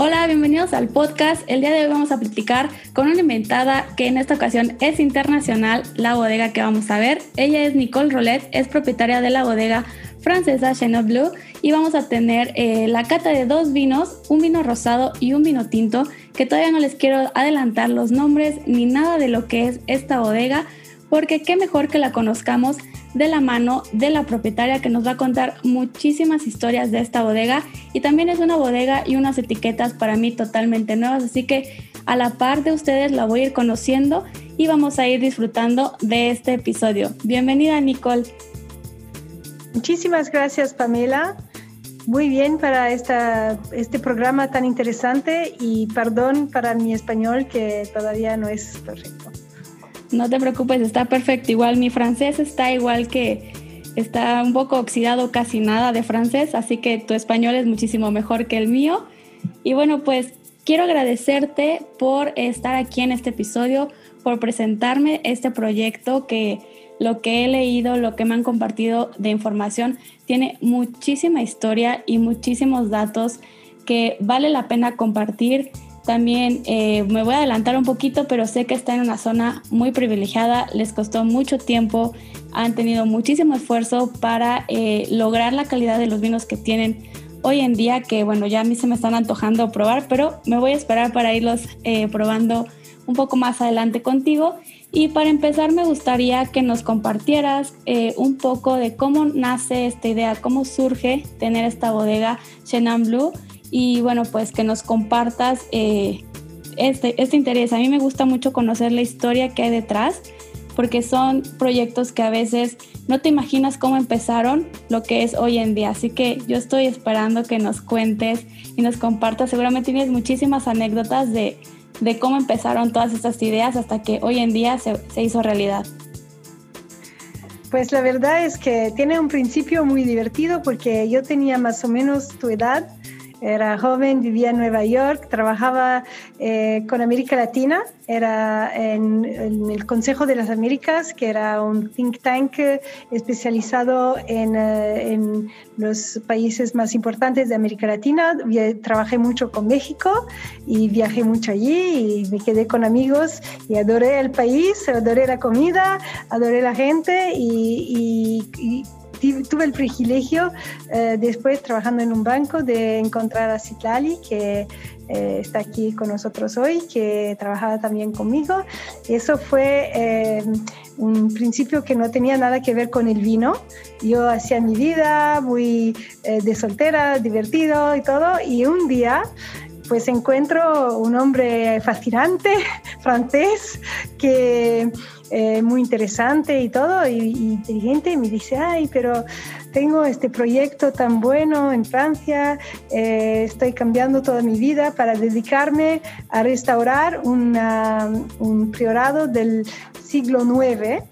Hola, 0.00 0.28
bienvenidos 0.28 0.74
al 0.74 0.86
podcast. 0.86 1.42
El 1.48 1.60
día 1.60 1.72
de 1.72 1.80
hoy 1.80 1.90
vamos 1.90 2.12
a 2.12 2.20
platicar 2.20 2.68
con 2.92 3.08
una 3.08 3.18
inventada 3.18 3.84
que 3.96 4.06
en 4.06 4.16
esta 4.16 4.34
ocasión 4.34 4.76
es 4.80 5.00
internacional, 5.00 5.82
la 5.96 6.14
bodega 6.14 6.52
que 6.52 6.62
vamos 6.62 6.88
a 6.92 7.00
ver. 7.00 7.20
Ella 7.34 7.64
es 7.64 7.74
Nicole 7.74 8.10
Rolet, 8.10 8.48
es 8.52 8.68
propietaria 8.68 9.20
de 9.20 9.30
la 9.30 9.42
bodega 9.42 9.84
francesa 10.20 10.72
Chenin 10.72 11.04
Bleu 11.04 11.32
y 11.62 11.72
vamos 11.72 11.96
a 11.96 12.08
tener 12.08 12.52
eh, 12.54 12.86
la 12.86 13.02
cata 13.02 13.30
de 13.30 13.44
dos 13.44 13.72
vinos, 13.72 14.20
un 14.28 14.38
vino 14.38 14.62
rosado 14.62 15.12
y 15.18 15.32
un 15.32 15.42
vino 15.42 15.68
tinto, 15.68 16.04
que 16.32 16.46
todavía 16.46 16.70
no 16.70 16.78
les 16.78 16.94
quiero 16.94 17.32
adelantar 17.34 17.90
los 17.90 18.12
nombres 18.12 18.54
ni 18.66 18.86
nada 18.86 19.18
de 19.18 19.26
lo 19.26 19.48
que 19.48 19.66
es 19.66 19.80
esta 19.88 20.20
bodega, 20.20 20.64
porque 21.10 21.42
qué 21.42 21.56
mejor 21.56 21.88
que 21.88 21.98
la 21.98 22.12
conozcamos 22.12 22.76
de 23.14 23.28
la 23.28 23.40
mano 23.40 23.82
de 23.92 24.10
la 24.10 24.24
propietaria 24.24 24.80
que 24.80 24.90
nos 24.90 25.06
va 25.06 25.12
a 25.12 25.16
contar 25.16 25.56
muchísimas 25.62 26.46
historias 26.46 26.90
de 26.90 27.00
esta 27.00 27.22
bodega 27.22 27.62
y 27.92 28.00
también 28.00 28.28
es 28.28 28.38
una 28.38 28.56
bodega 28.56 29.02
y 29.06 29.16
unas 29.16 29.38
etiquetas 29.38 29.92
para 29.92 30.16
mí 30.16 30.32
totalmente 30.32 30.96
nuevas, 30.96 31.24
así 31.24 31.44
que 31.44 31.90
a 32.06 32.16
la 32.16 32.30
par 32.30 32.62
de 32.64 32.72
ustedes 32.72 33.12
la 33.12 33.26
voy 33.26 33.40
a 33.40 33.44
ir 33.44 33.52
conociendo 33.52 34.24
y 34.56 34.66
vamos 34.66 34.98
a 34.98 35.06
ir 35.06 35.20
disfrutando 35.20 35.96
de 36.00 36.30
este 36.30 36.54
episodio. 36.54 37.10
Bienvenida 37.24 37.80
Nicole. 37.80 38.24
Muchísimas 39.74 40.30
gracias 40.30 40.74
Pamela. 40.74 41.36
Muy 42.06 42.30
bien 42.30 42.56
para 42.56 42.90
este 42.90 43.98
programa 43.98 44.50
tan 44.50 44.64
interesante 44.64 45.54
y 45.60 45.86
perdón 45.88 46.48
para 46.50 46.74
mi 46.74 46.94
español 46.94 47.46
que 47.46 47.86
todavía 47.92 48.38
no 48.38 48.48
es 48.48 48.78
perfecto. 48.78 49.30
No 50.10 50.28
te 50.28 50.40
preocupes, 50.40 50.80
está 50.80 51.04
perfecto. 51.04 51.52
Igual 51.52 51.76
mi 51.76 51.90
francés 51.90 52.38
está 52.38 52.72
igual 52.72 53.08
que 53.08 53.52
está 53.96 54.42
un 54.42 54.52
poco 54.52 54.78
oxidado, 54.78 55.30
casi 55.32 55.60
nada 55.60 55.92
de 55.92 56.02
francés, 56.02 56.54
así 56.54 56.78
que 56.78 56.98
tu 56.98 57.14
español 57.14 57.54
es 57.54 57.66
muchísimo 57.66 58.10
mejor 58.10 58.46
que 58.46 58.58
el 58.58 58.68
mío. 58.68 59.04
Y 59.64 59.74
bueno, 59.74 60.04
pues 60.04 60.32
quiero 60.64 60.84
agradecerte 60.84 61.82
por 61.98 62.32
estar 62.36 62.74
aquí 62.74 63.00
en 63.00 63.12
este 63.12 63.30
episodio, 63.30 63.88
por 64.22 64.38
presentarme 64.40 65.20
este 65.24 65.50
proyecto 65.50 66.26
que 66.26 66.60
lo 67.00 67.20
que 67.20 67.44
he 67.44 67.48
leído, 67.48 67.96
lo 67.96 68.16
que 68.16 68.24
me 68.24 68.34
han 68.34 68.42
compartido 68.42 69.10
de 69.18 69.30
información, 69.30 69.98
tiene 70.26 70.58
muchísima 70.60 71.42
historia 71.42 72.02
y 72.06 72.18
muchísimos 72.18 72.90
datos 72.90 73.40
que 73.84 74.16
vale 74.20 74.48
la 74.48 74.68
pena 74.68 74.96
compartir 74.96 75.70
también 76.08 76.62
eh, 76.64 77.02
me 77.02 77.22
voy 77.22 77.34
a 77.34 77.36
adelantar 77.36 77.76
un 77.76 77.84
poquito, 77.84 78.26
pero 78.26 78.46
sé 78.46 78.64
que 78.64 78.72
está 78.72 78.94
en 78.94 79.02
una 79.02 79.18
zona 79.18 79.62
muy 79.68 79.92
privilegiada, 79.92 80.66
les 80.72 80.94
costó 80.94 81.22
mucho 81.22 81.58
tiempo, 81.58 82.14
han 82.50 82.74
tenido 82.74 83.04
muchísimo 83.04 83.54
esfuerzo 83.54 84.10
para 84.18 84.64
eh, 84.68 85.06
lograr 85.10 85.52
la 85.52 85.66
calidad 85.66 85.98
de 85.98 86.06
los 86.06 86.22
vinos 86.22 86.46
que 86.46 86.56
tienen 86.56 87.10
hoy 87.42 87.60
en 87.60 87.74
día, 87.74 88.00
que 88.00 88.24
bueno, 88.24 88.46
ya 88.46 88.60
a 88.60 88.64
mí 88.64 88.74
se 88.74 88.86
me 88.86 88.94
están 88.94 89.12
antojando 89.14 89.70
probar, 89.70 90.08
pero 90.08 90.40
me 90.46 90.56
voy 90.58 90.70
a 90.70 90.76
esperar 90.76 91.12
para 91.12 91.34
irlos 91.34 91.68
eh, 91.84 92.08
probando 92.08 92.66
un 93.06 93.14
poco 93.14 93.36
más 93.36 93.60
adelante 93.60 94.00
contigo. 94.00 94.56
Y 94.90 95.08
para 95.08 95.28
empezar 95.28 95.72
me 95.72 95.84
gustaría 95.84 96.46
que 96.46 96.62
nos 96.62 96.82
compartieras 96.82 97.74
un 98.16 98.38
poco 98.38 98.76
de 98.76 98.96
cómo 98.96 99.26
nace 99.26 99.86
esta 99.86 100.08
idea, 100.08 100.36
cómo 100.36 100.64
surge 100.64 101.24
tener 101.38 101.66
esta 101.66 101.92
bodega 101.92 102.38
Chenin 102.64 103.02
Blue 103.04 103.32
y 103.70 104.00
bueno, 104.00 104.22
pues 104.24 104.52
que 104.52 104.64
nos 104.64 104.82
compartas 104.82 105.66
eh, 105.72 106.24
este, 106.76 107.20
este 107.20 107.36
interés. 107.36 107.72
A 107.72 107.78
mí 107.78 107.88
me 107.88 107.98
gusta 107.98 108.24
mucho 108.24 108.52
conocer 108.52 108.92
la 108.92 109.00
historia 109.00 109.50
que 109.50 109.62
hay 109.62 109.70
detrás, 109.70 110.22
porque 110.74 111.02
son 111.02 111.42
proyectos 111.58 112.12
que 112.12 112.22
a 112.22 112.30
veces 112.30 112.78
no 113.08 113.20
te 113.20 113.28
imaginas 113.28 113.78
cómo 113.78 113.96
empezaron 113.96 114.68
lo 114.88 115.02
que 115.02 115.24
es 115.24 115.34
hoy 115.34 115.58
en 115.58 115.74
día. 115.74 115.90
Así 115.90 116.10
que 116.10 116.40
yo 116.46 116.56
estoy 116.56 116.86
esperando 116.86 117.42
que 117.42 117.58
nos 117.58 117.80
cuentes 117.80 118.46
y 118.76 118.82
nos 118.82 118.96
compartas. 118.96 119.50
Seguramente 119.50 119.92
tienes 119.92 120.10
muchísimas 120.10 120.68
anécdotas 120.68 121.32
de, 121.32 121.58
de 122.00 122.18
cómo 122.18 122.36
empezaron 122.36 122.92
todas 122.92 123.12
estas 123.12 123.42
ideas 123.42 123.76
hasta 123.76 124.02
que 124.02 124.20
hoy 124.22 124.38
en 124.38 124.52
día 124.52 124.78
se, 124.78 124.96
se 125.12 125.22
hizo 125.22 125.42
realidad. 125.42 125.84
Pues 127.70 127.92
la 127.92 128.00
verdad 128.00 128.46
es 128.46 128.56
que 128.56 128.92
tiene 128.96 129.18
un 129.20 129.28
principio 129.28 129.84
muy 129.84 130.04
divertido 130.04 130.62
porque 130.62 131.10
yo 131.10 131.22
tenía 131.22 131.58
más 131.58 131.84
o 131.84 131.88
menos 131.88 132.28
tu 132.38 132.48
edad 132.48 132.88
era 133.40 133.78
joven, 133.78 134.20
vivía 134.20 134.50
en 134.50 134.58
Nueva 134.58 134.84
York, 134.84 135.28
trabajaba 135.28 136.04
eh, 136.38 136.84
con 136.88 137.00
América 137.00 137.36
Latina, 137.36 137.82
era 138.06 138.74
en, 138.74 139.24
el 139.24 139.86
Consejo 139.86 140.26
de 140.26 140.34
las 140.34 140.50
Américas, 140.50 141.14
que 141.14 141.28
era 141.28 141.62
un 141.62 141.90
think 141.90 142.20
tank 142.20 142.58
especializado 143.10 144.16
en, 144.26 144.56
eh, 144.56 145.12
en 145.12 145.50
los 145.76 146.20
países 146.26 146.74
más 146.74 146.94
importantes 146.94 147.48
de 147.48 147.54
América 147.54 147.86
Latina. 147.86 148.36
Trabajé 148.82 149.18
mucho 149.18 149.52
con 149.52 149.66
México 149.66 150.26
y 150.66 150.88
viajé 150.88 151.22
mucho 151.22 151.52
allí 151.52 152.24
y 152.24 152.30
me 152.30 152.38
quedé 152.38 152.66
con 152.66 152.84
amigos 152.84 153.40
y 153.68 153.76
adoré 153.76 154.20
el 154.20 154.30
país, 154.30 154.88
adoré 154.88 155.26
la 155.26 155.38
comida, 155.38 155.98
adoré 156.30 156.62
la 156.62 156.74
gente 156.74 157.32
y, 157.34 158.48
y 158.58 158.82
tuve 159.18 159.64
el 159.64 159.72
privilegio, 159.72 160.52
eh, 160.90 161.16
después 161.18 161.62
trabajando 161.62 162.02
en 162.02 162.12
un 162.12 162.24
banco, 162.24 162.62
de 162.62 162.98
encontrar 162.98 163.50
a 163.50 163.58
Citlali, 163.58 164.18
que 164.28 164.66
eh, 165.08 165.38
está 165.40 165.60
aquí 165.60 165.92
con 165.92 166.08
nosotros 166.08 166.56
hoy, 166.56 166.82
que 166.92 167.36
trabajaba 167.38 167.78
también 167.80 168.12
conmigo. 168.12 168.64
Eso 169.08 169.38
fue 169.38 169.90
eh, 169.94 170.44
un 170.96 171.32
principio 171.32 171.84
que 171.84 171.94
no 171.94 172.10
tenía 172.10 172.36
nada 172.36 172.60
que 172.60 172.74
ver 172.74 172.90
con 172.90 173.08
el 173.08 173.20
vino. 173.20 173.54
Yo 174.02 174.28
hacía 174.28 174.60
mi 174.60 174.74
vida 174.74 175.40
muy 175.40 175.96
de 176.22 176.54
soltera, 176.54 177.18
divertido 177.18 177.96
y 177.96 178.02
todo, 178.02 178.40
y 178.44 178.66
un 178.66 178.88
día 178.88 179.22
pues 179.88 180.06
encuentro 180.06 180.98
un 180.98 181.16
hombre 181.16 181.80
fascinante, 181.80 182.54
francés, 183.00 183.80
que 184.18 184.92
eh, 185.30 185.62
muy 185.62 185.80
interesante 185.80 186.60
y 186.60 186.68
todo, 186.68 187.06
y, 187.06 187.18
inteligente, 187.18 188.12
y 188.12 188.16
me 188.16 188.28
dice, 188.28 188.56
ay, 188.56 188.88
pero 188.92 189.24
tengo 189.72 190.04
este 190.04 190.30
proyecto 190.30 190.92
tan 190.92 191.20
bueno 191.20 191.72
en 191.72 191.84
Francia, 191.84 192.58
eh, 192.90 193.44
estoy 193.44 193.72
cambiando 193.72 194.22
toda 194.22 194.42
mi 194.42 194.58
vida 194.58 194.92
para 194.92 195.14
dedicarme 195.14 196.00
a 196.30 196.42
restaurar 196.42 197.20
un 197.24 198.70
priorado 198.72 199.28
del 199.28 199.66
siglo 200.02 200.42
IX, 200.42 201.04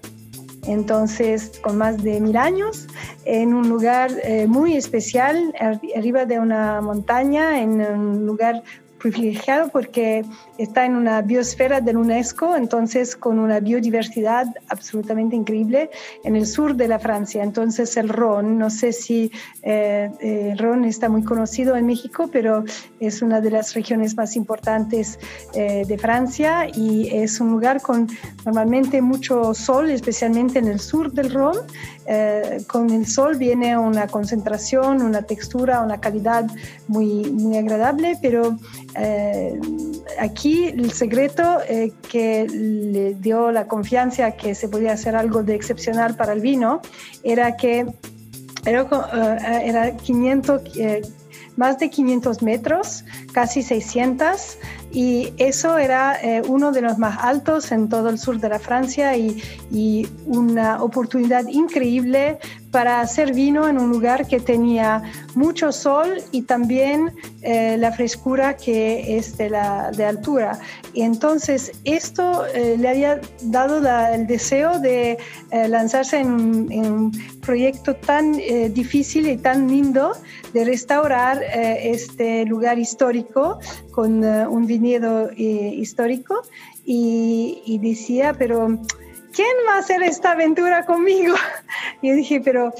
entonces 0.67 1.59
con 1.61 1.77
más 1.77 2.03
de 2.03 2.19
mil 2.19 2.37
años, 2.37 2.87
en 3.25 3.53
un 3.53 3.69
lugar 3.69 4.11
eh, 4.23 4.47
muy 4.47 4.75
especial, 4.75 5.53
arriba 5.95 6.25
de 6.25 6.39
una 6.39 6.81
montaña, 6.81 7.61
en 7.61 7.81
un 7.81 8.25
lugar 8.25 8.63
privilegiado 8.97 9.69
porque 9.69 10.25
está 10.57 10.85
en 10.85 10.95
una 10.95 11.21
biosfera 11.21 11.81
del 11.81 11.97
UNESCO, 11.97 12.55
entonces 12.55 13.15
con 13.15 13.39
una 13.39 13.59
biodiversidad 13.59 14.47
absolutamente 14.69 15.35
increíble 15.35 15.89
en 16.23 16.35
el 16.35 16.45
sur 16.45 16.75
de 16.75 16.87
la 16.87 16.99
Francia. 16.99 17.43
Entonces 17.43 17.95
el 17.97 18.09
Ron, 18.09 18.57
no 18.57 18.69
sé 18.69 18.93
si 18.93 19.31
eh, 19.63 20.09
eh, 20.19 20.49
el 20.51 20.57
Ron 20.57 20.85
está 20.85 21.09
muy 21.09 21.23
conocido 21.23 21.75
en 21.75 21.85
México, 21.85 22.29
pero 22.31 22.63
es 22.99 23.21
una 23.21 23.41
de 23.41 23.51
las 23.51 23.73
regiones 23.73 24.15
más 24.15 24.35
importantes 24.35 25.19
eh, 25.53 25.83
de 25.87 25.97
Francia 25.97 26.67
y 26.73 27.09
es 27.15 27.39
un 27.39 27.51
lugar 27.51 27.81
con 27.81 28.07
normalmente 28.45 29.01
mucho 29.01 29.53
sol, 29.53 29.89
especialmente 29.89 30.59
en 30.59 30.67
el 30.67 30.79
sur 30.79 31.11
del 31.11 31.33
Ron. 31.33 31.57
Con 32.67 32.89
el 32.89 33.05
sol 33.05 33.35
viene 33.35 33.77
una 33.77 34.07
concentración, 34.07 35.01
una 35.01 35.23
textura, 35.23 35.81
una 35.81 35.99
calidad 35.99 36.45
muy, 36.87 37.29
muy 37.31 37.57
agradable, 37.57 38.17
pero 38.21 38.57
aquí 40.19 40.65
el 40.65 40.91
secreto 40.91 41.59
eh, 41.67 41.91
que 42.09 42.47
le 42.47 43.15
dio 43.15 43.51
la 43.51 43.67
confianza 43.67 44.31
que 44.31 44.55
se 44.55 44.69
podía 44.69 44.93
hacer 44.93 45.15
algo 45.15 45.43
de 45.43 45.55
excepcional 45.55 46.15
para 46.15 46.33
el 46.33 46.41
vino 46.41 46.81
era 47.23 47.55
que 47.55 47.85
era, 48.65 48.81
eh, 48.81 49.61
era 49.65 49.95
500, 49.95 50.61
eh, 50.77 51.01
más 51.55 51.79
de 51.79 51.89
500 51.89 52.41
metros, 52.41 53.05
casi 53.31 53.61
600, 53.63 54.57
y 54.91 55.33
eso 55.37 55.77
era 55.77 56.17
uno 56.47 56.71
de 56.71 56.81
los 56.81 56.97
más 56.97 57.19
altos 57.21 57.71
en 57.71 57.89
todo 57.89 58.09
el 58.09 58.17
sur 58.17 58.39
de 58.39 58.49
la 58.49 58.59
Francia 58.59 59.15
y, 59.17 59.41
y 59.71 60.07
una 60.25 60.81
oportunidad 60.81 61.47
increíble 61.47 62.39
para 62.77 63.01
hacer 63.01 63.33
vino 63.33 63.67
en 63.67 63.79
un 63.79 63.89
lugar 63.89 64.27
que 64.27 64.39
tenía 64.39 65.01
mucho 65.33 65.71
sol 65.71 66.21
y 66.31 66.43
también 66.43 67.11
eh, 67.41 67.75
la 67.75 67.91
frescura 67.91 68.55
que 68.55 69.17
es 69.17 69.35
de, 69.35 69.49
la, 69.49 69.89
de 69.89 70.05
altura. 70.05 70.59
Y 70.93 71.01
entonces 71.01 71.71
esto 71.85 72.45
eh, 72.53 72.75
le 72.77 72.87
había 72.87 73.19
dado 73.41 73.81
el 74.13 74.27
deseo 74.27 74.79
de 74.79 75.17
eh, 75.49 75.67
lanzarse 75.67 76.19
en 76.19 76.29
un, 76.29 77.11
proyecto 77.41 77.95
tan 77.95 78.33
difícil 78.73 79.27
y 79.27 79.37
tan 79.37 79.69
lindo 79.69 80.11
de 80.53 80.65
restaurar 80.65 81.41
este 81.41 82.43
lugar 82.43 82.77
histórico 82.77 83.57
con 83.91 84.21
un 84.21 84.67
viñedo 84.67 85.31
histórico. 85.33 86.43
Y, 86.85 87.61
y 87.65 87.77
decía, 87.79 88.33
pero 88.37 88.79
¿quién 89.33 89.55
va 89.67 89.75
a 89.75 89.79
hacer 89.79 90.03
esta 90.03 90.31
aventura 90.31 90.85
conmigo? 90.85 91.35
Y 92.01 92.09
yo 92.09 92.15
dije, 92.15 92.41
pero 92.41 92.73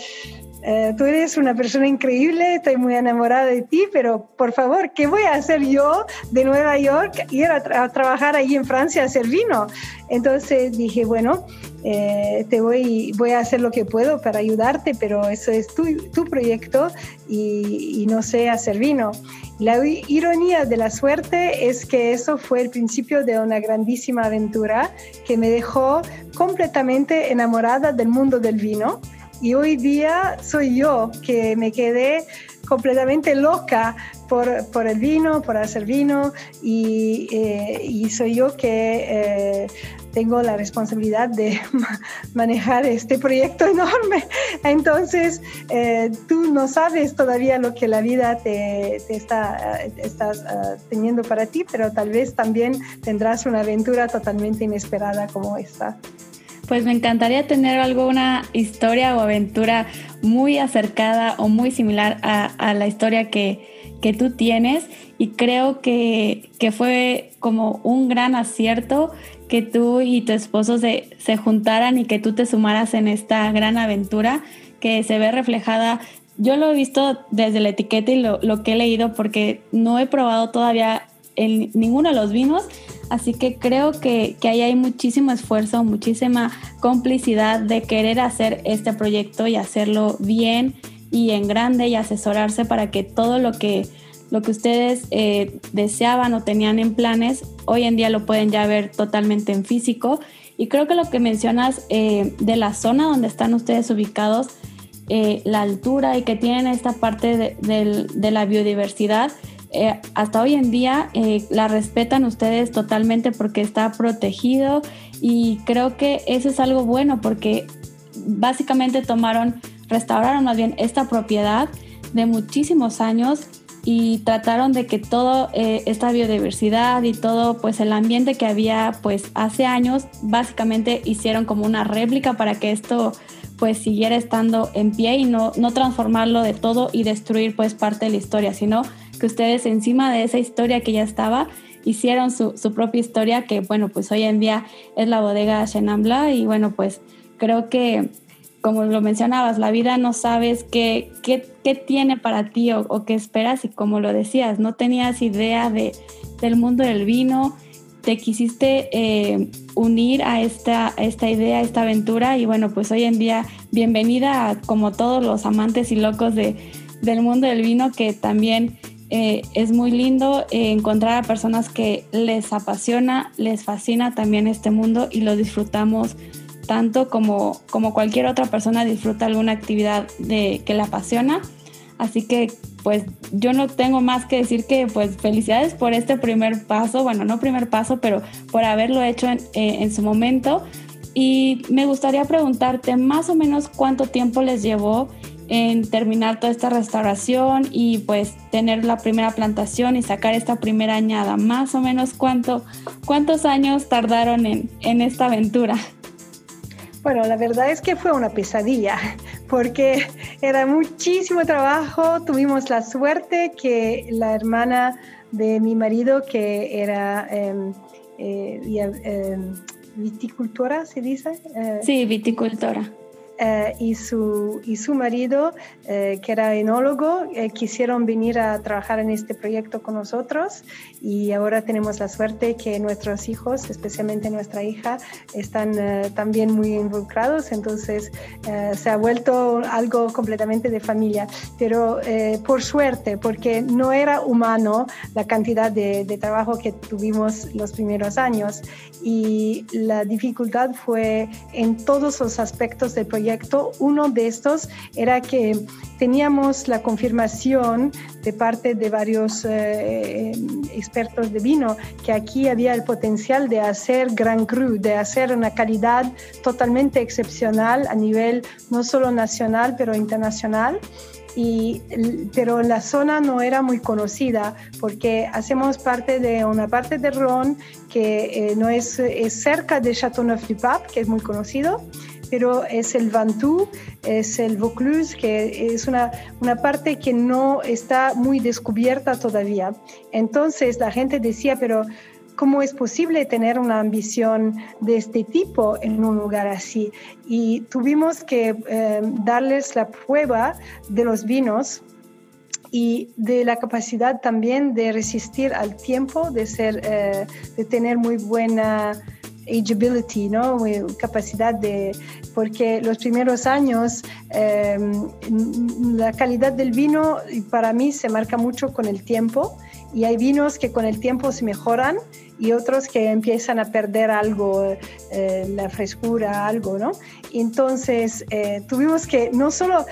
eh, 0.64 0.94
tú 0.98 1.06
eres 1.06 1.38
una 1.38 1.56
persona 1.56 1.88
increíble, 1.88 2.56
estoy 2.56 2.78
muy 2.78 2.96
enamorada 2.96 3.46
de 3.46 3.62
ti, 3.62 3.86
pero 3.94 4.28
por 4.38 4.52
favor, 4.52 4.92
¿qué 4.94 5.08
voy 5.08 5.22
a 5.22 5.36
hacer 5.36 5.62
yo 5.66 6.06
de 6.32 6.44
Nueva 6.44 6.78
York, 6.78 7.28
ir 7.32 7.46
a, 7.46 7.90
trabajar 7.90 8.36
ahí 8.36 8.56
en 8.56 8.66
Francia 8.66 9.04
a 9.04 9.06
hacer 9.06 9.28
vino? 9.28 9.68
Entonces 10.10 10.78
dije, 10.78 11.06
bueno, 11.06 11.46
eh, 11.84 12.46
te 12.50 12.60
voy, 12.62 13.12
voy 13.18 13.32
a 13.32 13.40
hacer 13.40 13.62
lo 13.62 13.72
que 13.72 13.86
puedo 13.86 14.22
para 14.22 14.40
ayudarte, 14.40 14.94
pero 15.00 15.28
eso 15.30 15.52
es 15.52 15.68
tu, 15.74 15.86
tu 16.10 16.26
proyecto 16.26 16.92
y, 17.28 18.02
y 18.02 18.06
no 18.08 18.22
sé 18.22 18.50
hacer 18.50 18.78
vino. 18.78 19.12
La 19.60 19.84
ironía 19.86 20.66
de 20.66 20.78
la 20.78 20.92
suerte 20.92 21.68
es 21.68 21.86
que 21.86 22.14
eso 22.14 22.38
fue 22.38 22.62
el 22.62 22.70
principio 22.70 23.24
de 23.24 23.40
una 23.40 23.60
grandísima 23.60 24.26
aventura 24.26 24.92
que 25.26 25.36
me 25.36 25.50
dejó 25.50 26.04
completamente 26.36 27.32
enamorada 27.32 27.92
del 27.92 28.08
mundo 28.08 28.40
del 28.40 28.58
vino. 28.58 29.02
Y 29.42 29.56
hoy 29.56 29.76
día 29.76 30.38
soy 30.44 30.76
yo 30.76 31.12
que 31.26 31.56
me 31.56 31.72
quedé 31.72 32.26
completamente 32.68 33.34
loca 33.34 33.96
por, 34.28 34.70
por 34.72 34.88
el 34.88 35.00
vino, 35.00 35.42
por 35.42 35.58
hacer 35.58 35.86
vino 35.86 36.34
y, 36.62 37.28
eh, 37.32 38.10
soy 38.12 38.36
yo 38.36 38.56
que 38.56 39.06
eh, 39.10 39.68
tengo 40.18 40.42
la 40.42 40.58
responsabilidad 40.58 41.30
de 41.30 41.62
manejar 42.34 42.88
este 42.88 43.20
proyecto 43.20 43.68
enorme. 43.76 44.24
Entonces, 44.64 45.44
eh, 45.70 46.10
tú 46.28 46.52
no 46.52 46.68
sabes 46.68 47.16
todavía 47.16 47.60
lo 47.60 47.76
que 47.76 47.88
la 47.88 48.02
vida 48.02 48.40
te, 48.40 49.00
te 49.08 49.16
está 49.16 49.78
estás, 49.98 50.44
teniendo 50.90 51.22
para 51.22 51.46
ti, 51.46 51.66
pero 51.72 51.92
tal 51.92 52.10
vez 52.10 52.34
también 52.34 52.82
tendrás 53.04 53.46
una 53.46 53.60
aventura 53.60 54.08
totalmente 54.08 54.64
inesperada 54.64 55.28
como 55.28 55.56
esta 55.56 55.96
pues 56.68 56.84
me 56.84 56.92
encantaría 56.92 57.48
tener 57.48 57.80
alguna 57.80 58.44
historia 58.52 59.16
o 59.16 59.22
aventura 59.22 59.88
muy 60.22 60.58
acercada 60.58 61.36
o 61.38 61.48
muy 61.48 61.72
similar 61.72 62.18
a, 62.24 62.74
la 62.74 62.88
historia 62.88 63.30
que, 63.30 63.78
tú 64.18 64.32
tienes 64.36 64.86
y 65.18 65.30
creo 65.30 65.80
que, 65.80 66.50
fue 66.76 67.32
como 67.40 67.80
un 67.84 68.10
gran 68.10 68.36
acierto 68.36 69.14
que 69.48 69.62
tú 69.62 70.02
y 70.02 70.22
tu 70.22 70.34
esposo 70.34 70.78
se, 70.78 71.10
se, 71.18 71.38
juntaran 71.38 71.98
y 71.98 72.06
que 72.06 72.20
tú 72.20 72.34
te 72.34 72.46
sumaras 72.46 72.94
en 72.94 73.08
esta 73.08 73.52
gran 73.52 73.78
aventura 73.78 74.44
que 74.80 75.04
se 75.04 75.20
ve 75.20 75.32
reflejada. 75.32 76.02
Yo 76.38 76.56
lo 76.56 76.72
he 76.72 76.76
visto 76.76 77.20
desde 77.32 77.60
la 77.60 77.70
etiqueta 77.70 78.12
y 78.12 78.22
lo, 78.22 78.40
lo 78.42 78.64
que 78.64 78.74
he 78.74 78.76
leído 78.76 79.14
porque 79.14 79.62
no 79.72 80.00
he 80.00 80.08
probado 80.08 80.50
todavía 80.50 81.04
en 81.36 81.72
ninguno 81.74 82.10
de 82.10 82.16
los 82.16 82.32
vinos, 82.32 82.68
Así 83.10 83.34
que 83.34 83.56
creo 83.56 83.92
que, 83.92 84.36
ahí 84.44 84.62
hay 84.62 84.76
muchísimo 84.76 85.32
esfuerzo, 85.32 85.84
muchísima 85.84 86.52
complicidad 86.80 87.60
de 87.60 87.84
querer 87.84 88.20
hacer 88.20 88.62
este 88.66 88.94
proyecto 88.94 89.48
y 89.48 89.56
hacerlo 89.56 90.18
bien 90.20 90.76
y 91.10 91.32
en 91.32 91.48
grande 91.48 91.88
y 91.88 91.96
asesorarse 91.96 92.66
para 92.66 92.92
que 92.92 93.04
todo 93.04 93.40
lo 93.40 93.54
que, 93.54 93.88
lo 94.30 94.42
que 94.42 94.52
ustedes 94.52 95.08
eh, 95.12 95.60
deseaban 95.74 96.34
o 96.34 96.44
tenían 96.44 96.80
en 96.80 96.96
planes, 96.96 97.44
hoy 97.66 97.84
en 97.84 97.96
día 97.96 98.10
lo 98.10 98.26
pueden 98.26 98.52
ya 98.52 98.68
ver 98.68 98.92
totalmente 98.92 99.52
en 99.52 99.66
físico. 99.66 100.20
Y 100.58 100.68
creo 100.68 100.88
que 100.88 100.96
lo 100.96 101.10
que 101.10 101.20
mencionas 101.20 101.86
eh, 101.90 102.34
de 102.40 102.56
la 102.56 102.74
zona 102.74 103.06
donde 103.06 103.28
están 103.28 103.54
ustedes 103.54 103.90
ubicados, 103.90 104.48
eh, 105.10 105.42
la 105.46 105.62
altura 105.62 106.18
y 106.18 106.24
que 106.24 106.36
tienen 106.36 106.68
esta 106.68 106.94
parte 106.94 107.56
de 107.62 108.32
la 108.32 108.46
biodiversidad, 108.46 109.32
eh, 109.72 110.00
hasta 110.16 110.42
hoy 110.42 110.54
en 110.54 110.72
día 110.72 111.10
eh, 111.14 111.46
la 111.50 111.68
respetan 111.68 112.24
ustedes 112.24 112.72
totalmente 112.72 113.34
porque 113.34 113.60
está 113.60 113.92
protegido 113.92 114.82
y 115.20 115.60
creo 115.66 115.98
que 115.98 116.22
eso 116.26 116.48
es 116.48 116.62
algo 116.62 116.86
bueno 116.86 117.20
porque 117.20 117.68
básicamente 118.26 119.02
tomaron, 119.02 119.60
restauraron 119.90 120.46
más 120.46 120.56
bien 120.56 120.74
esta 120.78 121.10
propiedad 121.10 121.68
de 122.14 122.26
muchísimos 122.26 123.02
años 123.02 123.48
y 123.90 124.18
trataron 124.18 124.74
de 124.74 124.86
que 124.86 125.00
toda 125.00 125.50
eh, 125.54 125.84
esta 125.86 126.12
biodiversidad 126.12 127.02
y 127.04 127.14
todo 127.14 127.62
pues 127.62 127.80
el 127.80 127.94
ambiente 127.94 128.36
que 128.36 128.46
había 128.46 128.92
pues 129.02 129.32
hace 129.34 129.66
años 129.66 130.08
básicamente 130.24 131.02
hicieron 131.06 131.46
como 131.46 131.66
una 131.66 131.86
réplica 131.86 132.34
para 132.34 132.56
que 132.56 132.74
esto 132.74 133.14
pues 133.58 133.78
siguiera 133.78 134.18
estando 134.18 134.70
en 134.74 134.92
pie 134.92 135.16
y 135.16 135.24
no, 135.24 135.54
no 135.56 135.72
transformarlo 135.72 136.42
de 136.42 136.54
todo 136.54 136.90
y 136.92 137.04
destruir 137.04 137.56
pues 137.56 137.76
parte 137.76 138.08
de 138.08 138.12
la 138.12 138.18
historia, 138.18 138.54
sino 138.54 138.82
que 139.22 139.26
ustedes 139.26 139.66
encima 139.66 140.12
de 140.12 140.24
esa 140.24 140.38
historia 140.38 140.82
que 140.82 140.92
ya 140.92 141.04
estaba, 141.04 141.48
hicieron 141.86 142.30
su, 142.30 142.54
propia 142.76 143.00
historia, 143.00 143.46
que 143.46 143.62
bueno, 143.62 143.88
pues 143.88 144.12
hoy 144.12 144.24
en 144.24 144.42
día 144.42 144.66
es 144.98 145.08
la 145.08 145.22
bodega 145.22 145.64
Chenin 145.64 146.06
y 146.34 146.46
bueno, 146.46 146.74
pues 146.76 147.00
creo 147.38 147.70
que 147.70 148.10
como 148.62 148.84
lo 148.86 149.02
mencionabas, 149.02 149.60
la 149.60 149.72
vida 149.72 149.98
no 149.98 150.14
sabes 150.14 150.64
qué, 150.64 151.12
qué, 151.24 151.76
tiene 151.76 152.18
para 152.18 152.50
ti 152.50 152.72
o, 152.72 153.06
qué 153.06 153.14
esperas. 153.14 153.64
Y 153.66 153.70
como 153.70 154.00
lo 154.00 154.14
decías, 154.14 154.60
no 154.60 154.74
tenías 154.74 155.22
idea 155.22 155.70
de, 155.70 155.94
del 156.42 156.56
mundo 156.56 156.84
del 156.84 157.06
vino, 157.06 157.56
te 158.02 158.18
quisiste 158.18 158.90
eh, 158.92 159.50
unir 159.76 160.24
a 160.24 160.42
esta, 160.42 160.94
esta 160.98 161.30
idea, 161.30 161.60
a 161.60 161.62
esta 161.62 161.82
aventura. 161.84 162.38
Y 162.38 162.46
bueno, 162.46 162.70
pues 162.74 162.92
hoy 162.92 163.04
en 163.04 163.20
día 163.20 163.46
bienvenida 163.72 164.50
a 164.50 164.62
como 164.62 164.92
todos 164.92 165.24
los 165.24 165.46
amantes 165.46 165.92
y 165.92 165.96
locos 165.96 166.34
de, 166.36 166.56
del 167.02 167.22
mundo 167.22 167.48
del 167.48 167.62
vino 167.62 167.92
que 167.92 168.14
también 168.14 168.78
eh, 169.10 169.44
es 169.54 169.72
muy 169.72 169.92
lindo 169.92 170.46
eh, 170.52 170.72
encontrar 170.72 171.24
a 171.24 171.28
personas 171.28 171.70
que 171.70 172.04
les 172.12 172.52
apasiona, 172.52 173.32
les 173.38 173.64
fascina 173.64 174.14
también 174.14 174.48
este 174.48 174.70
mundo 174.70 175.08
y 175.10 175.22
lo 175.22 175.38
disfrutamos 175.38 176.18
tanto 176.68 177.10
como, 177.10 177.62
como 177.70 177.94
cualquier 177.94 178.28
otra 178.28 178.46
persona 178.46 178.86
disfruta 178.86 179.26
alguna 179.26 179.54
actividad 179.54 180.08
de, 180.20 180.62
que 180.66 180.74
la 180.74 180.84
apasiona. 180.84 181.42
Así 181.98 182.28
que 182.28 182.52
pues 182.84 183.06
yo 183.32 183.54
no 183.54 183.68
tengo 183.68 184.02
más 184.02 184.26
que 184.26 184.38
decir 184.38 184.66
que 184.66 184.86
pues 184.86 185.18
felicidades 185.18 185.74
por 185.74 185.94
este 185.94 186.18
primer 186.18 186.68
paso, 186.68 187.02
bueno, 187.04 187.26
no 187.26 187.40
primer 187.40 187.70
paso, 187.70 188.00
pero 188.00 188.22
por 188.52 188.64
haberlo 188.64 189.02
hecho 189.02 189.28
en, 189.28 189.40
eh, 189.54 189.78
en 189.82 189.92
su 189.92 190.04
momento. 190.04 190.64
Y 191.16 191.64
me 191.70 191.88
gustaría 191.88 192.24
preguntarte 192.26 192.96
más 192.96 193.30
o 193.30 193.36
menos 193.36 193.68
cuánto 193.70 194.06
tiempo 194.06 194.44
les 194.44 194.62
llevó 194.62 195.10
en 195.50 195.90
terminar 195.90 196.40
toda 196.40 196.52
esta 196.52 196.70
restauración 196.70 197.68
y 197.72 198.00
pues 198.00 198.36
tener 198.52 198.84
la 198.84 198.98
primera 198.98 199.32
plantación 199.32 199.96
y 199.96 200.04
sacar 200.04 200.34
esta 200.34 200.58
primera 200.58 200.96
añada. 200.96 201.38
Más 201.38 201.74
o 201.76 201.82
menos 201.82 202.14
cuánto, 202.14 202.64
cuántos 203.06 203.46
años 203.46 203.90
tardaron 203.90 204.46
en, 204.46 204.70
en 204.82 205.02
esta 205.02 205.26
aventura. 205.26 205.78
Bueno, 207.08 207.24
la 207.26 207.38
verdad 207.38 207.72
es 207.72 207.80
que 207.80 207.96
fue 207.96 208.12
una 208.12 208.32
pesadilla 208.32 208.98
porque 209.48 210.06
era 210.42 210.66
muchísimo 210.66 211.46
trabajo. 211.46 212.22
Tuvimos 212.26 212.70
la 212.70 212.82
suerte 212.82 213.54
que 213.58 214.10
la 214.12 214.36
hermana 214.36 215.00
de 215.32 215.62
mi 215.62 215.74
marido, 215.74 216.24
que 216.30 216.82
era 216.82 217.26
em, 217.32 217.74
eh, 218.18 218.60
em, 219.06 219.54
viticultora, 219.96 220.86
¿se 220.86 221.00
dice? 221.00 221.40
Eh, 221.56 221.80
sí, 221.82 222.04
viticultora 222.04 222.92
eh, 223.40 223.76
y, 223.80 223.96
su, 223.96 224.62
y 224.66 224.78
su 224.78 224.96
marido, 224.96 225.54
eh, 225.86 226.20
que 226.24 226.32
era 226.32 226.56
enólogo, 226.56 227.26
eh, 227.36 227.52
quisieron 227.52 228.06
venir 228.06 228.40
a 228.40 228.62
trabajar 228.64 229.00
en 229.00 229.12
este 229.12 229.36
proyecto 229.36 229.82
con 229.82 229.94
nosotros 229.94 230.64
y 231.02 231.32
ahora 231.32 231.62
tenemos 231.62 232.00
la 232.00 232.08
suerte 232.08 232.56
que 232.56 232.80
nuestros 232.80 233.30
hijos, 233.30 233.70
especialmente 233.70 234.30
nuestra 234.30 234.64
hija, 234.64 234.98
están 235.34 235.74
también 236.14 236.52
muy 236.52 236.76
involucrados, 236.76 237.52
entonces 237.52 238.12
se 238.74 238.90
ha 238.90 238.98
vuelto 238.98 239.62
algo 239.70 240.12
completamente 240.12 240.70
de 240.70 240.80
familia, 240.80 241.28
pero 241.60 242.00
por 242.46 242.64
suerte, 242.64 243.18
porque 243.18 243.62
no 243.62 243.92
era 243.92 244.22
humano 244.22 244.88
la 245.14 245.26
cantidad 245.26 245.72
de, 245.72 246.06
de 246.06 246.18
trabajo 246.18 246.58
que 246.58 246.72
tuvimos 246.72 247.54
los 247.54 247.74
primeros 247.74 248.18
años 248.18 248.62
y 249.04 249.66
la 249.72 250.06
dificultad 250.06 250.72
fue 250.74 251.30
en 251.54 251.78
todos 251.78 252.20
los 252.20 252.40
aspectos 252.40 252.96
del 252.96 253.06
proyecto. 253.06 253.72
Uno 253.80 254.10
de 254.10 254.28
estos 254.28 254.70
era 254.96 255.22
que 255.22 255.58
teníamos 256.00 256.68
la 256.68 256.82
confirmación 256.82 257.92
de 258.24 258.34
parte 258.34 258.76
de 258.76 258.90
varios 258.90 259.46
eh, 259.46 260.32
expertos 260.88 261.32
de 261.32 261.40
vino 261.40 261.76
que 262.06 262.14
aquí 262.14 262.48
había 262.48 262.74
el 262.74 262.84
potencial 262.84 263.50
de 263.50 263.60
hacer 263.60 264.10
Grand 264.12 264.46
Cru, 264.46 264.80
de 264.80 264.96
hacer 264.96 265.36
una 265.36 265.54
calidad 265.54 266.12
totalmente 266.44 267.02
excepcional 267.02 267.88
a 267.88 267.96
nivel 267.96 268.44
no 268.70 268.84
solo 268.84 269.12
nacional, 269.12 269.76
pero 269.78 269.96
internacional. 269.96 270.80
Pero 272.34 272.64
la 272.64 272.82
zona 272.82 273.20
no 273.20 273.42
era 273.42 273.62
muy 273.62 273.80
conocida 273.80 274.56
porque 274.80 275.30
hacemos 275.32 275.78
parte 275.78 276.20
de 276.20 276.44
una 276.44 276.68
parte 276.68 276.98
de 276.98 277.12
Ron 277.12 277.60
que 277.92 278.50
eh, 278.50 278.56
no 278.56 278.70
es, 278.70 278.98
es, 278.98 279.44
cerca 279.44 279.80
de 279.80 279.92
Châteauneuf-du-Pape, 279.92 280.88
que 280.92 281.02
es 281.02 281.08
muy 281.08 281.20
conocido, 281.20 281.84
pero 282.30 282.64
es 282.66 282.96
el 282.96 283.10
Ventoux, 283.10 283.68
es 284.06 284.40
el 284.40 284.58
Vaucluse, 284.58 285.16
que 285.16 285.74
es 285.74 285.88
una, 285.88 286.12
una 286.42 286.56
parte 286.56 286.98
que 286.98 287.14
no 287.14 287.62
está 287.62 288.14
muy 288.16 288.40
descubierta 288.40 289.20
todavía. 289.20 289.74
Entonces 290.12 290.80
la 290.80 290.92
gente 290.92 291.20
decía, 291.20 291.56
pero 291.60 291.84
¿Cómo 292.38 292.62
es 292.62 292.72
posible 292.72 293.26
tener 293.26 293.58
una 293.58 293.80
ambición 293.80 294.58
de 294.80 294.98
este 294.98 295.24
tipo 295.24 295.76
en 295.82 296.06
un 296.06 296.18
lugar 296.18 296.46
así? 296.46 296.92
Y 297.26 297.62
tuvimos 297.62 298.24
que 298.24 298.56
eh, 298.70 299.02
darles 299.26 299.76
la 299.76 299.88
prueba 299.88 300.54
de 300.88 301.04
los 301.04 301.26
vinos 301.26 301.82
y 302.70 303.10
de 303.18 303.44
la 303.44 303.56
capacidad 303.56 304.22
también 304.22 304.76
de 304.76 304.92
resistir 304.92 305.52
al 305.52 305.76
tiempo, 305.78 306.30
de, 306.30 306.46
ser, 306.46 306.80
eh, 306.84 307.26
de 307.56 307.66
tener 307.66 307.98
muy 307.98 308.18
buena 308.18 308.92
ageability, 309.50 310.30
¿no? 310.30 310.58
capacidad 311.00 311.54
de, 311.54 311.96
porque 312.34 312.82
los 312.82 312.98
primeros 312.98 313.46
años 313.46 314.04
eh, 314.32 314.78
la 315.82 316.12
calidad 316.14 316.54
del 316.54 316.72
vino 316.72 317.18
para 317.50 317.74
mí 317.74 317.92
se 317.92 318.10
marca 318.10 318.38
mucho 318.38 318.74
con 318.74 318.86
el 318.86 319.04
tiempo 319.04 319.58
y 319.94 320.04
hay 320.04 320.18
vinos 320.18 320.60
que 320.60 320.72
con 320.72 320.86
el 320.86 321.00
tiempo 321.00 321.32
se 321.32 321.46
mejoran 321.46 321.98
y 322.40 322.52
otros 322.52 322.88
que 322.88 323.10
empiezan 323.10 323.58
a 323.58 323.66
perder 323.66 324.12
algo, 324.12 324.78
eh, 325.12 325.46
la 325.50 325.70
frescura, 325.70 326.46
algo, 326.46 326.78
¿no? 326.78 326.92
entonces 327.34 328.26
eh, 328.30 328.62
tuvimos 328.68 329.08
que 329.08 329.32
no 329.32 329.52
solo, 329.52 329.86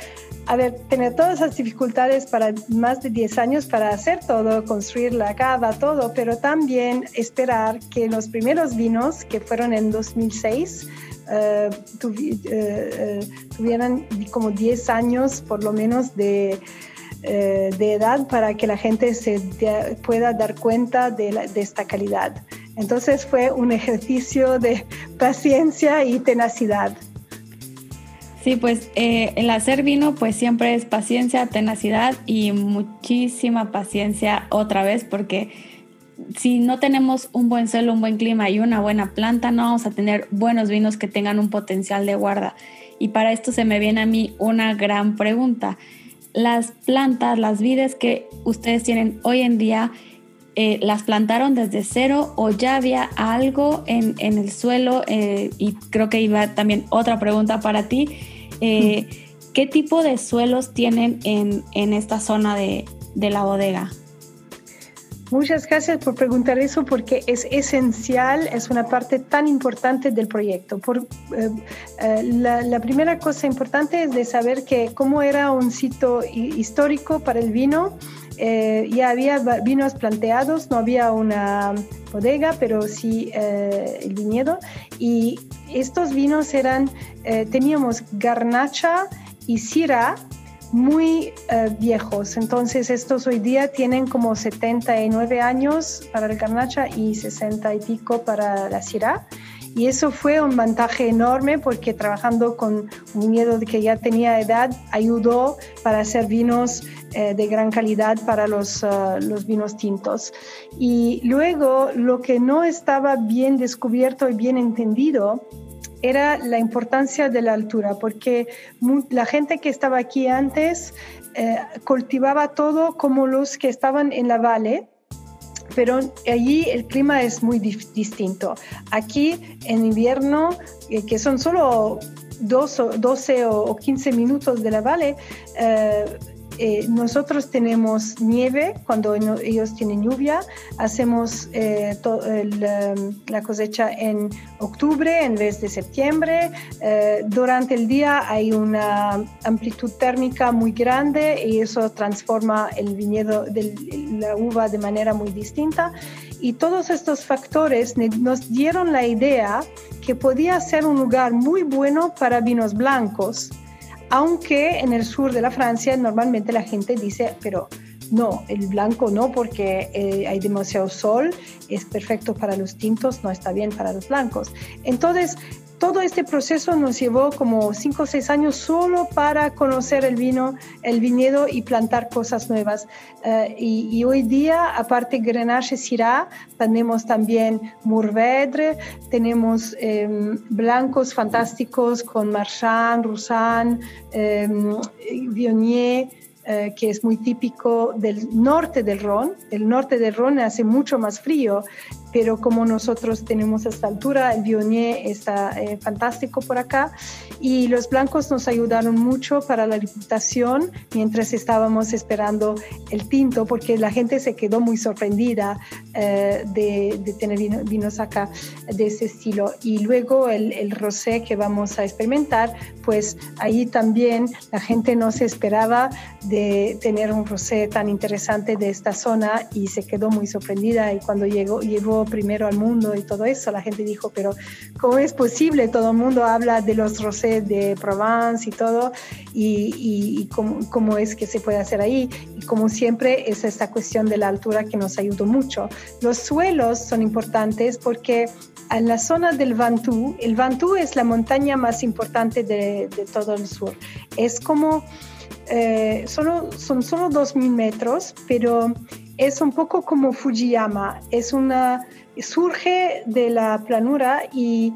a 0.47 0.55
ver, 0.55 0.75
tener 0.89 1.15
todas 1.15 1.35
esas 1.35 1.55
dificultades 1.55 2.25
para 2.25 2.53
más 2.69 3.01
de 3.01 3.09
10 3.09 3.37
años 3.37 3.65
para 3.65 3.89
hacer 3.89 4.19
todo, 4.25 4.63
construir 4.65 5.13
la 5.13 5.35
cava, 5.35 5.73
todo, 5.73 6.13
pero 6.13 6.37
también 6.37 7.05
esperar 7.13 7.79
que 7.89 8.07
los 8.07 8.27
primeros 8.27 8.75
vinos, 8.75 9.25
que 9.25 9.39
fueron 9.39 9.73
en 9.73 9.91
2006, 9.91 10.87
eh, 11.31 11.69
tuvieran 11.99 14.05
como 14.31 14.51
10 14.51 14.89
años 14.89 15.41
por 15.41 15.63
lo 15.63 15.73
menos 15.73 16.15
de 16.15 16.59
eh, 17.27 17.71
de 17.79 17.93
edad 17.93 18.27
para 18.27 18.53
que 18.53 18.67
la 18.67 18.77
gente 18.77 19.15
se 19.15 19.39
pueda 20.03 20.31
dar 20.33 20.53
cuenta 20.53 21.09
de, 21.09 21.49
esta 21.55 21.85
calidad. 21.85 22.43
Entonces 22.75 23.25
fue 23.25 23.51
un 23.51 23.71
ejercicio 23.71 24.59
de 24.59 24.85
paciencia 25.17 26.03
y 26.03 26.19
tenacidad. 26.19 26.95
Sí, 28.45 28.57
pues 28.57 28.91
eh, 28.93 29.33
el 29.37 29.49
hacer 29.49 29.81
vino 29.81 30.13
pues 30.13 30.35
siempre 30.35 30.75
es 30.75 30.85
paciencia, 30.85 31.47
tenacidad 31.47 32.13
y 32.27 32.51
muchísima 32.51 33.71
paciencia 33.71 34.45
otra 34.51 34.83
vez 34.83 35.03
porque 35.03 35.49
si 36.37 36.59
no 36.59 36.77
tenemos 36.77 37.29
un 37.31 37.49
buen 37.49 37.67
suelo, 37.67 37.91
un 37.91 38.01
buen 38.01 38.17
clima 38.17 38.47
y 38.51 38.59
una 38.59 38.81
buena 38.81 39.15
planta, 39.15 39.49
no 39.49 39.63
vamos 39.63 39.87
a 39.87 39.89
tener 39.89 40.27
buenos 40.29 40.69
vinos 40.69 40.95
que 40.95 41.07
tengan 41.07 41.39
un 41.39 41.49
potencial 41.49 42.05
de 42.05 42.13
guarda. 42.13 42.55
Y 42.99 43.07
para 43.07 43.31
esto 43.31 43.51
se 43.51 43.65
me 43.65 43.79
viene 43.79 44.01
a 44.01 44.05
mí 44.05 44.35
una 44.37 44.75
gran 44.75 45.15
pregunta 45.15 45.79
las 46.35 46.71
plantas, 46.85 47.39
las 47.39 47.59
vides 47.59 47.95
que 47.95 48.27
ustedes 48.43 48.83
tienen 48.83 49.21
hoy 49.23 49.41
en 49.41 49.57
día, 49.57 49.91
eh, 50.55 50.77
las 50.83 51.01
plantaron 51.01 51.55
desde 51.55 51.83
cero 51.83 52.31
o 52.35 52.51
ya 52.51 52.75
había 52.75 53.09
algo 53.15 53.83
en, 53.87 54.13
el 54.19 54.51
suelo? 54.51 55.01
Eh, 55.07 55.49
y 55.57 55.73
creo 55.89 56.09
que 56.09 56.21
iba 56.21 56.53
también 56.53 56.85
otra 56.91 57.19
pregunta 57.19 57.59
para 57.59 57.89
ti. 57.89 58.19
Eh, 58.61 59.07
¿Qué 59.53 59.65
tipo 59.65 60.03
de 60.03 60.17
suelos 60.17 60.73
tienen 60.73 61.19
en, 61.23 61.93
esta 61.93 62.19
zona 62.19 62.55
de 62.55 62.85
la 63.15 63.43
bodega? 63.43 63.89
Muchas 65.31 65.65
gracias 65.65 66.03
por 66.03 66.13
preguntar 66.13 66.59
eso 66.59 66.85
porque 66.85 67.23
es 67.25 67.47
esencial, 67.49 68.47
es 68.47 68.69
una 68.69 68.85
parte 68.85 69.17
tan 69.17 69.47
importante 69.47 70.11
del 70.11 70.27
proyecto. 70.27 70.77
Por, 70.77 70.99
eh, 70.99 71.49
eh, 71.99 72.23
la, 72.23 72.79
primera 72.79 73.17
cosa 73.17 73.47
importante 73.47 74.03
es 74.03 74.11
de 74.11 74.23
saber 74.23 74.65
que 74.65 74.93
como 74.93 75.23
era 75.23 75.51
un 75.51 75.71
sitio 75.71 76.21
histórico 76.23 77.21
para 77.21 77.39
el 77.39 77.51
vino, 77.51 77.97
eh, 78.37 78.89
ya 78.91 79.09
había 79.09 79.39
vinos 79.63 79.93
planteados, 79.93 80.69
no 80.69 80.77
había 80.77 81.11
una 81.11 81.73
bodega, 82.11 82.55
pero 82.59 82.81
sí 82.83 83.31
el 83.33 84.13
viñedo. 84.13 84.59
Y 84.99 85.39
estos 85.73 86.13
vinos 86.13 86.53
eran, 86.53 86.89
teníamos 87.51 88.03
garnacha 88.13 89.07
y 89.47 89.57
syrah 89.57 90.15
muy 90.75 91.33
eh, 91.49 91.75
viejos. 91.79 92.35
Entonces 92.35 92.89
estos 92.89 93.27
hoy 93.27 93.39
día 93.39 93.71
tienen 93.71 94.07
como 94.07 94.35
79 94.35 95.39
años 95.39 96.03
para 96.11 96.27
el 96.27 96.37
Garnacha 96.37 96.89
y 96.89 97.15
60 97.15 97.75
y 97.75 97.79
pico 97.79 98.23
para 98.23 98.69
la 98.69 98.81
Syrah. 98.81 99.25
Y 99.75 99.87
eso 99.87 100.09
fue 100.09 100.39
un 100.39 100.55
ventaja 100.55 101.03
enorme 101.03 101.59
porque 101.59 101.93
trabajando 101.93 102.55
con 102.55 102.89
un 103.13 103.59
de 103.59 103.65
que 103.65 103.81
ya 103.81 103.97
tenía 103.97 104.39
edad 104.39 104.71
ayudó 104.91 105.57
para 105.83 105.99
hacer 105.99 106.27
vinos 106.27 106.83
eh, 107.13 107.33
de 107.33 107.47
gran 107.47 107.71
calidad 107.71 108.17
para 108.25 108.47
los, 108.47 108.83
eh, 108.83 108.87
los 109.21 109.45
vinos 109.45 109.75
tintos. 109.75 110.33
Y 110.79 111.19
luego 111.25 111.89
lo 111.93 112.21
que 112.21 112.39
no 112.39 112.63
estaba 112.63 113.17
bien 113.17 113.57
descubierto 113.57 114.29
y 114.29 114.33
bien 114.33 114.57
entendido 114.57 115.45
era 116.01 116.37
la 116.37 116.57
importancia 116.57 117.29
de 117.29 117.41
la 117.41 117.53
altura, 117.53 117.95
porque 117.99 118.47
la 119.09 119.25
gente 119.25 119.57
que 119.57 119.69
estaba 119.69 119.97
aquí 119.97 120.27
antes 120.27 120.93
eh, 121.33 121.57
cultivaba 121.83 122.49
todo 122.49 122.95
como 122.95 123.27
los 123.27 123.57
que 123.57 123.67
estaban 123.67 124.13
en 124.13 124.27
la 124.27 124.37
valle, 124.37 124.87
pero 125.75 125.99
allí 126.31 126.69
el 126.69 126.85
clima 126.85 127.21
es 127.21 127.43
muy 127.43 127.59
distinto. 127.59 128.55
Aquí 128.91 129.57
en 129.65 129.85
invierno, 129.85 130.57
eh, 130.89 131.05
que 131.05 131.19
son 131.19 131.37
solo 131.37 131.99
12 132.39 133.45
o 133.45 133.75
15 133.75 134.11
minutos 134.11 134.63
de 134.63 134.71
la 134.71 134.81
valle, 134.81 135.15
eh, 135.59 136.05
eh, 136.57 136.85
nosotros 136.87 137.49
tenemos 137.51 138.19
nieve 138.21 138.75
cuando 138.85 139.15
ellos 139.15 139.75
tienen 139.75 140.03
lluvia, 140.03 140.39
hacemos 140.77 141.49
eh, 141.53 141.97
um, 142.05 143.13
la 143.27 143.41
cosecha 143.41 143.91
en 143.91 144.29
octubre 144.59 145.25
en 145.25 145.35
vez 145.35 145.61
de 145.61 145.69
septiembre. 145.69 146.51
Eh, 146.81 147.23
durante 147.27 147.75
el 147.75 147.87
día 147.87 148.29
hay 148.29 148.51
una 148.51 149.23
amplitud 149.43 149.91
térmica 149.99 150.51
muy 150.51 150.71
grande 150.71 151.45
y 151.45 151.59
eso 151.59 151.91
transforma 151.91 152.69
el 152.77 152.95
viñedo 152.95 153.45
de 153.45 153.75
la 154.19 154.35
uva 154.35 154.69
de 154.69 154.77
manera 154.77 155.13
muy 155.13 155.31
distinta. 155.31 155.91
Y 156.39 156.53
todos 156.53 156.89
estos 156.89 157.25
factores 157.25 157.97
nos 157.97 158.51
dieron 158.51 158.91
la 158.91 159.05
idea 159.05 159.61
que 160.05 160.15
podía 160.15 160.59
ser 160.59 160.85
un 160.85 160.97
lugar 160.97 161.33
muy 161.33 161.63
bueno 161.63 162.13
para 162.17 162.39
vinos 162.41 162.73
blancos 162.73 163.49
aunque 164.09 164.79
en 164.79 164.93
el 164.93 165.05
sur 165.05 165.31
de 165.31 165.41
la 165.41 165.51
Francia 165.51 165.95
normalmente 165.97 166.51
la 166.51 166.63
gente 166.63 166.95
dice, 166.95 167.35
pero 167.41 167.67
no, 168.11 168.43
el 168.47 168.67
blanco 168.67 169.09
no, 169.09 169.31
porque 169.31 169.89
eh, 169.93 170.27
hay 170.27 170.39
demasiado 170.39 170.89
sol, 170.89 171.31
es 171.69 171.85
perfecto 171.85 172.33
para 172.33 172.55
los 172.55 172.77
tintos, 172.77 173.23
no 173.23 173.31
está 173.31 173.51
bien 173.51 173.71
para 173.71 173.93
los 173.93 174.07
blancos. 174.07 174.53
Entonces, 174.83 175.37
todo 175.79 176.01
este 176.01 176.23
proceso 176.23 176.75
nos 176.75 176.99
llevó 176.99 177.31
como 177.31 177.73
cinco 177.73 178.03
o 178.03 178.05
seis 178.05 178.29
años 178.29 178.55
solo 178.55 179.07
para 179.13 179.53
conocer 179.53 180.05
el 180.05 180.15
vino, 180.15 180.55
el 180.83 180.99
viñedo 180.99 181.47
y 181.47 181.61
plantar 181.61 182.09
cosas 182.09 182.49
nuevas. 182.49 182.87
Eh, 183.23 183.55
y, 183.57 184.03
hoy 184.03 184.21
día, 184.21 184.75
aparte 184.75 185.19
Grenache 185.19 185.77
Syrah, 185.77 186.29
tenemos 186.57 187.05
también 187.05 187.59
Mourvedre, 187.83 188.77
tenemos 189.09 189.75
em, 189.79 190.37
blancos 190.49 191.13
fantásticos 191.13 192.03
con 192.03 192.31
Marchand, 192.31 193.05
Roussan, 193.05 193.79
eh, 194.11 194.47
Viognier, 195.29 196.09
eh, 196.47 196.75
que 196.77 196.91
es 196.91 197.03
muy 197.03 197.17
típico 197.17 197.93
del 197.97 198.27
norte 198.31 198.83
del 198.83 198.99
Ron. 198.99 199.33
El 199.49 199.67
norte 199.67 199.97
del 199.97 200.13
Ron 200.13 200.37
hace 200.37 200.63
mucho 200.63 200.99
más 200.99 201.19
frío, 201.19 201.63
pero 202.15 202.37
como 202.37 202.65
nosotros 202.65 203.25
tenemos 203.25 203.65
esta 203.65 203.87
altura, 203.87 204.33
el 204.33 204.43
Viognier 204.43 205.05
está 205.05 205.51
eh, 205.59 205.75
fantástico 205.75 206.39
por 206.39 206.57
acá 206.57 206.93
y 207.41 207.67
los 207.67 207.89
blancos 207.89 208.31
nos 208.31 208.47
ayudaron 208.47 208.95
mucho 208.95 209.41
para 209.41 209.67
la 209.67 209.77
reputación 209.77 210.71
mientras 210.93 211.33
estábamos 211.33 211.91
esperando 211.91 212.55
el 212.89 213.09
tinto, 213.09 213.45
porque 213.45 213.77
la 213.77 213.91
gente 213.91 214.21
se 214.21 214.33
quedó 214.33 214.61
muy 214.61 214.77
sorprendida 214.77 215.59
eh, 215.93 216.45
de, 216.53 217.15
tener 217.19 217.37
vinos 217.65 217.99
acá 217.99 218.29
de 218.73 218.85
ese 218.87 219.05
estilo. 219.05 219.51
Y 219.61 219.79
luego 219.79 220.29
el, 220.29 220.53
el 220.53 220.71
rosé 220.71 221.21
que 221.21 221.35
vamos 221.35 221.79
a 221.79 221.83
experimentar, 221.83 222.55
pues 222.85 223.17
ahí 223.39 223.65
también 223.65 224.27
la 224.53 224.61
gente 224.61 224.95
no 224.95 225.11
se 225.11 225.25
esperaba 225.25 225.89
de 226.23 226.77
tener 226.79 227.11
un 227.11 227.25
rosé 227.25 227.67
tan 227.67 227.89
interesante 227.89 228.55
de 228.55 228.69
esta 228.69 228.93
zona 228.93 229.49
y 229.53 229.67
se 229.67 229.85
quedó 229.85 230.09
muy 230.09 230.27
sorprendida 230.27 230.93
y 230.93 230.99
cuando 230.99 231.25
llegó, 231.25 231.59
llegó 231.59 232.04
primero 232.05 232.47
al 232.47 232.57
mundo 232.57 232.95
y 232.95 233.01
todo 233.01 233.25
eso, 233.25 233.51
la 233.51 233.61
gente 233.61 233.83
dijo, 233.83 234.09
pero 234.09 234.35
¿cómo 234.79 234.97
es 234.97 235.13
posible? 235.13 235.67
Todo 235.67 235.91
el 235.91 235.97
mundo 235.97 236.23
habla 236.23 236.61
de 236.61 236.75
los 236.75 237.01
rosés 237.01 237.47
de 237.47 237.75
Provence 237.79 238.49
y 238.49 238.51
todo 238.51 238.91
y, 239.33 239.73
y, 239.77 240.25
cómo, 240.27 240.69
cómo, 240.69 240.97
es 240.97 241.15
que 241.15 241.27
se 241.27 241.39
puede 241.39 241.57
hacer 241.57 241.81
ahí. 241.81 242.09
Y 242.37 242.45
como 242.45 242.69
siempre 242.69 243.29
es 243.29 243.43
esta 243.43 243.71
cuestión 243.71 244.07
de 244.07 244.17
la 244.17 244.27
altura 244.27 244.63
que 244.63 244.77
nos 244.77 244.97
ayudó 244.97 245.25
mucho. 245.25 245.69
Los 246.01 246.17
suelos 246.17 246.79
son 246.79 247.01
importantes 247.01 247.77
porque 247.77 248.29
en 248.71 248.87
la 248.87 248.97
zona 248.97 249.31
del 249.31 249.53
Ventoux, 249.53 250.15
el 250.19 250.35
Ventoux 250.35 250.75
es 250.77 250.95
la 250.95 251.03
montaña 251.03 251.57
más 251.57 251.83
importante 251.83 252.43
de, 252.43 252.89
de 252.95 253.05
todo 253.05 253.35
el 253.35 253.47
sur. 253.47 253.73
Es 254.17 254.39
como 254.39 254.83
eh, 255.47 256.05
solo, 256.07 256.49
son 256.57 256.81
solo 256.81 257.09
2.000 257.09 257.49
metros, 257.49 258.15
pero 258.27 258.73
es 259.17 259.41
un 259.41 259.51
poco 259.51 259.81
como 259.81 260.11
Fujiyama, 260.11 260.99
es 261.11 261.33
una, 261.33 261.85
surge 262.17 263.03
de 263.05 263.29
la 263.29 263.63
planura 263.65 264.23
y 264.33 264.73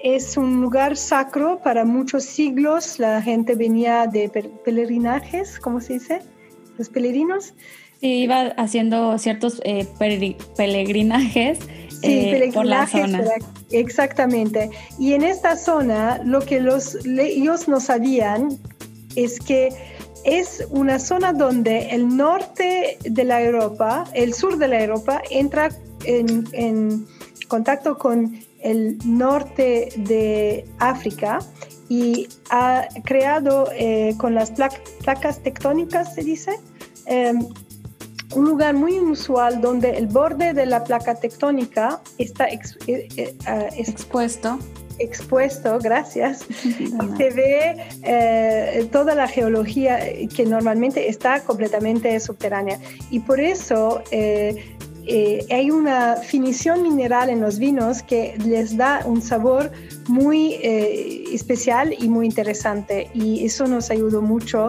es 0.00 0.36
un 0.36 0.60
lugar 0.60 0.96
sacro 0.96 1.60
para 1.62 1.84
muchos 1.84 2.24
siglos. 2.24 2.98
La 2.98 3.22
gente 3.22 3.54
venía 3.54 4.06
de 4.06 4.28
peregrinajes, 4.64 5.58
¿cómo 5.58 5.80
se 5.80 5.94
dice? 5.94 6.20
Los 6.76 6.88
peregrinos. 6.88 7.54
Sí, 8.00 8.24
iba 8.24 8.48
haciendo 8.58 9.16
ciertos 9.18 9.62
eh, 9.64 9.86
peregrinajes, 9.98 11.58
eh, 12.02 12.50
por 12.52 12.66
la 12.66 12.86
zona. 12.86 13.24
Exactamente. 13.70 14.68
Y 14.98 15.14
en 15.14 15.22
esta 15.22 15.56
zona, 15.56 16.20
lo 16.22 16.40
que 16.40 16.60
los, 16.60 16.98
ellos 17.06 17.66
no 17.66 17.80
sabían 17.80 18.58
es 19.16 19.40
que 19.40 19.70
es 20.24 20.66
una 20.70 20.98
zona 20.98 21.32
donde 21.32 21.90
el 21.90 22.16
norte 22.16 22.98
de 23.02 23.24
la 23.24 23.42
Europa, 23.42 24.04
el 24.14 24.34
sur 24.34 24.56
de 24.56 24.68
la 24.68 24.82
Europa, 24.82 25.22
entra 25.30 25.68
en, 26.04 27.06
contacto 27.48 27.98
con 27.98 28.38
el 28.60 28.98
norte 29.04 29.90
de 29.96 30.64
África 30.78 31.38
y 31.88 32.26
ha 32.50 32.88
creado 33.04 33.68
eh, 33.76 34.14
con 34.16 34.34
las 34.34 34.50
placas 34.50 35.42
tectónicas, 35.42 36.14
se 36.14 36.22
dice, 36.22 36.58
em, 37.06 37.46
un 38.34 38.44
lugar 38.46 38.74
muy 38.74 38.96
inusual 38.96 39.60
donde 39.60 39.90
el 39.90 40.06
borde 40.06 40.54
de 40.54 40.66
la 40.66 40.82
placa 40.82 41.14
tectónica 41.14 42.00
está 42.18 42.46
eh, 42.48 42.58
eh, 42.86 43.36
expuesto 43.76 44.58
expuesto, 44.98 45.78
gracias, 45.80 46.46
se 47.16 47.30
ve 47.30 47.76
eh, 48.02 48.88
toda 48.92 49.14
la 49.14 49.28
geología 49.28 49.98
que 50.34 50.46
normalmente 50.46 51.08
está 51.08 51.40
completamente 51.40 52.18
subterránea. 52.20 52.78
Y 53.10 53.20
por 53.20 53.40
eso 53.40 54.02
eh, 54.10 54.76
eh, 55.06 55.46
hay 55.50 55.70
una 55.70 56.16
finición 56.16 56.82
mineral 56.82 57.30
en 57.30 57.40
los 57.40 57.58
vinos 57.58 58.02
que 58.02 58.36
les 58.44 58.76
da 58.76 59.02
un 59.04 59.22
sabor 59.22 59.70
muy 60.08 60.54
especial 61.32 61.94
y 61.98 62.08
muy 62.08 62.26
interesante. 62.26 63.10
Y 63.14 63.44
eso 63.44 63.66
nos 63.66 63.90
ayudó 63.90 64.22
mucho. 64.22 64.68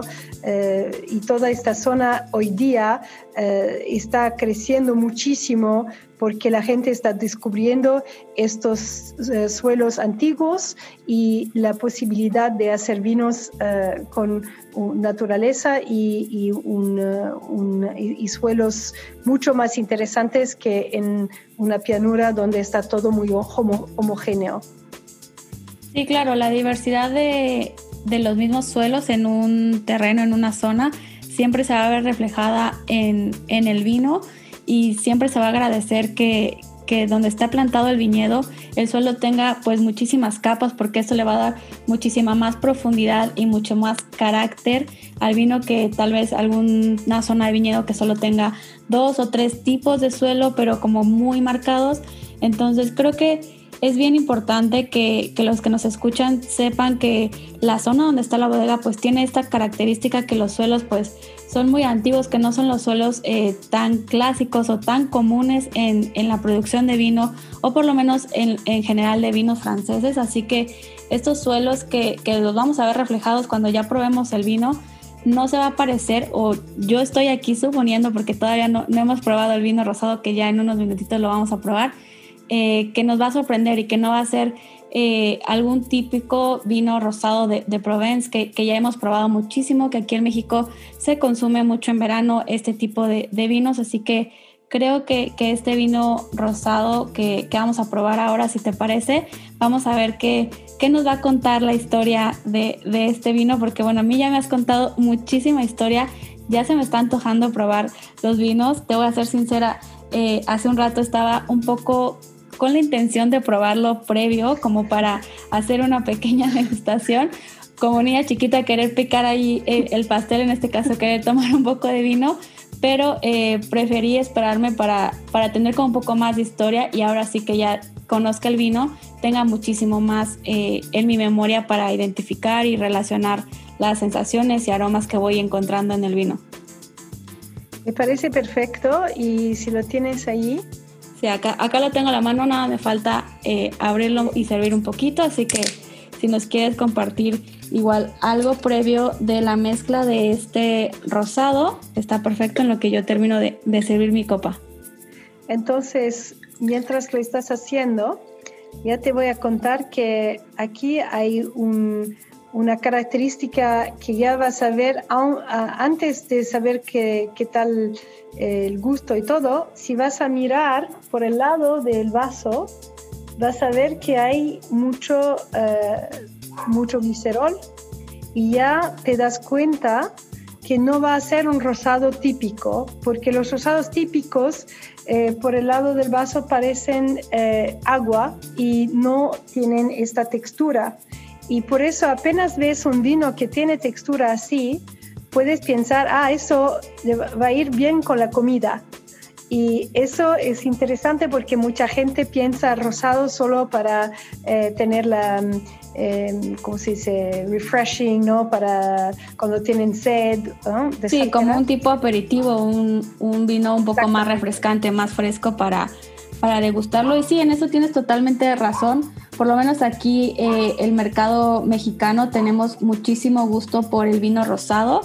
y 1.08 1.18
toda 1.20 1.50
esta 1.50 1.74
zona 1.74 2.26
hoy 2.32 2.50
día 2.50 3.02
está 3.36 4.36
creciendo 4.36 4.94
muchísimo 4.94 5.86
porque 6.18 6.50
la 6.50 6.62
gente 6.62 6.90
está 6.90 7.12
descubriendo 7.12 8.02
estos 8.36 9.14
eh, 9.30 9.48
suelos 9.48 9.98
antiguos 9.98 10.76
y 11.06 11.50
la 11.54 11.74
posibilidad 11.74 12.50
de 12.50 12.70
hacer 12.72 13.00
vinos 13.00 13.50
eh, 13.60 14.04
naturaleza 14.94 15.80
y, 15.80 16.50
eh, 16.50 17.94
y, 17.96 18.28
suelos 18.28 18.94
mucho 19.24 19.54
más 19.54 19.78
interesantes 19.78 20.54
que 20.54 20.90
en 20.92 21.28
una 21.56 21.78
pianura 21.78 22.32
donde 22.32 22.60
está 22.60 22.82
todo 22.82 23.10
muy 23.10 23.28
homogéneo. 23.30 24.60
Sí, 25.92 26.06
claro, 26.06 26.34
la 26.34 26.50
diversidad 26.50 27.10
de, 27.10 27.74
de 28.04 28.18
los 28.18 28.36
mismos 28.36 28.66
suelos 28.66 29.08
en 29.08 29.26
un 29.26 29.84
terreno, 29.86 30.22
en 30.22 30.32
una 30.32 30.52
zona, 30.52 30.90
siempre 31.20 31.64
se 31.64 31.72
va 31.72 31.86
a 31.86 31.90
ver 31.90 32.04
reflejada 32.04 32.74
en, 32.86 33.30
en 33.48 33.66
el 33.66 33.82
vino 33.82 34.20
y 34.66 34.94
siempre 34.94 35.28
se 35.28 35.38
va 35.38 35.46
a 35.46 35.48
agradecer 35.50 36.14
que, 36.14 36.60
que 36.86 37.06
donde 37.06 37.28
está 37.28 37.48
plantado 37.48 37.88
el 37.88 37.96
viñedo 37.96 38.42
el 38.76 38.88
suelo 38.88 39.16
tenga 39.16 39.60
pues 39.64 39.80
muchísimas 39.80 40.38
capas 40.38 40.72
porque 40.72 41.00
eso 41.00 41.14
le 41.14 41.24
va 41.24 41.34
a 41.34 41.38
dar 41.38 41.56
muchísima 41.86 42.34
más 42.34 42.56
profundidad 42.56 43.32
y 43.36 43.46
mucho 43.46 43.76
más 43.76 43.98
carácter 44.16 44.86
al 45.20 45.34
vino 45.34 45.60
que 45.60 45.90
tal 45.94 46.12
vez 46.12 46.32
alguna 46.32 47.22
zona 47.22 47.46
de 47.46 47.52
viñedo 47.52 47.86
que 47.86 47.94
solo 47.94 48.14
tenga 48.14 48.54
dos 48.88 49.18
o 49.18 49.30
tres 49.30 49.62
tipos 49.62 50.00
de 50.00 50.10
suelo 50.10 50.54
pero 50.54 50.80
como 50.80 51.04
muy 51.04 51.40
marcados. 51.40 52.02
Entonces 52.40 52.92
creo 52.94 53.12
que 53.12 53.40
es 53.80 53.96
bien 53.96 54.14
importante 54.14 54.88
que, 54.88 55.32
los 55.38 55.60
que 55.60 55.70
nos 55.70 55.84
escuchan 55.84 56.42
sepan 56.42 56.98
que 56.98 57.30
la 57.60 57.78
zona 57.78 58.04
donde 58.04 58.22
está 58.22 58.38
la 58.38 58.48
bodega 58.48 58.78
pues 58.78 58.96
tiene 58.96 59.22
esta 59.22 59.44
característica 59.48 60.26
que 60.26 60.34
los 60.34 60.52
suelos 60.52 60.84
pues 60.84 61.16
son 61.50 61.70
muy 61.70 61.82
antiguos, 61.82 62.28
que 62.28 62.38
no 62.38 62.52
son 62.52 62.68
los 62.68 62.82
suelos 62.82 63.20
eh, 63.24 63.56
tan 63.70 63.98
clásicos 63.98 64.70
o 64.70 64.80
tan 64.80 65.06
comunes 65.06 65.68
en, 65.74 66.12
la 66.28 66.40
producción 66.40 66.86
de 66.86 66.96
vino 66.96 67.34
o 67.60 67.72
por 67.72 67.84
lo 67.84 67.94
menos 67.94 68.26
en, 68.32 68.56
en, 68.64 68.82
general 68.82 69.20
de 69.20 69.30
vinos 69.30 69.60
franceses. 69.60 70.18
Así 70.18 70.42
que 70.42 70.74
estos 71.10 71.42
suelos 71.42 71.84
que, 71.84 72.16
que 72.24 72.40
los 72.40 72.54
vamos 72.54 72.78
a 72.78 72.86
ver 72.86 72.96
reflejados 72.96 73.46
cuando 73.46 73.68
ya 73.68 73.84
probemos 73.84 74.32
el 74.32 74.42
vino, 74.42 74.72
no 75.24 75.48
se 75.48 75.58
va 75.58 75.66
a 75.66 75.76
parecer, 75.76 76.28
o 76.32 76.54
yo 76.78 77.00
estoy 77.00 77.26
aquí 77.26 77.56
suponiendo 77.56 78.12
porque 78.12 78.32
todavía 78.32 78.68
no, 78.68 78.84
no 78.88 79.00
hemos 79.00 79.20
probado 79.20 79.52
el 79.54 79.62
vino 79.62 79.82
rosado 79.82 80.22
que 80.22 80.34
ya 80.34 80.48
en 80.48 80.60
unos 80.60 80.76
minutitos 80.76 81.20
lo 81.20 81.28
vamos 81.28 81.50
a 81.50 81.60
probar, 81.60 81.92
eh, 82.48 82.92
que 82.94 83.04
nos 83.04 83.20
va 83.20 83.26
a 83.26 83.32
sorprender 83.32 83.78
y 83.78 83.84
que 83.84 83.96
no 83.96 84.10
va 84.10 84.20
a 84.20 84.26
ser 84.26 84.54
eh, 84.98 85.40
algún 85.46 85.84
típico 85.84 86.62
vino 86.64 87.00
rosado 87.00 87.48
de, 87.48 87.62
Provence 87.80 88.30
que, 88.30 88.64
ya 88.64 88.76
hemos 88.76 88.96
probado 88.96 89.28
muchísimo, 89.28 89.90
que 89.90 89.98
aquí 89.98 90.14
en 90.14 90.22
México 90.22 90.70
se 90.96 91.18
consume 91.18 91.64
mucho 91.64 91.90
en 91.90 91.98
verano 91.98 92.44
este 92.46 92.72
tipo 92.72 93.06
de, 93.06 93.28
vinos, 93.32 93.78
así 93.78 93.98
que 93.98 94.32
creo 94.68 95.04
que, 95.04 95.34
este 95.38 95.74
vino 95.76 96.22
rosado 96.32 97.12
que, 97.12 97.48
vamos 97.52 97.78
a 97.78 97.90
probar 97.90 98.20
ahora, 98.20 98.48
si 98.48 98.58
te 98.58 98.72
parece, 98.72 99.26
vamos 99.58 99.86
a 99.86 99.94
ver 99.94 100.16
qué, 100.18 100.48
qué 100.78 100.88
nos 100.88 101.04
va 101.04 101.12
a 101.12 101.20
contar 101.20 101.60
la 101.60 101.74
historia 101.74 102.32
de, 102.44 102.78
este 102.92 103.32
vino, 103.32 103.58
porque 103.58 103.82
bueno, 103.82 104.00
a 104.00 104.02
mí 104.02 104.16
ya 104.16 104.30
me 104.30 104.38
has 104.38 104.46
contado 104.48 104.94
muchísima 104.96 105.62
historia, 105.62 106.08
ya 106.48 106.64
se 106.64 106.74
me 106.74 106.82
está 106.82 107.00
antojando 107.00 107.52
probar 107.52 107.90
los 108.22 108.38
vinos, 108.38 108.86
te 108.86 108.94
voy 108.94 109.06
a 109.06 109.12
ser 109.12 109.26
sincera, 109.26 109.80
eh, 110.12 110.40
hace 110.46 110.68
un 110.68 110.76
rato 110.76 111.02
estaba 111.02 111.44
un 111.48 111.60
poco 111.60 112.18
con 112.56 112.72
la 112.72 112.78
intención 112.78 113.30
de 113.30 113.40
probarlo 113.40 114.02
previo, 114.02 114.58
como 114.60 114.88
para 114.88 115.20
hacer 115.50 115.80
una 115.80 116.04
pequeña 116.04 116.50
degustación. 116.54 117.30
Como 117.78 118.02
niña 118.02 118.24
chiquita, 118.24 118.62
querer 118.62 118.94
picar 118.94 119.26
ahí 119.26 119.62
el, 119.66 120.06
pastel, 120.06 120.40
en 120.40 120.50
este 120.50 120.70
caso 120.70 120.96
querer 120.96 121.22
tomar 121.22 121.54
un 121.54 121.62
poco 121.62 121.88
de 121.88 122.00
vino, 122.00 122.38
pero 122.80 123.18
eh, 123.20 123.60
preferí 123.68 124.16
esperarme 124.16 124.72
para, 124.72 125.12
para 125.30 125.52
tener 125.52 125.74
como 125.74 125.88
un 125.88 125.92
poco 125.92 126.16
más 126.16 126.36
de 126.36 126.42
historia 126.42 126.88
y 126.92 127.02
ahora 127.02 127.24
sí 127.24 127.44
que 127.44 127.58
ya 127.58 127.80
conozca 128.06 128.48
el 128.48 128.56
vino, 128.56 128.96
tenga 129.20 129.44
muchísimo 129.44 130.00
más 130.00 130.38
eh, 130.44 130.80
en 130.92 131.06
mi 131.06 131.18
memoria 131.18 131.66
para 131.66 131.92
identificar 131.92 132.64
y 132.64 132.76
relacionar 132.76 133.44
las 133.78 133.98
sensaciones 133.98 134.66
y 134.68 134.70
aromas 134.70 135.06
que 135.06 135.18
voy 135.18 135.38
encontrando 135.38 135.94
en 135.94 136.04
el 136.04 136.14
vino. 136.14 136.38
Me 137.84 137.92
parece 137.92 138.30
perfecto 138.30 139.04
y 139.14 139.54
si 139.54 139.70
lo 139.70 139.82
tienes 139.84 140.26
ahí, 140.28 140.60
Acá, 141.28 141.56
acá 141.58 141.90
tengo 141.90 142.08
a 142.08 142.12
la 142.12 142.20
mano, 142.20 142.46
nada 142.46 142.68
me 142.68 142.78
falta 142.78 143.24
eh, 143.44 143.70
abrirlo 143.78 144.30
y 144.34 144.44
servir 144.44 144.74
un 144.74 144.82
poquito, 144.82 145.22
así 145.22 145.46
que 145.46 145.62
si 146.18 146.28
nos 146.28 146.46
quieres 146.46 146.76
compartir 146.76 147.42
igual 147.70 148.14
algo 148.20 148.54
previo 148.54 149.12
de 149.20 149.40
la 149.40 149.56
mezcla 149.56 150.04
de 150.04 150.30
este 150.30 150.90
rosado, 151.06 151.78
está 151.94 152.22
perfecto 152.22 152.62
en 152.62 152.68
lo 152.68 152.78
que 152.78 152.90
yo 152.90 153.04
termino 153.04 153.38
de, 153.38 153.58
servir 153.82 154.12
mi 154.12 154.24
copa. 154.24 154.58
Entonces, 155.48 156.36
mientras 156.60 157.12
lo 157.12 157.20
estás 157.20 157.50
haciendo, 157.50 158.20
ya 158.84 158.98
te 158.98 159.12
voy 159.12 159.26
a 159.26 159.36
contar 159.36 159.90
que 159.90 160.40
aquí 160.56 160.98
hay 161.00 161.42
un, 161.54 162.16
una 162.56 162.78
característica 162.78 163.94
que 164.00 164.16
ya 164.16 164.38
vas 164.38 164.62
a 164.62 164.70
ver 164.70 165.04
antes 165.10 166.26
de 166.30 166.42
saber 166.42 166.80
qué, 166.80 167.30
tal 167.52 167.92
eh, 168.38 168.66
el 168.66 168.78
gusto 168.78 169.14
y 169.14 169.22
todo, 169.22 169.70
si 169.74 169.94
vas 169.94 170.22
a 170.22 170.30
mirar 170.30 170.88
por 171.10 171.22
el 171.22 171.36
lado 171.36 171.82
del 171.82 172.10
vaso, 172.10 172.64
vas 173.38 173.62
a 173.62 173.68
ver 173.68 173.98
que 173.98 174.16
hay 174.16 174.58
mucho, 174.70 175.36
eh, 175.54 176.08
mucho 176.68 176.98
glicerol 176.98 177.60
y 178.32 178.52
ya 178.52 178.96
te 179.04 179.18
das 179.18 179.38
cuenta 179.38 180.14
que 180.66 180.78
no 180.78 180.98
va 180.98 181.14
a 181.14 181.20
ser 181.20 181.48
un 181.48 181.60
rosado 181.60 182.10
típico, 182.10 182.86
porque 183.04 183.32
los 183.32 183.52
rosados 183.52 183.90
típicos 183.90 184.66
eh, 185.04 185.36
por 185.40 185.54
el 185.54 185.68
lado 185.68 185.94
del 185.94 186.08
vaso 186.08 186.46
parecen 186.46 187.20
eh, 187.30 187.78
agua 187.84 188.36
y 188.56 188.88
no 188.88 189.30
tienen 189.52 189.90
esta 189.90 190.24
textura. 190.24 190.98
Y 191.48 191.60
por 191.62 191.82
eso 191.82 192.08
apenas 192.08 192.56
ves 192.56 192.86
un 192.86 193.02
vino 193.02 193.34
que 193.36 193.46
tiene 193.46 193.78
textura 193.78 194.32
así, 194.32 194.82
puedes 195.30 195.60
pensar, 195.60 196.06
ah, 196.10 196.32
eso 196.32 196.80
va 197.40 197.46
a 197.46 197.52
ir 197.52 197.70
bien 197.70 198.02
con 198.02 198.18
la 198.18 198.30
comida. 198.30 198.82
Y 199.48 199.90
eso 199.94 200.34
es 200.34 200.66
interesante 200.66 201.28
porque 201.28 201.56
mucha 201.56 201.86
gente 201.86 202.26
piensa 202.26 202.74
rosado 202.74 203.28
solo 203.28 203.68
para 203.68 204.10
eh, 204.44 204.74
tener 204.76 205.06
la, 205.06 205.40
eh, 205.94 206.56
¿cómo 206.62 206.78
se 206.78 206.92
dice? 206.92 207.46
Refreshing, 207.48 208.24
¿no? 208.24 208.50
Para 208.50 209.12
cuando 209.38 209.62
tienen 209.62 209.94
sed. 209.94 210.40
¿no? 210.64 210.90
sí, 211.06 211.30
como 211.30 211.56
un 211.56 211.64
tipo 211.64 211.90
aperitivo, 211.90 212.56
un, 212.64 213.08
un 213.20 213.46
vino 213.46 213.76
un 213.76 213.84
poco 213.84 214.08
más 214.08 214.26
refrescante, 214.26 214.90
más 214.90 215.12
fresco 215.12 215.56
para, 215.56 215.88
para 216.40 216.60
degustarlo. 216.60 217.16
Y 217.16 217.22
sí, 217.22 217.40
en 217.40 217.50
eso 217.50 217.68
tienes 217.68 217.92
totalmente 217.92 218.54
razón. 218.56 219.10
Por 219.36 219.46
lo 219.46 219.56
menos 219.56 219.82
aquí 219.82 220.34
eh, 220.38 220.76
el 220.78 220.92
mercado 220.92 221.62
mexicano 221.62 222.30
tenemos 222.30 222.82
muchísimo 222.82 223.46
gusto 223.46 223.82
por 223.82 224.06
el 224.06 224.20
vino 224.20 224.44
rosado 224.44 225.02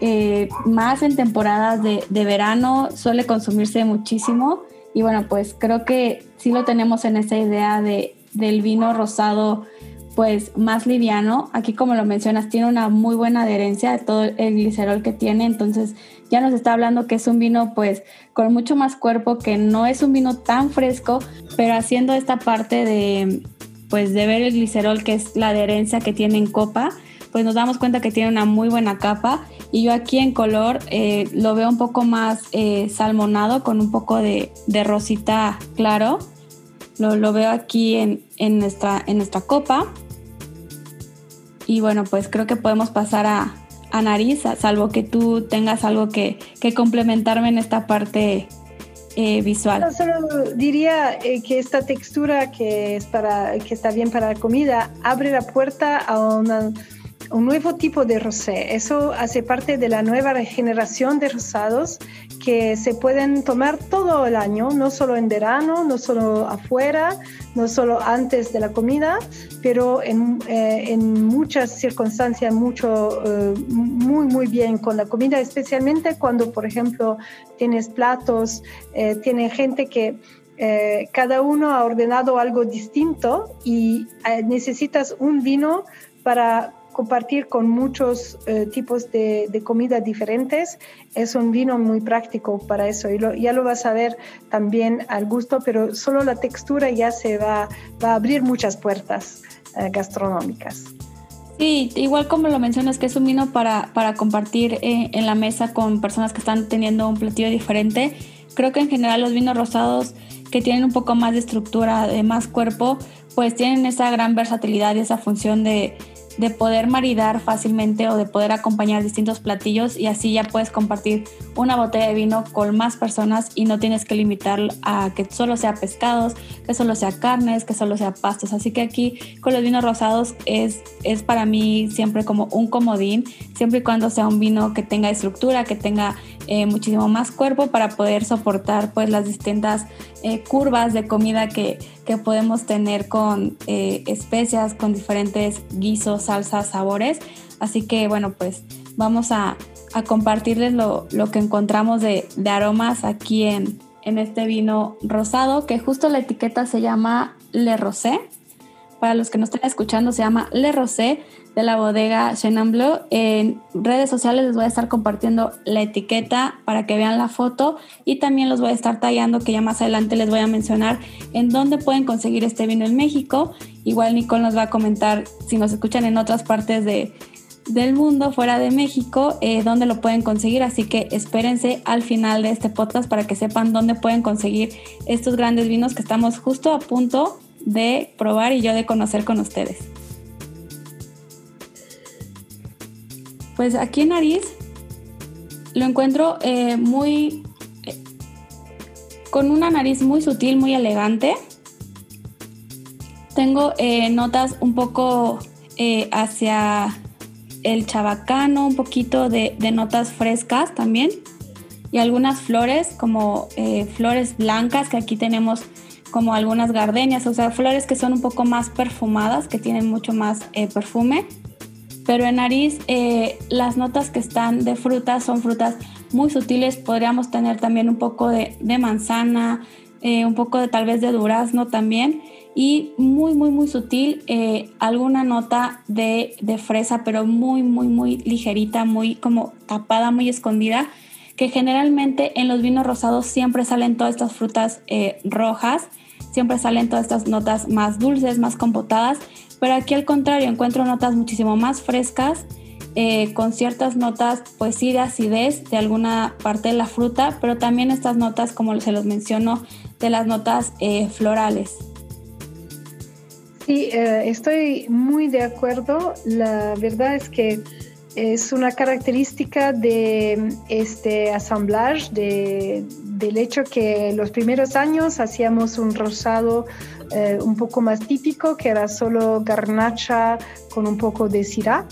eh, 0.00 0.48
más 0.64 1.02
en 1.02 1.16
temporadas 1.16 1.82
de, 1.82 2.24
verano 2.24 2.88
suele 2.94 3.26
consumirse 3.26 3.84
muchísimo 3.84 4.62
y 4.92 5.02
bueno, 5.02 5.26
pues 5.28 5.56
creo 5.58 5.84
que 5.84 6.24
sí 6.36 6.52
lo 6.52 6.64
tenemos 6.64 7.04
en 7.04 7.16
esa 7.16 7.36
idea 7.36 7.82
de, 7.82 8.16
del 8.32 8.62
vino 8.62 8.92
rosado 8.92 9.64
pues 10.14 10.56
más 10.56 10.86
liviano. 10.86 11.50
Aquí 11.52 11.72
como 11.72 11.94
lo 11.94 12.04
mencionas, 12.04 12.48
tiene 12.48 12.68
una 12.68 12.88
muy 12.88 13.16
buena 13.16 13.42
adherencia 13.42 13.90
de 13.92 13.98
todo 13.98 14.22
el 14.22 14.54
glicerol 14.54 15.02
que 15.02 15.12
tiene, 15.12 15.44
entonces 15.44 15.96
ya 16.34 16.40
nos 16.40 16.52
está 16.52 16.72
hablando 16.72 17.06
que 17.06 17.14
es 17.14 17.28
un 17.28 17.38
vino 17.38 17.74
pues 17.74 18.02
con 18.32 18.52
mucho 18.52 18.74
más 18.74 18.96
cuerpo, 18.96 19.38
que 19.38 19.56
no 19.56 19.86
es 19.86 20.02
un 20.02 20.12
vino 20.12 20.36
tan 20.36 20.70
fresco, 20.70 21.20
pero 21.56 21.74
haciendo 21.74 22.12
esta 22.12 22.40
parte 22.40 22.84
de 22.84 23.40
pues 23.88 24.12
de 24.12 24.26
ver 24.26 24.42
el 24.42 24.52
glicerol 24.52 25.04
que 25.04 25.14
es 25.14 25.36
la 25.36 25.50
adherencia 25.50 26.00
que 26.00 26.12
tiene 26.12 26.38
en 26.38 26.48
copa, 26.48 26.90
pues 27.30 27.44
nos 27.44 27.54
damos 27.54 27.78
cuenta 27.78 28.00
que 28.00 28.10
tiene 28.10 28.28
una 28.28 28.46
muy 28.46 28.68
buena 28.68 28.98
capa 28.98 29.44
y 29.70 29.84
yo 29.84 29.92
aquí 29.92 30.18
en 30.18 30.32
color 30.32 30.80
eh, 30.90 31.28
lo 31.32 31.54
veo 31.54 31.68
un 31.68 31.78
poco 31.78 32.02
más 32.02 32.42
eh, 32.50 32.88
salmonado 32.88 33.62
con 33.62 33.80
un 33.80 33.92
poco 33.92 34.16
de, 34.16 34.50
rosita 34.82 35.60
claro. 35.76 36.18
Lo, 36.98 37.32
veo 37.32 37.50
aquí 37.50 37.96
en, 37.96 38.58
nuestra, 38.58 39.02
en 39.06 39.18
nuestra 39.18 39.40
copa. 39.40 39.92
Y 41.66 41.80
bueno, 41.80 42.04
pues 42.04 42.28
creo 42.28 42.46
que 42.46 42.54
podemos 42.54 42.90
pasar 42.90 43.26
a, 43.26 43.63
nariz, 44.02 44.42
salvo 44.58 44.88
que 44.88 45.02
tú 45.02 45.42
tengas 45.42 45.84
algo 45.84 46.08
que, 46.08 46.38
complementarme 46.74 47.48
en 47.48 47.58
esta 47.58 47.86
parte 47.86 48.48
eh, 49.16 49.42
visual. 49.42 49.94
solo 49.94 50.50
diría 50.56 51.18
que 51.20 51.58
esta 51.58 51.86
textura 51.86 52.50
que, 52.50 52.96
es 52.96 53.06
para, 53.06 53.58
que 53.58 53.74
está 53.74 53.90
bien 53.90 54.10
para 54.10 54.32
la 54.32 54.40
comida 54.40 54.90
abre 55.02 55.30
la 55.30 55.42
puerta 55.42 55.98
a 55.98 56.36
una 56.36 56.72
un 57.30 57.44
nuevo 57.44 57.76
tipo 57.76 58.04
de 58.04 58.18
rosé. 58.18 58.74
Eso 58.74 59.12
hace 59.12 59.42
parte 59.42 59.78
de 59.78 59.88
la 59.88 60.02
nueva 60.02 60.34
generación 60.44 61.18
de 61.18 61.28
rosados 61.28 61.98
que 62.44 62.76
se 62.76 62.94
pueden 62.94 63.42
tomar 63.42 63.78
todo 63.78 64.26
el 64.26 64.36
año, 64.36 64.70
no 64.70 64.90
solo 64.90 65.16
en 65.16 65.28
verano, 65.28 65.84
no 65.84 65.96
solo 65.98 66.46
afuera, 66.46 67.18
no 67.54 67.68
solo 67.68 68.00
antes 68.00 68.52
de 68.52 68.60
la 68.60 68.72
comida, 68.72 69.18
pero 69.62 70.02
en, 70.02 70.38
eh, 70.46 70.96
muchas 70.96 71.70
circunstancias 71.70 72.52
mucho, 72.52 73.22
eh, 73.24 73.54
muy, 73.68 74.26
muy 74.26 74.46
bien 74.46 74.78
con 74.78 74.96
la 74.96 75.06
comida, 75.06 75.40
especialmente 75.40 76.18
cuando, 76.18 76.52
por 76.52 76.66
ejemplo, 76.66 77.16
tienes 77.56 77.88
platos, 77.88 78.62
eh, 78.92 79.16
tiene 79.16 79.50
gente 79.50 79.86
que 79.86 80.18
cada 81.12 81.42
uno 81.42 81.74
ha 81.74 81.82
ordenado 81.82 82.38
algo 82.38 82.64
distinto 82.64 83.56
y 83.64 84.06
necesitas 84.44 85.16
un 85.18 85.42
vino 85.42 85.82
para 86.22 86.72
compartir 86.94 87.48
con 87.48 87.68
muchos 87.68 88.38
eh, 88.46 88.66
tipos 88.72 89.12
de, 89.12 89.60
comida 89.62 90.00
diferentes. 90.00 90.78
Es 91.14 91.34
un 91.34 91.50
vino 91.50 91.78
muy 91.78 92.00
práctico 92.00 92.58
para 92.66 92.88
eso 92.88 93.10
y 93.10 93.18
ya 93.42 93.52
lo 93.52 93.62
vas 93.64 93.84
a 93.84 93.92
ver 93.92 94.16
también 94.48 95.04
al 95.08 95.26
gusto, 95.26 95.58
pero 95.62 95.94
solo 95.94 96.24
la 96.24 96.36
textura 96.36 96.90
ya 96.90 97.10
se 97.10 97.36
va, 97.36 97.68
a 98.02 98.14
abrir 98.14 98.42
muchas 98.42 98.78
puertas 98.78 99.42
eh, 99.76 99.90
gastronómicas. 99.92 100.84
Sí, 101.58 101.90
igual 101.94 102.26
como 102.26 102.48
lo 102.48 102.58
mencionas, 102.58 102.98
que 102.98 103.06
es 103.06 103.16
un 103.16 103.26
vino 103.26 103.52
para, 103.52 103.90
para 103.92 104.14
compartir 104.14 104.74
eh, 104.82 105.10
en 105.12 105.26
la 105.26 105.34
mesa 105.34 105.74
con 105.74 106.00
personas 106.00 106.32
que 106.32 106.38
están 106.38 106.68
teniendo 106.68 107.08
un 107.08 107.16
platillo 107.16 107.50
diferente. 107.50 108.16
Creo 108.54 108.72
que 108.72 108.80
en 108.80 108.88
general 108.88 109.20
los 109.20 109.32
vinos 109.32 109.56
rosados 109.56 110.14
que 110.50 110.62
tienen 110.62 110.84
un 110.84 110.92
poco 110.92 111.14
más 111.14 111.32
de 111.32 111.40
estructura, 111.40 112.06
de 112.06 112.22
más 112.22 112.46
cuerpo, 112.46 112.98
pues 113.34 113.54
tienen 113.54 113.86
esa 113.86 114.10
gran 114.10 114.34
versatilidad 114.34 114.94
y 114.94 115.00
esa 115.00 115.18
función 115.18 115.64
de, 115.64 115.96
de 116.38 116.50
poder 116.50 116.88
maridar 116.88 117.40
fácilmente 117.40 118.08
o 118.08 118.16
de 118.16 118.26
poder 118.26 118.52
acompañar 118.52 119.02
distintos 119.02 119.40
platillos 119.40 119.96
y 119.96 120.06
así 120.06 120.32
ya 120.32 120.44
puedes 120.44 120.70
compartir 120.70 121.24
una 121.56 121.76
botella 121.76 122.08
de 122.08 122.14
vino 122.14 122.44
con 122.52 122.76
más 122.76 122.96
personas 122.96 123.50
y 123.54 123.64
no 123.64 123.78
tienes 123.78 124.04
que 124.04 124.14
limitar 124.14 124.60
a 124.82 125.10
que 125.14 125.26
solo 125.30 125.56
sea 125.56 125.74
pescados, 125.74 126.34
que 126.66 126.74
solo 126.74 126.94
sea 126.94 127.12
carnes, 127.12 127.64
que 127.64 127.74
solo 127.74 127.96
sea 127.96 128.14
pastos. 128.14 128.52
Así 128.52 128.72
que 128.72 128.82
aquí 128.82 129.18
con 129.40 129.52
los 129.52 129.62
vinos 129.62 129.84
rosados 129.84 130.34
es, 130.46 130.82
es 131.02 131.22
para 131.22 131.46
mí 131.46 131.88
siempre 131.90 132.24
como 132.24 132.46
un 132.46 132.68
comodín, 132.68 133.24
siempre 133.56 133.80
y 133.80 133.82
cuando 133.82 134.10
sea 134.10 134.26
un 134.26 134.40
vino 134.40 134.74
que 134.74 134.82
tenga 134.82 135.10
estructura, 135.10 135.64
que 135.64 135.76
tenga 135.76 136.16
eh, 136.46 136.66
muchísimo 136.66 137.08
más 137.08 137.30
cuerpo 137.30 137.68
para 137.68 137.90
poder 137.90 138.24
soportar 138.24 138.92
pues 138.92 139.08
las 139.08 139.24
distintas 139.24 139.86
eh, 140.22 140.42
curvas 140.42 140.92
de 140.92 141.06
comida 141.06 141.48
que, 141.48 141.78
que 142.04 142.18
podemos 142.18 142.64
tener 142.64 143.08
con 143.08 143.56
eh, 143.66 144.04
especias, 144.06 144.74
con 144.74 144.92
diferentes 144.92 145.62
guisos, 145.72 146.24
salsas, 146.24 146.68
sabores. 146.68 147.20
Así 147.60 147.86
que 147.86 148.08
bueno, 148.08 148.32
pues 148.32 148.64
vamos 148.96 149.32
a, 149.32 149.56
compartirles 150.06 150.72
lo, 150.72 151.06
que 151.30 151.38
encontramos 151.38 152.00
de, 152.00 152.26
aromas 152.50 153.04
aquí 153.04 153.44
en, 153.44 153.78
en, 154.02 154.18
este 154.18 154.44
vino 154.44 154.96
rosado, 155.02 155.66
que 155.66 155.78
justo 155.78 156.08
la 156.08 156.18
etiqueta 156.18 156.66
se 156.66 156.80
llama 156.80 157.36
Le 157.52 157.76
Rosé. 157.76 158.20
Para 158.98 159.14
los 159.14 159.30
que 159.30 159.38
no 159.38 159.44
estén 159.44 159.60
escuchando, 159.62 160.10
se 160.10 160.22
llama 160.22 160.48
Le 160.52 160.72
Rosé 160.72 161.22
de 161.54 161.62
la 161.62 161.76
bodega 161.76 162.34
Chenin 162.34 162.72
Bleu. 162.72 163.00
En 163.10 163.60
redes 163.74 164.10
sociales 164.10 164.44
les 164.44 164.54
voy 164.54 164.64
a 164.64 164.68
estar 164.68 164.88
compartiendo 164.88 165.52
la 165.64 165.82
etiqueta 165.82 166.56
para 166.64 166.86
que 166.86 166.96
vean 166.96 167.18
la 167.18 167.28
foto 167.28 167.76
y 168.04 168.16
también 168.16 168.48
los 168.48 168.60
voy 168.60 168.70
a 168.70 168.74
estar 168.74 169.00
tallando 169.00 169.40
que 169.40 169.52
ya 169.52 169.60
más 169.60 169.80
adelante 169.80 170.16
les 170.16 170.28
voy 170.30 170.40
a 170.40 170.46
mencionar 170.46 170.98
en 171.32 171.50
dónde 171.50 171.78
pueden 171.78 172.04
conseguir 172.04 172.44
este 172.44 172.66
vino 172.66 172.84
en 172.84 172.96
México. 172.96 173.52
Igual 173.84 174.14
Nicole 174.14 174.42
nos 174.42 174.56
va 174.56 174.62
a 174.62 174.70
comentar 174.70 175.24
si 175.46 175.58
nos 175.58 175.72
escuchan 175.72 176.04
en 176.04 176.16
otras 176.16 176.42
partes 176.42 176.84
de, 176.84 177.12
del 177.68 177.94
mundo 177.94 178.32
fuera 178.32 178.58
de 178.58 178.70
México, 178.70 179.38
eh, 179.40 179.62
dónde 179.62 179.86
lo 179.86 180.00
pueden 180.00 180.22
conseguir. 180.22 180.62
Así 180.62 180.84
que 180.84 181.08
espérense 181.12 181.82
al 181.84 182.02
final 182.02 182.42
de 182.42 182.50
este 182.50 182.68
podcast 182.68 183.08
para 183.08 183.26
que 183.26 183.36
sepan 183.36 183.72
dónde 183.72 183.94
pueden 183.94 184.22
conseguir 184.22 184.70
estos 185.06 185.36
grandes 185.36 185.68
vinos 185.68 185.94
que 185.94 186.02
estamos 186.02 186.38
justo 186.38 186.72
a 186.72 186.78
punto 186.78 187.38
de 187.64 188.12
probar 188.18 188.52
y 188.52 188.60
yo 188.60 188.74
de 188.74 188.86
conocer 188.86 189.24
con 189.24 189.40
ustedes. 189.40 189.78
Pues 193.56 193.74
aquí 193.74 194.02
en 194.02 194.08
nariz 194.10 194.42
lo 195.74 195.84
encuentro 195.84 196.38
eh, 196.42 196.76
muy... 196.76 197.42
Eh, 197.84 198.02
con 199.30 199.50
una 199.50 199.70
nariz 199.70 200.02
muy 200.02 200.22
sutil, 200.22 200.56
muy 200.56 200.74
elegante. 200.74 201.34
Tengo 203.34 203.72
eh, 203.78 204.08
notas 204.10 204.56
un 204.60 204.74
poco 204.74 205.40
hacia 206.12 206.96
el 207.64 207.84
chabacano, 207.84 208.68
un 208.68 208.76
poquito 208.76 209.28
de, 209.28 209.56
de, 209.58 209.72
notas 209.72 210.12
frescas 210.12 210.72
también. 210.72 211.10
Y 211.90 211.98
algunas 211.98 212.40
flores, 212.40 212.94
como 212.96 213.48
flores 213.96 214.36
blancas, 214.36 214.88
que 214.88 214.96
aquí 214.96 215.16
tenemos 215.16 215.62
como 216.12 216.32
algunas 216.32 216.70
gardenias, 216.70 217.26
o 217.26 217.34
sea, 217.34 217.50
flores 217.50 217.86
que 217.86 217.96
son 217.96 218.12
un 218.12 218.20
poco 218.20 218.44
más 218.44 218.68
perfumadas, 218.68 219.48
que 219.48 219.58
tienen 219.58 219.88
mucho 219.88 220.12
más 220.12 220.44
perfume 220.72 221.26
pero 222.06 222.24
en 222.24 222.36
nariz 222.36 222.80
eh, 222.86 223.38
las 223.48 223.76
notas 223.76 224.10
que 224.10 224.18
están 224.18 224.64
de 224.64 224.76
frutas 224.76 225.24
son 225.24 225.40
frutas 225.40 225.76
muy 226.12 226.30
sutiles, 226.30 226.76
podríamos 226.76 227.30
tener 227.30 227.58
también 227.58 227.88
un 227.88 227.96
poco 227.96 228.28
de, 228.28 228.56
manzana, 228.78 229.62
eh, 230.00 230.26
un 230.26 230.34
poco 230.34 230.58
de 230.58 230.68
tal 230.68 230.86
vez 230.86 231.00
de 231.00 231.12
durazno 231.12 231.68
también. 231.68 232.22
y 232.56 232.92
muy, 232.98 233.34
muy, 233.34 233.50
muy 233.50 233.66
sutil, 233.66 234.22
eh, 234.28 234.70
alguna 234.78 235.24
nota 235.24 235.82
de, 235.88 236.36
fresa, 236.64 237.02
pero 237.04 237.26
muy, 237.26 237.64
muy, 237.64 237.88
muy 237.88 238.18
ligerita, 238.18 238.84
muy 238.84 239.16
como 239.16 239.54
tapada, 239.66 240.12
muy 240.12 240.28
escondida, 240.28 240.86
que 241.34 241.48
generalmente 241.48 242.38
en 242.40 242.46
los 242.46 242.62
vinos 242.62 242.86
rosados 242.86 243.26
siempre 243.26 243.64
salen 243.64 243.96
todas 243.96 244.14
estas 244.14 244.34
frutas 244.34 244.82
rojas, 245.24 245.88
siempre 246.30 246.58
salen 246.58 246.88
todas 246.88 247.04
estas 247.04 247.26
notas 247.26 247.68
más 247.68 247.98
dulces, 247.98 248.38
más 248.38 248.56
compotadas, 248.56 249.18
pero 249.64 249.76
aquí 249.76 249.94
al 249.94 250.04
contrario 250.04 250.50
encuentro 250.50 250.84
notas 250.84 251.14
muchísimo 251.14 251.56
más 251.56 251.80
frescas, 251.80 252.44
eh, 252.96 253.32
con 253.32 253.54
ciertas 253.54 253.96
notas, 253.96 254.42
pues 254.58 254.74
sí, 254.74 254.92
de 254.92 254.98
acidez 254.98 255.64
de 255.70 255.78
alguna 255.78 256.34
parte 256.42 256.68
de 256.68 256.74
la 256.74 256.84
fruta, 256.84 257.38
pero 257.40 257.56
también 257.56 257.90
estas 257.90 258.18
notas, 258.18 258.52
como 258.52 258.78
se 258.78 258.92
los 258.92 259.06
menciono, 259.06 259.62
de 260.00 260.10
las 260.10 260.26
notas 260.26 260.74
florales. 261.14 261.78
Sí, 263.64 263.88
eh, 263.90 264.28
estoy 264.28 264.84
muy 264.90 265.28
de 265.28 265.44
acuerdo. 265.44 266.12
La 266.26 266.74
verdad 266.74 267.16
es 267.16 267.30
que 267.30 267.62
es 268.16 268.52
una 268.52 268.72
característica 268.72 269.72
de 269.72 270.52
este 270.68 271.32
assemblage, 271.32 272.10
de, 272.12 272.84
del 273.02 273.38
hecho 273.38 273.64
que 273.64 274.12
los 274.14 274.30
primeros 274.30 274.76
años 274.76 275.20
hacíamos 275.20 275.78
un 275.78 275.94
rosado 275.94 276.66
eh, 277.10 277.38
un 277.42 277.56
poco 277.56 277.80
más 277.80 278.00
típico, 278.00 278.56
que 278.56 278.68
era 278.68 278.88
solo 278.88 279.42
garnacha 279.44 280.38
con 280.72 280.86
un 280.86 280.96
poco 280.96 281.28
de 281.28 281.44
syrah. 281.44 281.86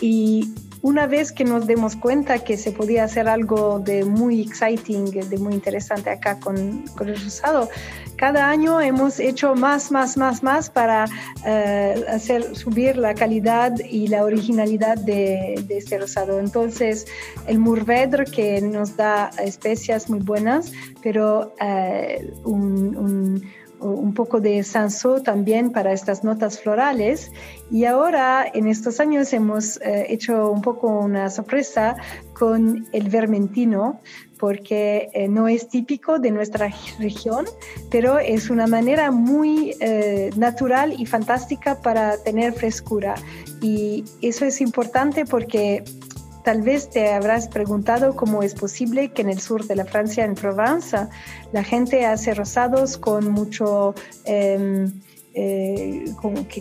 Y 0.00 0.52
una 0.82 1.06
vez 1.06 1.30
que 1.30 1.44
nos 1.44 1.66
demos 1.66 1.94
cuenta 1.94 2.38
que 2.38 2.56
se 2.56 2.72
podía 2.72 3.04
hacer 3.04 3.28
algo 3.28 3.80
de 3.80 4.04
muy 4.04 4.40
exciting, 4.40 5.10
de 5.10 5.38
muy 5.38 5.54
interesante 5.54 6.10
acá 6.10 6.40
con, 6.40 6.84
con 6.96 7.08
el 7.08 7.22
rosado, 7.22 7.68
cada 8.20 8.50
año 8.50 8.82
hemos 8.82 9.18
hecho 9.18 9.54
más, 9.54 9.90
más, 9.90 10.18
más, 10.18 10.42
más 10.42 10.68
para 10.68 11.06
eh, 11.46 12.04
hacer 12.06 12.54
subir 12.54 12.98
la 12.98 13.14
calidad 13.14 13.72
y 13.78 14.08
la 14.08 14.24
originalidad 14.24 14.98
de, 14.98 15.64
de, 15.66 15.78
este 15.78 15.96
rosado. 15.96 16.38
Entonces, 16.38 17.06
el 17.46 17.58
Mourvedre 17.58 18.26
que 18.26 18.60
nos 18.60 18.94
da 18.94 19.30
especias 19.42 20.10
muy 20.10 20.20
buenas, 20.20 20.70
pero 21.02 21.54
eh, 21.62 22.30
un, 22.44 22.94
un 22.94 23.50
un 23.80 24.14
poco 24.14 24.40
de 24.40 24.62
sanso 24.62 25.22
también 25.22 25.72
para 25.72 25.92
estas 25.92 26.22
notas 26.22 26.60
florales. 26.60 27.32
Y 27.70 27.84
ahora, 27.84 28.46
en 28.52 28.66
estos 28.66 29.00
años, 29.00 29.32
hemos 29.32 29.80
eh, 29.80 30.06
hecho 30.08 30.50
un 30.50 30.60
poco 30.60 30.88
una 30.88 31.30
sorpresa 31.30 31.96
con 32.34 32.86
el 32.92 33.08
vermentino, 33.08 34.00
porque 34.40 35.10
eh, 35.12 35.28
no 35.28 35.46
es 35.46 35.68
típico 35.68 36.18
de 36.18 36.30
nuestra 36.30 36.72
región, 36.98 37.44
pero 37.90 38.18
es 38.18 38.48
una 38.48 38.66
manera 38.66 39.10
muy 39.10 39.76
eh, 39.80 40.30
natural 40.36 40.94
y 40.98 41.04
fantástica 41.04 41.82
para 41.82 42.16
tener 42.16 42.54
frescura. 42.54 43.14
Y 43.60 44.04
eso 44.22 44.46
es 44.46 44.60
importante 44.60 45.26
porque 45.26 45.84
Tal 46.42 46.62
vez 46.62 46.88
te 46.88 47.12
habrás 47.12 47.48
preguntado 47.48 48.16
cómo 48.16 48.42
es 48.42 48.54
posible 48.54 49.12
que 49.12 49.20
en 49.20 49.28
el 49.28 49.40
sur 49.40 49.66
de 49.66 49.76
la 49.76 49.84
Francia, 49.84 50.24
en 50.24 50.34
Provence, 50.34 50.96
la 51.52 51.62
gente 51.62 52.06
hace 52.06 52.32
rosados 52.32 52.96
con 52.96 53.30
mucho... 53.30 53.94
Em, 54.24 54.90
eh, 55.34 56.04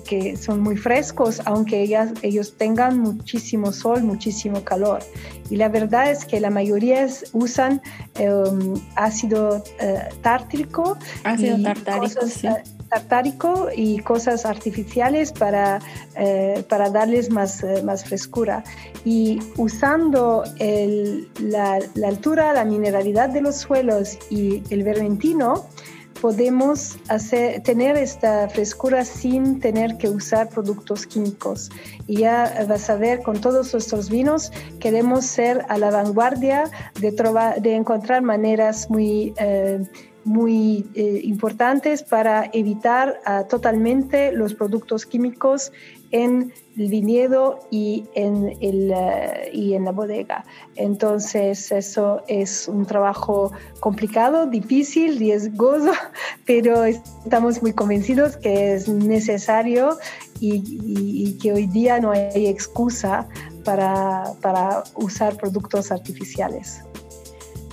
que, 0.05 0.37
son 0.37 0.61
muy 0.61 0.77
frescos, 0.77 1.41
aunque 1.45 1.83
ellos 2.21 2.53
tengan 2.57 2.99
muchísimo 2.99 3.71
sol, 3.71 4.03
muchísimo 4.03 4.63
calor. 4.63 4.99
Y 5.49 5.55
la 5.55 5.69
verdad 5.69 6.11
es 6.11 6.25
que 6.25 6.39
la 6.39 6.49
mayoría 6.49 7.07
usan 7.33 7.81
em, 8.15 8.73
ácido 8.95 9.63
eh, 9.79 10.09
tártrico. 10.21 10.97
Ácido 11.23 11.61
tartárico, 11.63 12.27
sí 12.27 12.47
tartárico 12.89 13.69
y 13.73 13.99
cosas 13.99 14.45
artificiales 14.45 15.31
para, 15.31 15.79
eh, 16.15 16.63
para 16.67 16.89
darles 16.89 17.29
más, 17.29 17.63
eh, 17.63 17.83
más 17.83 18.03
frescura. 18.03 18.63
Y 19.05 19.39
usando 19.57 20.43
la, 21.39 21.79
la, 21.93 22.07
altura, 22.07 22.53
la 22.53 22.65
mineralidad 22.65 23.29
de 23.29 23.41
los 23.41 23.55
suelos 23.55 24.17
y 24.29 24.63
el 24.69 24.83
vermentino, 24.83 25.67
podemos 26.21 26.97
tener 27.63 27.97
esta 27.97 28.49
frescura 28.49 29.05
sin 29.05 29.59
tener 29.59 29.97
que 29.97 30.09
usar 30.09 30.49
productos 30.49 31.05
químicos. 31.05 31.69
Y 32.07 32.17
ya 32.17 32.65
vas 32.67 32.89
a 32.89 32.95
ver, 32.95 33.21
con 33.21 33.39
todos 33.39 33.73
nuestros 33.73 34.09
vinos 34.09 34.51
queremos 34.79 35.25
ser 35.25 35.65
a 35.69 35.77
la 35.77 35.91
vanguardia 35.91 36.69
de, 36.99 37.11
de 37.61 37.75
encontrar 37.75 38.21
maneras 38.21 38.89
muy... 38.89 39.33
Eh, 39.37 39.79
muy 40.25 40.85
eh, 40.95 41.21
importantes 41.23 42.03
para 42.03 42.49
evitar 42.53 43.19
ah, 43.25 43.45
totalmente 43.49 44.31
los 44.31 44.53
productos 44.53 45.05
químicos 45.05 45.71
en 46.11 46.53
el 46.77 46.89
viñedo 46.89 47.59
y 47.71 48.05
en, 48.15 48.57
el, 48.61 48.93
ah, 48.93 49.33
y 49.51 49.73
en 49.73 49.85
la 49.85 49.91
bodega. 49.91 50.45
Entonces, 50.75 51.71
eso 51.71 52.23
es 52.27 52.67
un 52.67 52.85
trabajo 52.85 53.51
complicado, 53.79 54.45
difícil, 54.45 55.17
riesgoso, 55.17 55.91
pero 56.45 56.85
estamos 56.85 57.61
muy 57.61 57.73
convencidos 57.73 58.37
que 58.37 58.75
es 58.75 58.87
necesario 58.87 59.97
y, 60.39 60.63
y 60.83 61.37
que 61.37 61.53
hoy 61.53 61.67
día 61.67 61.99
no 61.99 62.11
hay 62.11 62.47
excusa 62.47 63.27
para, 63.63 64.23
para 64.41 64.83
usar 64.95 65.35
productos 65.37 65.91
artificiales. 65.91 66.81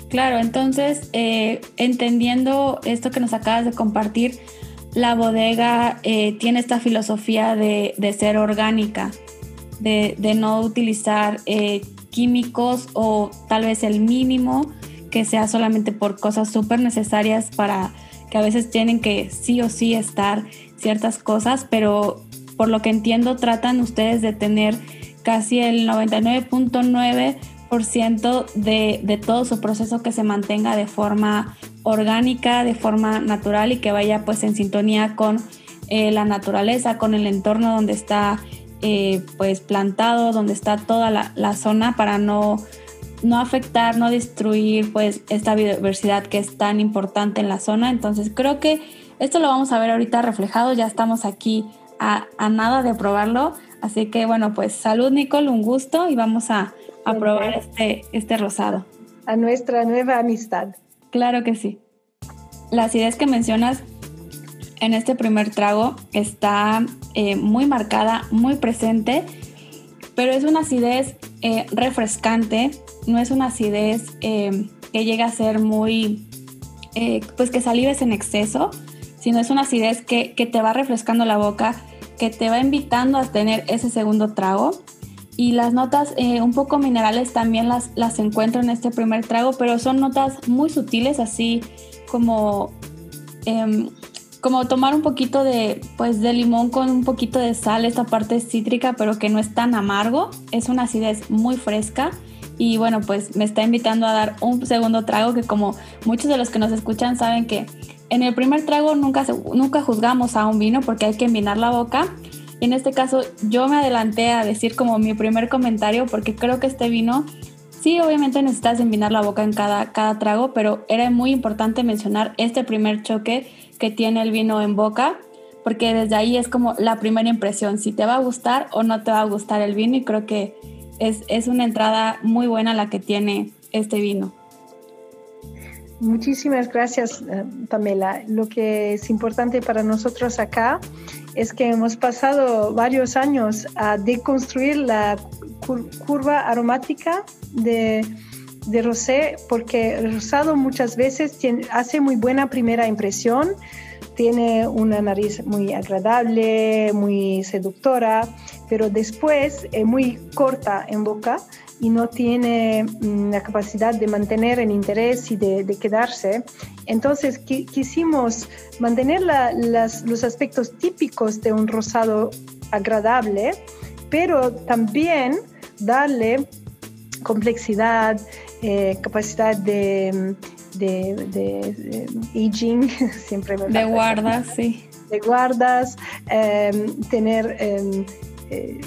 Claro, 0.08 0.38
entonces, 0.38 1.10
eh, 1.12 1.60
entendiendo 1.76 2.80
esto 2.84 3.10
que 3.10 3.18
nos 3.18 3.32
acabas 3.32 3.64
de 3.64 3.72
compartir, 3.72 4.38
la 4.96 5.14
bodega 5.14 6.00
eh, 6.04 6.32
tiene 6.40 6.58
esta 6.58 6.80
filosofía 6.80 7.54
de, 7.54 7.94
ser 8.18 8.38
orgánica, 8.38 9.10
de, 9.78 10.16
no 10.34 10.60
utilizar 10.62 11.40
eh, 11.44 11.82
químicos 12.08 12.88
o 12.94 13.30
tal 13.46 13.66
vez 13.66 13.82
el 13.82 14.00
mínimo 14.00 14.72
que 15.10 15.26
sea 15.26 15.48
solamente 15.48 15.92
por 15.92 16.18
cosas 16.18 16.50
súper 16.50 16.80
necesarias 16.80 17.50
para 17.54 17.92
que 18.30 18.38
a 18.38 18.40
veces 18.40 18.70
tienen 18.70 19.00
que 19.00 19.28
sí 19.28 19.60
o 19.60 19.68
sí 19.68 19.92
estar 19.92 20.44
ciertas 20.78 21.18
cosas, 21.18 21.66
pero 21.68 22.24
por 22.56 22.68
lo 22.68 22.80
que 22.80 22.88
entiendo 22.88 23.36
tratan 23.36 23.80
ustedes 23.80 24.22
de 24.22 24.32
tener 24.32 24.78
casi 25.22 25.60
el 25.60 25.86
99.9 25.86 27.36
de, 28.54 29.00
de 29.02 29.16
todo 29.18 29.44
su 29.44 29.60
proceso 29.60 30.02
que 30.02 30.12
se 30.12 30.22
mantenga 30.22 30.74
de 30.74 30.86
forma 30.86 31.54
orgánica, 31.86 32.64
de 32.64 32.74
forma 32.74 33.20
natural 33.20 33.70
y 33.70 33.78
que 33.78 33.92
vaya 33.92 34.24
pues 34.24 34.42
en 34.42 34.56
sintonía 34.56 35.14
con 35.14 35.36
eh, 35.86 36.10
la 36.10 36.24
naturaleza, 36.24 36.98
con 36.98 37.14
el 37.14 37.28
entorno 37.28 37.76
donde 37.76 37.92
está 37.92 38.40
eh, 38.82 39.22
pues 39.36 39.60
plantado, 39.60 40.32
donde 40.32 40.52
está 40.52 40.78
toda 40.78 41.10
la, 41.12 41.54
zona 41.54 41.94
para 41.94 42.18
no, 42.18 42.56
no 43.22 43.38
afectar, 43.38 43.96
no 43.98 44.10
destruir 44.10 44.92
pues 44.92 45.20
esta 45.28 45.54
biodiversidad 45.54 46.24
que 46.24 46.38
es 46.38 46.58
tan 46.58 46.80
importante 46.80 47.40
en 47.40 47.48
la 47.48 47.60
zona. 47.60 47.90
Entonces 47.90 48.32
creo 48.34 48.58
que 48.58 48.82
esto 49.20 49.38
lo 49.38 49.46
vamos 49.46 49.70
a 49.70 49.78
ver 49.78 49.90
ahorita 49.90 50.22
reflejado, 50.22 50.72
ya 50.72 50.88
estamos 50.88 51.24
aquí 51.24 51.64
a, 52.00 52.26
a 52.36 52.48
nada 52.48 52.82
de 52.82 52.94
probarlo. 52.94 53.52
Así 53.80 54.06
que 54.06 54.26
bueno, 54.26 54.54
pues 54.54 54.72
salud 54.72 55.12
Nicole, 55.12 55.50
un 55.50 55.62
gusto 55.62 56.08
y 56.08 56.16
vamos 56.16 56.50
a, 56.50 56.74
a 57.04 57.14
probar 57.14 57.54
este, 57.54 58.04
este 58.10 58.36
rosado. 58.38 58.84
A 59.24 59.36
nuestra 59.36 59.84
nueva 59.84 60.18
amistad. 60.18 60.74
Claro 61.16 61.42
que 61.44 61.54
sí. 61.54 61.78
La 62.70 62.84
acidez 62.84 63.16
que 63.16 63.26
mencionas 63.26 63.82
en 64.82 64.92
este 64.92 65.14
primer 65.14 65.48
trago 65.48 65.96
está 66.12 66.84
eh, 67.14 67.36
muy 67.36 67.64
marcada, 67.64 68.26
muy 68.30 68.56
presente, 68.56 69.24
pero 70.14 70.32
es 70.32 70.44
una 70.44 70.60
acidez 70.60 71.16
eh, 71.40 71.64
refrescante, 71.72 72.70
no 73.06 73.18
es 73.18 73.30
una 73.30 73.46
acidez 73.46 74.18
eh, 74.20 74.68
que 74.92 75.06
llega 75.06 75.24
a 75.24 75.30
ser 75.30 75.58
muy, 75.58 76.28
pues 77.38 77.50
que 77.50 77.62
salives 77.62 78.02
en 78.02 78.12
exceso, 78.12 78.70
sino 79.18 79.40
es 79.40 79.48
una 79.48 79.62
acidez 79.62 80.02
que, 80.02 80.34
que 80.34 80.44
te 80.44 80.60
va 80.60 80.74
refrescando 80.74 81.24
la 81.24 81.38
boca, 81.38 81.76
que 82.18 82.28
te 82.28 82.50
va 82.50 82.60
invitando 82.60 83.16
a 83.16 83.24
tener 83.24 83.64
ese 83.68 83.88
segundo 83.88 84.34
trago 84.34 84.72
y 85.36 85.52
las 85.52 85.72
notas 85.72 86.14
eh, 86.16 86.40
un 86.40 86.52
poco 86.52 86.78
minerales 86.78 87.32
también 87.32 87.68
las, 87.68 87.90
las 87.94 88.18
encuentro 88.18 88.62
en 88.62 88.70
este 88.70 88.90
primer 88.90 89.26
trago, 89.26 89.52
pero 89.52 89.78
son 89.78 90.00
notas 90.00 90.48
muy 90.48 90.70
sutiles, 90.70 91.20
así 91.20 91.60
como, 92.10 92.72
em, 93.44 93.90
como 94.40 94.66
tomar 94.66 94.94
un 94.94 95.02
poquito 95.02 95.44
de, 95.44 95.80
pues, 95.96 96.20
de 96.20 96.32
limón 96.32 96.70
con 96.70 96.88
un 96.88 97.04
poquito 97.04 97.38
de 97.38 97.54
sal, 97.54 97.84
esta 97.84 98.04
parte 98.04 98.40
cítrica, 98.40 98.94
pero 98.94 99.18
que 99.18 99.28
no 99.28 99.38
es 99.38 99.54
tan 99.54 99.74
amargo, 99.74 100.30
es 100.52 100.68
una 100.68 100.84
acidez 100.84 101.30
muy 101.30 101.56
fresca. 101.56 102.10
Y 102.58 102.78
bueno, 102.78 103.02
pues 103.02 103.36
me 103.36 103.44
está 103.44 103.62
invitando 103.62 104.06
a 104.06 104.12
dar 104.12 104.36
un 104.40 104.64
segundo 104.64 105.04
trago 105.04 105.34
que 105.34 105.42
como 105.42 105.76
muchos 106.06 106.30
de 106.30 106.38
los 106.38 106.48
que 106.48 106.58
nos 106.58 106.72
escuchan 106.72 107.18
saben 107.18 107.46
que 107.46 107.66
en 108.08 108.22
el 108.22 108.34
primer 108.34 108.64
trago 108.64 108.94
nunca, 108.94 109.26
nunca 109.52 109.82
juzgamos 109.82 110.36
a 110.36 110.46
un 110.46 110.58
vino 110.58 110.80
porque 110.80 111.04
hay 111.04 111.14
que 111.14 111.26
envinar 111.26 111.58
la 111.58 111.70
boca, 111.70 112.06
en 112.60 112.72
este 112.72 112.92
caso 112.92 113.22
yo 113.48 113.68
me 113.68 113.76
adelanté 113.76 114.32
a 114.32 114.44
decir 114.44 114.76
como 114.76 114.98
mi 114.98 115.14
primer 115.14 115.48
comentario 115.48 116.06
porque 116.06 116.34
creo 116.34 116.60
que 116.60 116.66
este 116.66 116.88
vino, 116.88 117.26
sí, 117.70 118.00
obviamente 118.00 118.42
necesitas 118.42 118.80
envinar 118.80 119.12
la 119.12 119.22
boca 119.22 119.42
en 119.42 119.52
cada, 119.52 119.92
cada 119.92 120.18
trago, 120.18 120.52
pero 120.52 120.84
era 120.88 121.10
muy 121.10 121.32
importante 121.32 121.82
mencionar 121.82 122.34
este 122.38 122.64
primer 122.64 123.02
choque 123.02 123.46
que 123.78 123.90
tiene 123.90 124.22
el 124.22 124.30
vino 124.30 124.62
en 124.62 124.76
boca 124.76 125.18
porque 125.66 125.92
desde 125.92 126.14
ahí 126.14 126.36
es 126.36 126.46
como 126.46 126.74
la 126.78 127.00
primera 127.00 127.28
impresión, 127.28 127.78
si 127.78 127.90
te 127.90 128.06
va 128.06 128.14
a 128.14 128.20
gustar 128.20 128.68
o 128.70 128.84
no 128.84 129.02
te 129.02 129.10
va 129.10 129.20
a 129.20 129.24
gustar 129.24 129.60
el 129.62 129.74
vino 129.74 129.96
y 129.96 130.04
creo 130.04 130.24
que 130.24 130.54
es, 131.00 131.24
es 131.28 131.48
una 131.48 131.64
entrada 131.64 132.20
muy 132.22 132.46
buena 132.46 132.72
la 132.72 132.88
que 132.88 133.00
tiene 133.00 133.50
este 133.72 134.00
vino. 134.00 134.32
Muchísimas 135.98 136.68
gracias, 136.68 137.22
eh, 137.22 137.44
Pamela. 137.68 138.22
Lo 138.28 138.48
que 138.48 138.94
es 138.94 139.08
importante 139.10 139.60
para 139.62 139.82
nosotros 139.82 140.38
acá 140.38 140.78
es 141.36 141.52
que 141.52 141.68
hemos 141.68 141.96
pasado 141.96 142.74
varios 142.74 143.16
años 143.16 143.66
a 143.76 143.98
deconstruir 143.98 144.78
la 144.78 145.16
curva 146.06 146.40
aromática 146.40 147.24
de, 147.52 148.04
de 148.66 148.82
rosé, 148.82 149.36
porque 149.48 149.94
el 149.94 150.14
rosado 150.14 150.56
muchas 150.56 150.96
veces 150.96 151.38
hace 151.70 152.00
muy 152.00 152.16
buena 152.16 152.48
primera 152.48 152.88
impresión, 152.88 153.54
tiene 154.16 154.66
una 154.66 155.00
nariz 155.00 155.44
muy 155.44 155.72
agradable, 155.72 156.92
muy 156.92 157.44
seductora, 157.44 158.26
pero 158.68 158.90
después 158.90 159.68
es 159.70 159.84
muy 159.84 160.18
corta 160.34 160.84
en 160.88 161.04
boca 161.04 161.38
y 161.80 161.90
no 161.90 162.08
tiene 162.08 162.84
mm, 162.84 163.30
la 163.30 163.42
capacidad 163.42 163.94
de 163.94 164.06
mantener 164.06 164.58
el 164.58 164.70
interés 164.70 165.30
y 165.30 165.36
de, 165.36 165.76
quedarse. 165.78 166.42
Entonces 166.86 167.38
quisimos 167.38 168.48
mantener 168.80 169.22
los 170.04 170.24
aspectos 170.24 170.76
típicos 170.78 171.42
de 171.42 171.52
un 171.52 171.68
rosado 171.68 172.30
agradable, 172.70 173.52
pero 174.08 174.52
también 174.52 175.38
darle 175.78 176.48
complejidad, 177.22 178.20
eh, 178.62 178.96
capacidad 179.02 179.56
de, 179.56 180.34
de, 180.74 182.06
aging, 182.34 182.88
siempre 183.28 183.56
De 183.56 183.84
guardas, 183.84 184.46
sí. 184.54 184.88
De 185.10 185.18
guardas, 185.20 185.96
em, 186.28 187.00
tener... 187.10 187.56
Em, 187.58 188.04
eh, 188.50 188.80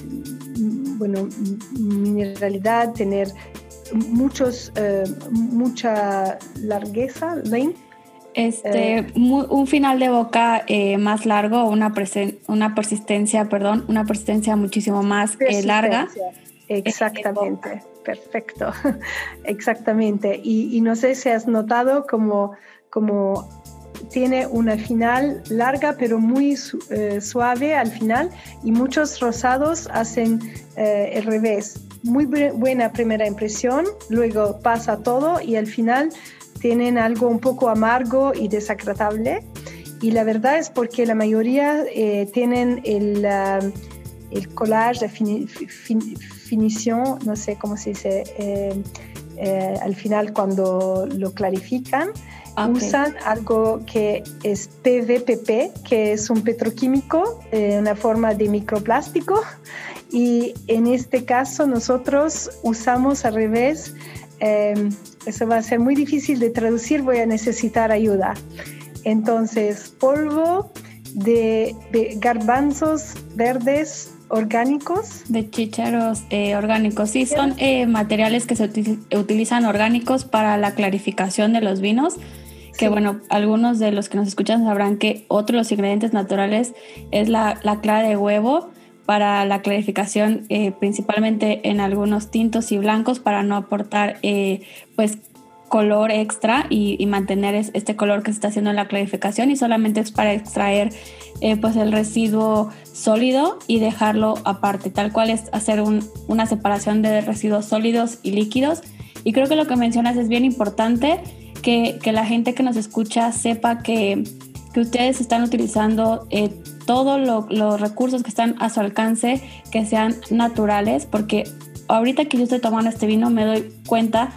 bueno, 0.98 1.28
mineralidad, 1.80 2.92
tener 2.94 3.30
muchos, 3.96 4.72
eh, 4.76 5.04
mucha 5.32 6.38
largueza, 6.62 7.36
Este, 8.34 9.00
eh, 9.00 9.08
un 9.15 9.68
final 9.68 10.00
de 10.00 10.10
boca 10.10 10.63
eh, 10.68 10.98
más 10.98 11.26
largo, 11.26 11.68
una, 11.68 11.94
una 12.48 12.76
persistencia, 12.76 13.46
perdón, 13.50 13.86
una 13.88 14.06
persistencia 14.06 14.56
muchísimo 14.56 15.04
más 15.04 15.38
larga. 15.63 16.08
Exactamente, 16.68 17.82
perfecto, 18.04 18.72
exactamente. 19.44 20.40
Y, 20.44 20.80
no 20.82 20.96
sé 20.96 21.16
si 21.16 21.30
has 21.30 21.48
notado 21.48 22.06
como, 22.08 22.54
como 22.90 23.48
tiene 24.12 24.48
una 24.48 24.78
final 24.78 25.44
larga 25.50 25.96
pero 26.00 26.20
muy 26.20 26.58
eh, 26.90 27.20
suave 27.20 27.76
al 27.76 27.92
final 27.92 28.30
y 28.64 28.72
muchos 28.72 29.20
rosados 29.20 29.88
hacen 29.92 30.40
eh, 30.78 31.12
el 31.14 31.24
revés. 31.24 31.82
Muy 32.04 32.26
buena 32.26 32.94
primera 32.94 33.28
impresión, 33.28 33.86
luego 34.10 34.60
pasa 34.62 35.04
todo 35.04 35.42
y 35.42 35.58
al 35.58 35.68
final 35.68 36.10
tienen 36.62 36.98
algo 36.98 37.28
un 37.28 37.40
poco 37.40 37.70
amargo 37.70 38.32
y 38.34 38.48
desagradable. 38.48 39.44
Y 40.02 40.12
la 40.12 40.24
verdad 40.24 40.58
es 40.58 40.70
porque 40.70 41.06
la 41.06 41.14
mayoría 41.14 41.84
eh, 41.94 42.30
tienen 42.34 42.82
el, 42.86 43.26
el 44.32 44.54
collage 44.56 45.02
de 45.02 45.10
finición, 46.50 47.20
no 47.26 47.36
sé 47.36 47.56
cómo 47.56 47.78
se 47.78 47.92
dice, 47.92 48.24
al 49.82 49.96
final 49.96 50.34
cuando 50.34 51.08
lo 51.08 51.32
clarifican 51.34 52.12
Ah, 52.56 52.68
usan 52.68 53.16
algo 53.26 53.80
que 53.86 54.22
es 54.44 54.68
PVPP, 54.84 55.72
que 55.88 56.12
es 56.12 56.30
un 56.30 56.42
petroquímico, 56.42 57.40
eh, 57.54 57.78
una 57.80 57.96
forma 57.96 58.34
de 58.34 58.50
microplástico. 58.50 59.42
Y 60.12 60.54
en 60.68 60.88
este 60.88 61.24
caso 61.24 61.68
nosotros 61.68 62.52
usamos 62.62 63.24
al 63.24 63.36
revés. 63.36 63.96
Em, 64.40 64.90
eso 65.26 65.48
va 65.48 65.58
a 65.58 65.62
ser 65.62 65.80
muy 65.80 65.96
difícil 65.96 66.40
de 66.40 66.50
traducir, 66.50 67.02
voy 67.02 67.20
a 67.20 67.26
necesitar 67.26 67.94
ayuda. 67.94 68.34
Entonces, 69.06 69.94
polvo 69.98 70.74
de, 71.14 71.76
garbanzos 72.18 73.14
verdes 73.36 74.12
orgánicos. 74.30 75.24
De 75.28 75.50
chícharos 75.50 76.24
eh, 76.30 76.56
orgánicos. 76.56 77.10
Sí, 77.10 77.26
son 77.26 77.56
eh, 77.58 77.86
materiales 77.86 78.46
que 78.46 78.56
se 78.56 78.70
utilizan 79.15 79.65
orgánicos 79.65 80.26
para 80.26 80.58
la 80.58 80.74
clarificación 80.76 81.54
de 81.54 81.62
los 81.62 81.82
vinos 81.82 82.15
que 82.80 82.88
bueno, 82.88 83.20
algunos 83.30 83.78
de 83.78 83.92
los 83.92 84.08
que 84.08 84.15
nos 84.15 84.30
escuchan 84.30 84.63
sabrán 84.63 84.98
que 84.98 85.26
otro 85.28 85.56
de 85.56 85.58
los 85.58 85.72
ingredientes 85.74 86.13
naturales 86.13 86.74
es 87.12 87.28
la, 87.28 87.60
clara 87.82 88.08
de 88.08 88.15
huevo 88.15 88.70
para 89.06 89.44
la 89.44 89.62
clarificación, 89.62 90.46
eh, 90.48 90.72
principalmente 90.72 91.68
en 91.68 91.82
algunos 91.82 92.32
tintos 92.32 92.72
y 92.72 92.78
blancos, 92.78 93.20
para 93.20 93.44
no 93.44 93.58
aportar 93.58 94.18
eh, 94.22 94.62
pues 94.96 95.18
color 95.70 96.12
extra 96.12 96.66
y, 96.70 97.06
mantener 97.06 97.56
este 97.56 97.96
color 97.96 98.22
que 98.22 98.32
se 98.32 98.36
está 98.36 98.50
haciendo 98.50 98.70
en 98.70 98.76
la 98.76 98.88
clarificación 98.88 99.50
y 99.50 99.56
solamente 99.56 100.00
es 100.02 100.12
para 100.12 100.34
extraer 100.34 100.92
eh, 101.42 101.56
pues 101.56 101.76
el 101.76 101.92
residuo 101.92 102.70
sólido 102.92 103.60
y 103.68 103.80
dejarlo 103.80 104.36
aparte, 104.44 104.90
tal 104.90 105.14
cual 105.14 105.30
es 105.30 105.46
hacer 105.54 105.82
una 105.82 106.46
separación 106.46 107.02
de 107.02 107.22
residuos 107.22 107.66
sólidos 107.66 108.20
y 108.24 108.32
líquidos. 108.32 108.82
Y 109.24 109.32
creo 109.32 109.48
que 109.48 109.56
lo 109.56 109.68
que 109.68 109.76
mencionas 109.76 110.18
es 110.18 110.28
bien 110.28 110.46
importante 110.46 111.22
que, 111.62 112.00
la 112.12 112.26
gente 112.26 112.54
que 112.54 112.64
nos 112.64 112.76
escucha 112.76 113.32
sepa 113.32 113.80
que, 113.80 114.24
ustedes 114.76 115.20
están 115.20 115.44
utilizando 115.44 116.26
eh, 116.30 116.50
todos 116.86 117.20
los 117.50 117.82
recursos 117.82 118.24
que 118.24 118.30
están 118.30 118.56
a 118.60 118.70
su 118.70 118.80
alcance, 118.80 119.42
que 119.72 119.86
sean 119.86 120.16
naturales, 120.30 121.06
porque 121.06 121.44
ahorita 121.90 122.26
que 122.26 122.38
yo 122.38 122.44
estoy 122.44 122.60
tomando 122.60 122.90
este 122.90 123.06
vino 123.06 123.30
me 123.30 123.44
doy 123.44 123.74
cuenta 123.88 124.32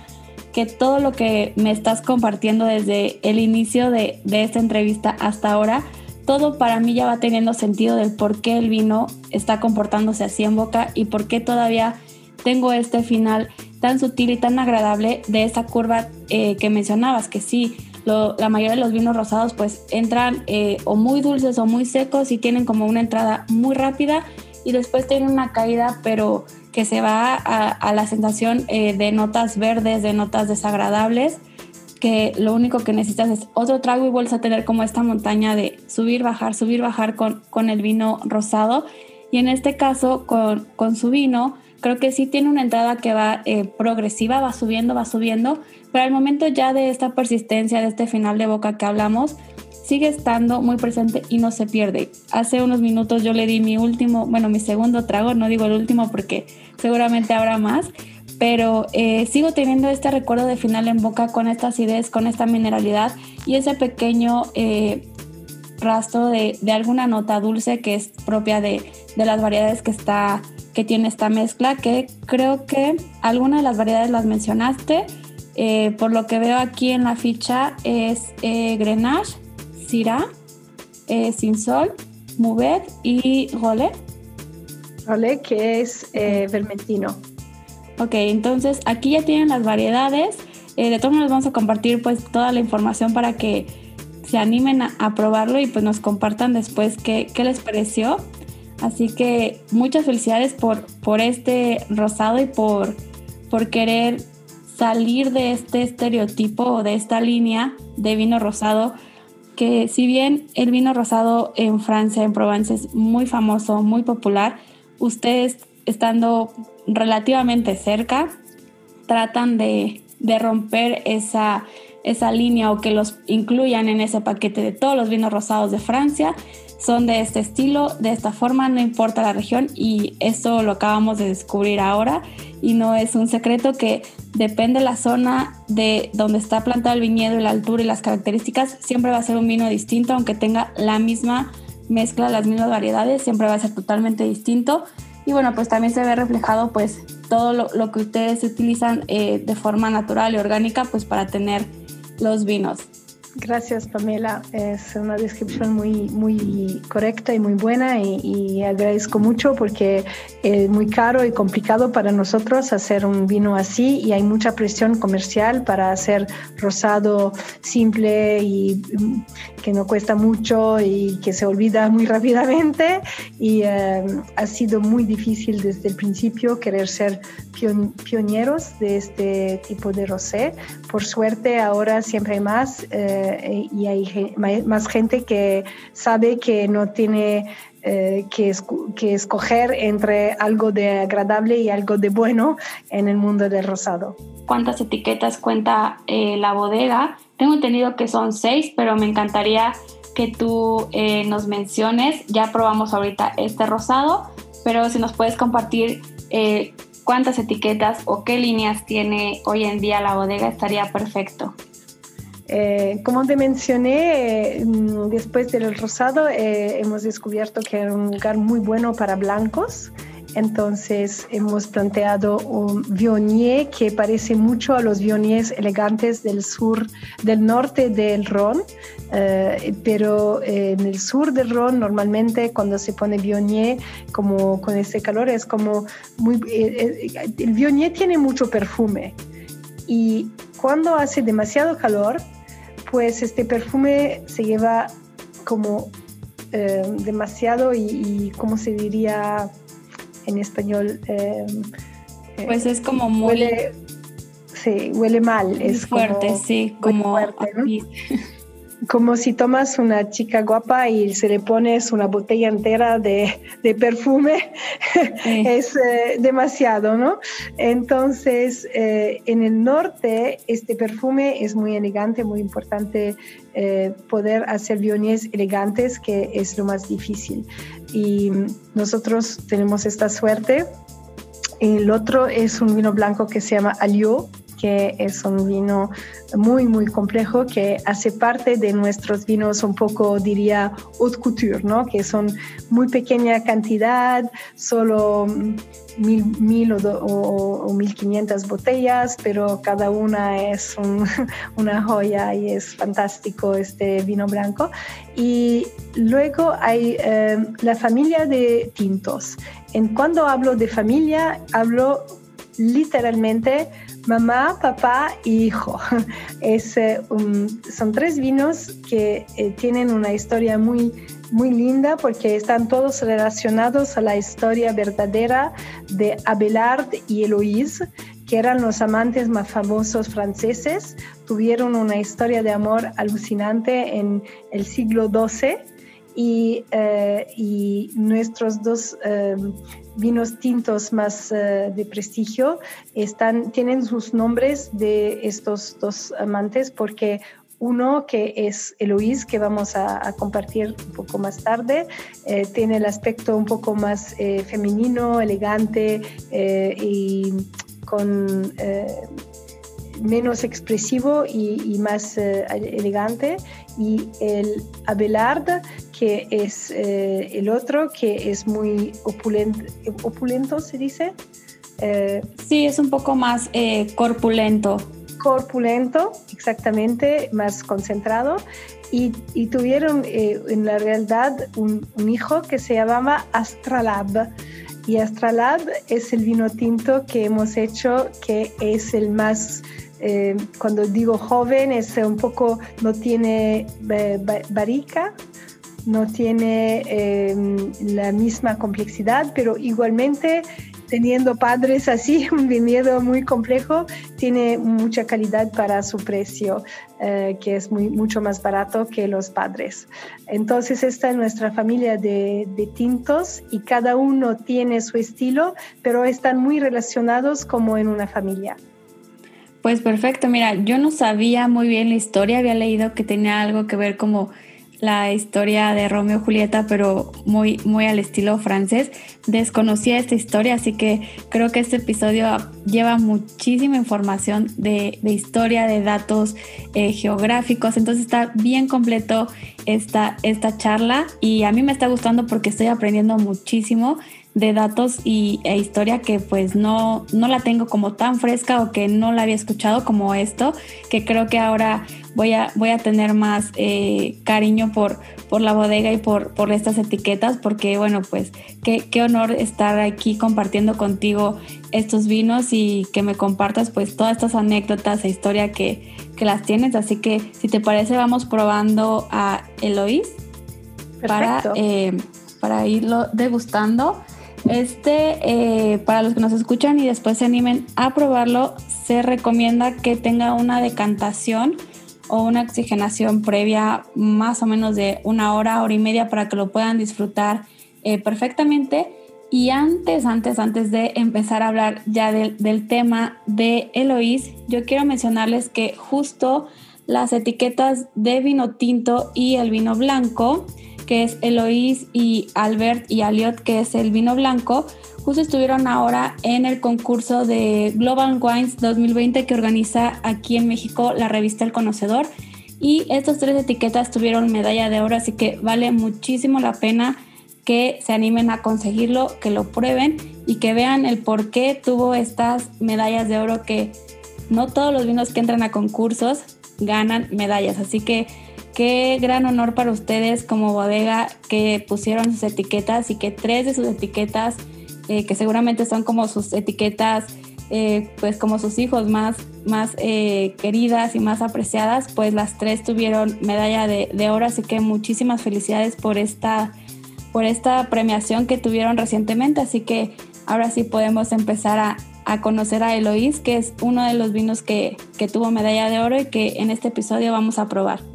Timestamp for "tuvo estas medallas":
521.63-523.09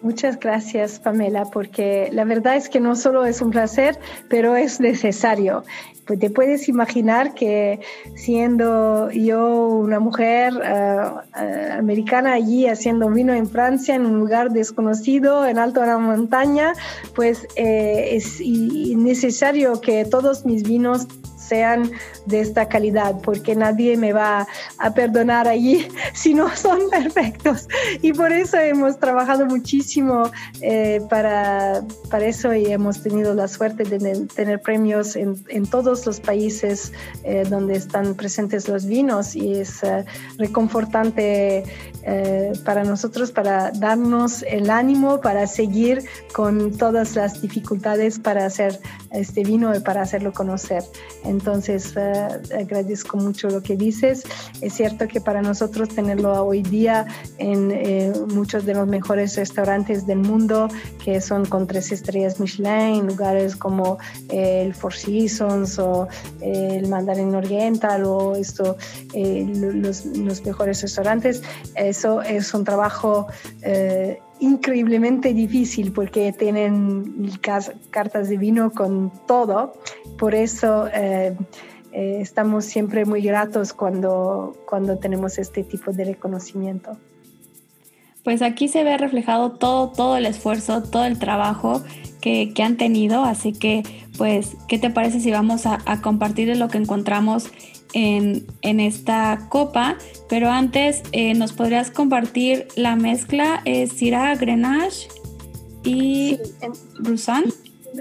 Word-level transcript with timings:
Muchas 0.00 0.38
gracias, 0.38 1.00
Pamela, 1.00 1.46
porque 1.46 2.08
la 2.12 2.24
verdad 2.24 2.54
es 2.54 2.68
que 2.68 2.78
no 2.78 2.94
solo 2.94 3.24
es 3.24 3.42
un 3.42 3.50
placer, 3.50 3.98
pero 4.28 4.54
es 4.54 4.78
necesario. 4.78 5.64
Pues 6.06 6.20
te 6.20 6.30
puedes 6.30 6.68
imaginar 6.68 7.34
que 7.34 7.80
siendo 8.14 9.10
yo 9.10 9.66
una 9.66 9.98
mujer 9.98 10.54
eh, 10.64 11.70
americana 11.76 12.34
allí 12.34 12.66
haciendo 12.66 13.10
vino 13.10 13.34
en 13.34 13.48
Francia, 13.48 13.96
en 13.96 14.06
un 14.06 14.20
lugar 14.20 14.50
desconocido, 14.52 15.44
en 15.46 15.58
alto 15.58 15.80
de 15.80 15.88
la 15.88 15.98
montaña, 15.98 16.74
pues 17.14 17.46
eh, 17.56 18.10
es 18.12 18.40
necesario 18.40 19.80
que 19.80 20.04
todos 20.04 20.46
mis 20.46 20.62
vinos 20.62 21.08
sean 21.48 21.90
de 22.26 22.40
esta 22.40 22.68
calidad, 22.68 23.16
porque 23.22 23.54
nadie 23.56 23.96
me 23.96 24.12
va 24.12 24.46
a 24.78 24.94
perdonar 24.94 25.48
allí 25.48 25.88
si 26.12 26.34
no 26.34 26.54
son 26.54 26.78
perfectos. 26.90 27.68
Y 28.02 28.12
por 28.12 28.32
eso 28.32 28.58
hemos 28.58 28.98
trabajado 28.98 29.46
muchísimo 29.46 30.30
eh, 30.60 31.00
para, 31.08 31.82
para 32.10 32.26
eso 32.26 32.52
y 32.54 32.66
hemos 32.66 33.02
tenido 33.02 33.34
la 33.34 33.48
suerte 33.48 33.84
de 33.84 34.26
tener 34.26 34.60
premios 34.60 35.16
en, 35.16 35.34
en 35.48 35.66
todos 35.66 36.06
los 36.06 36.20
países 36.20 36.92
eh, 37.24 37.44
donde 37.48 37.74
están 37.74 38.14
presentes 38.14 38.68
los 38.68 38.86
vinos 38.86 39.34
y 39.34 39.52
es 39.52 39.82
eh, 39.82 40.04
reconfortante 40.38 41.64
para 42.64 42.84
nosotros, 42.84 43.32
para 43.32 43.70
darnos 43.72 44.42
el 44.42 44.70
ánimo 44.70 45.20
para 45.20 45.46
seguir 45.46 46.04
con 46.32 46.76
todas 46.76 47.16
las 47.16 47.42
dificultades 47.42 48.18
para 48.18 48.46
hacer 48.46 48.80
este 49.10 49.42
vino 49.42 49.72
para 49.84 50.02
hacerlo 50.02 50.32
conocer. 50.32 50.82
Entonces, 51.24 51.94
agradezco 51.96 53.16
mucho 53.16 53.48
lo 53.48 53.62
que 53.62 53.76
dices. 53.76 54.24
Es 54.60 54.74
cierto 54.74 55.08
que 55.08 55.20
para 55.20 55.42
nosotros 55.42 55.88
tenerlo 55.88 56.44
hoy 56.44 56.62
día 56.62 57.06
en 57.38 57.70
eh, 57.70 58.12
muchos 58.34 58.64
de 58.64 58.74
los 58.74 58.86
mejores 58.86 59.36
restaurantes 59.36 60.06
del 60.06 60.18
mundo, 60.18 60.68
que 61.04 61.20
son 61.20 61.44
con 61.44 61.66
tres 61.66 61.92
estrellas 61.92 62.40
Michelin, 62.40 63.06
lugares 63.06 63.56
como 63.56 63.98
eh, 64.28 64.62
el 64.66 64.74
Four 64.74 64.94
Seasons 64.94 65.78
o 65.78 66.08
eh, 66.40 66.78
el 66.80 66.88
Mandarin 66.88 67.34
Oriental 67.34 68.04
o 68.04 68.34
esto, 68.36 68.76
los, 69.14 70.04
los, 70.06 70.44
mejores 70.44 70.82
restaurantes, 70.82 71.42
eso 71.74 72.22
es 72.22 72.54
un 72.54 72.64
trabajo 72.64 73.26
increíblemente 74.40 75.34
difícil 75.34 75.92
porque 75.92 76.32
tienen 76.32 77.30
cartas 77.90 78.28
de 78.28 78.36
vino 78.36 78.70
con 78.72 79.12
todo. 79.26 79.74
Por 80.18 80.34
eso 80.34 80.88
eh, 80.92 81.36
estamos 81.92 82.64
siempre 82.64 83.04
muy 83.04 83.22
gratos 83.22 83.72
cuando, 83.72 84.56
cuando 84.66 84.98
tenemos 84.98 85.38
este 85.38 85.64
tipo 85.64 85.92
de 85.92 86.04
reconocimiento. 86.04 86.96
Pues 88.24 88.42
aquí 88.42 88.68
se 88.68 88.84
ve 88.84 88.98
reflejado 88.98 89.52
todo, 89.52 89.88
todo 89.90 90.16
el 90.16 90.26
esfuerzo, 90.26 90.82
todo 90.82 91.04
el 91.06 91.18
trabajo 91.18 91.82
que, 92.20 92.52
que 92.52 92.62
han 92.62 92.76
tenido, 92.76 93.24
así 93.24 93.52
que 93.52 93.82
pues, 94.18 94.56
¿qué 94.66 94.78
te 94.78 94.90
parece 94.90 95.20
si 95.20 95.30
vamos 95.30 95.64
a, 95.66 95.78
a 95.86 96.02
compartir 96.02 96.54
lo 96.56 96.68
que 96.68 96.78
encontramos 96.78 97.50
en, 97.92 98.46
en, 98.62 98.80
esta 98.80 99.46
copa? 99.48 99.96
Pero 100.28 100.50
antes, 100.50 101.02
eh, 101.12 101.34
¿nos 101.34 101.52
podrías 101.52 101.90
compartir 101.90 102.68
la 102.76 102.96
mezcla 102.96 103.62
eh, 103.64 103.86
Syrah 103.86 104.34
Grenache 104.36 105.08
y 105.84 106.38
sí. 106.42 106.68
Roussan? 107.00 107.44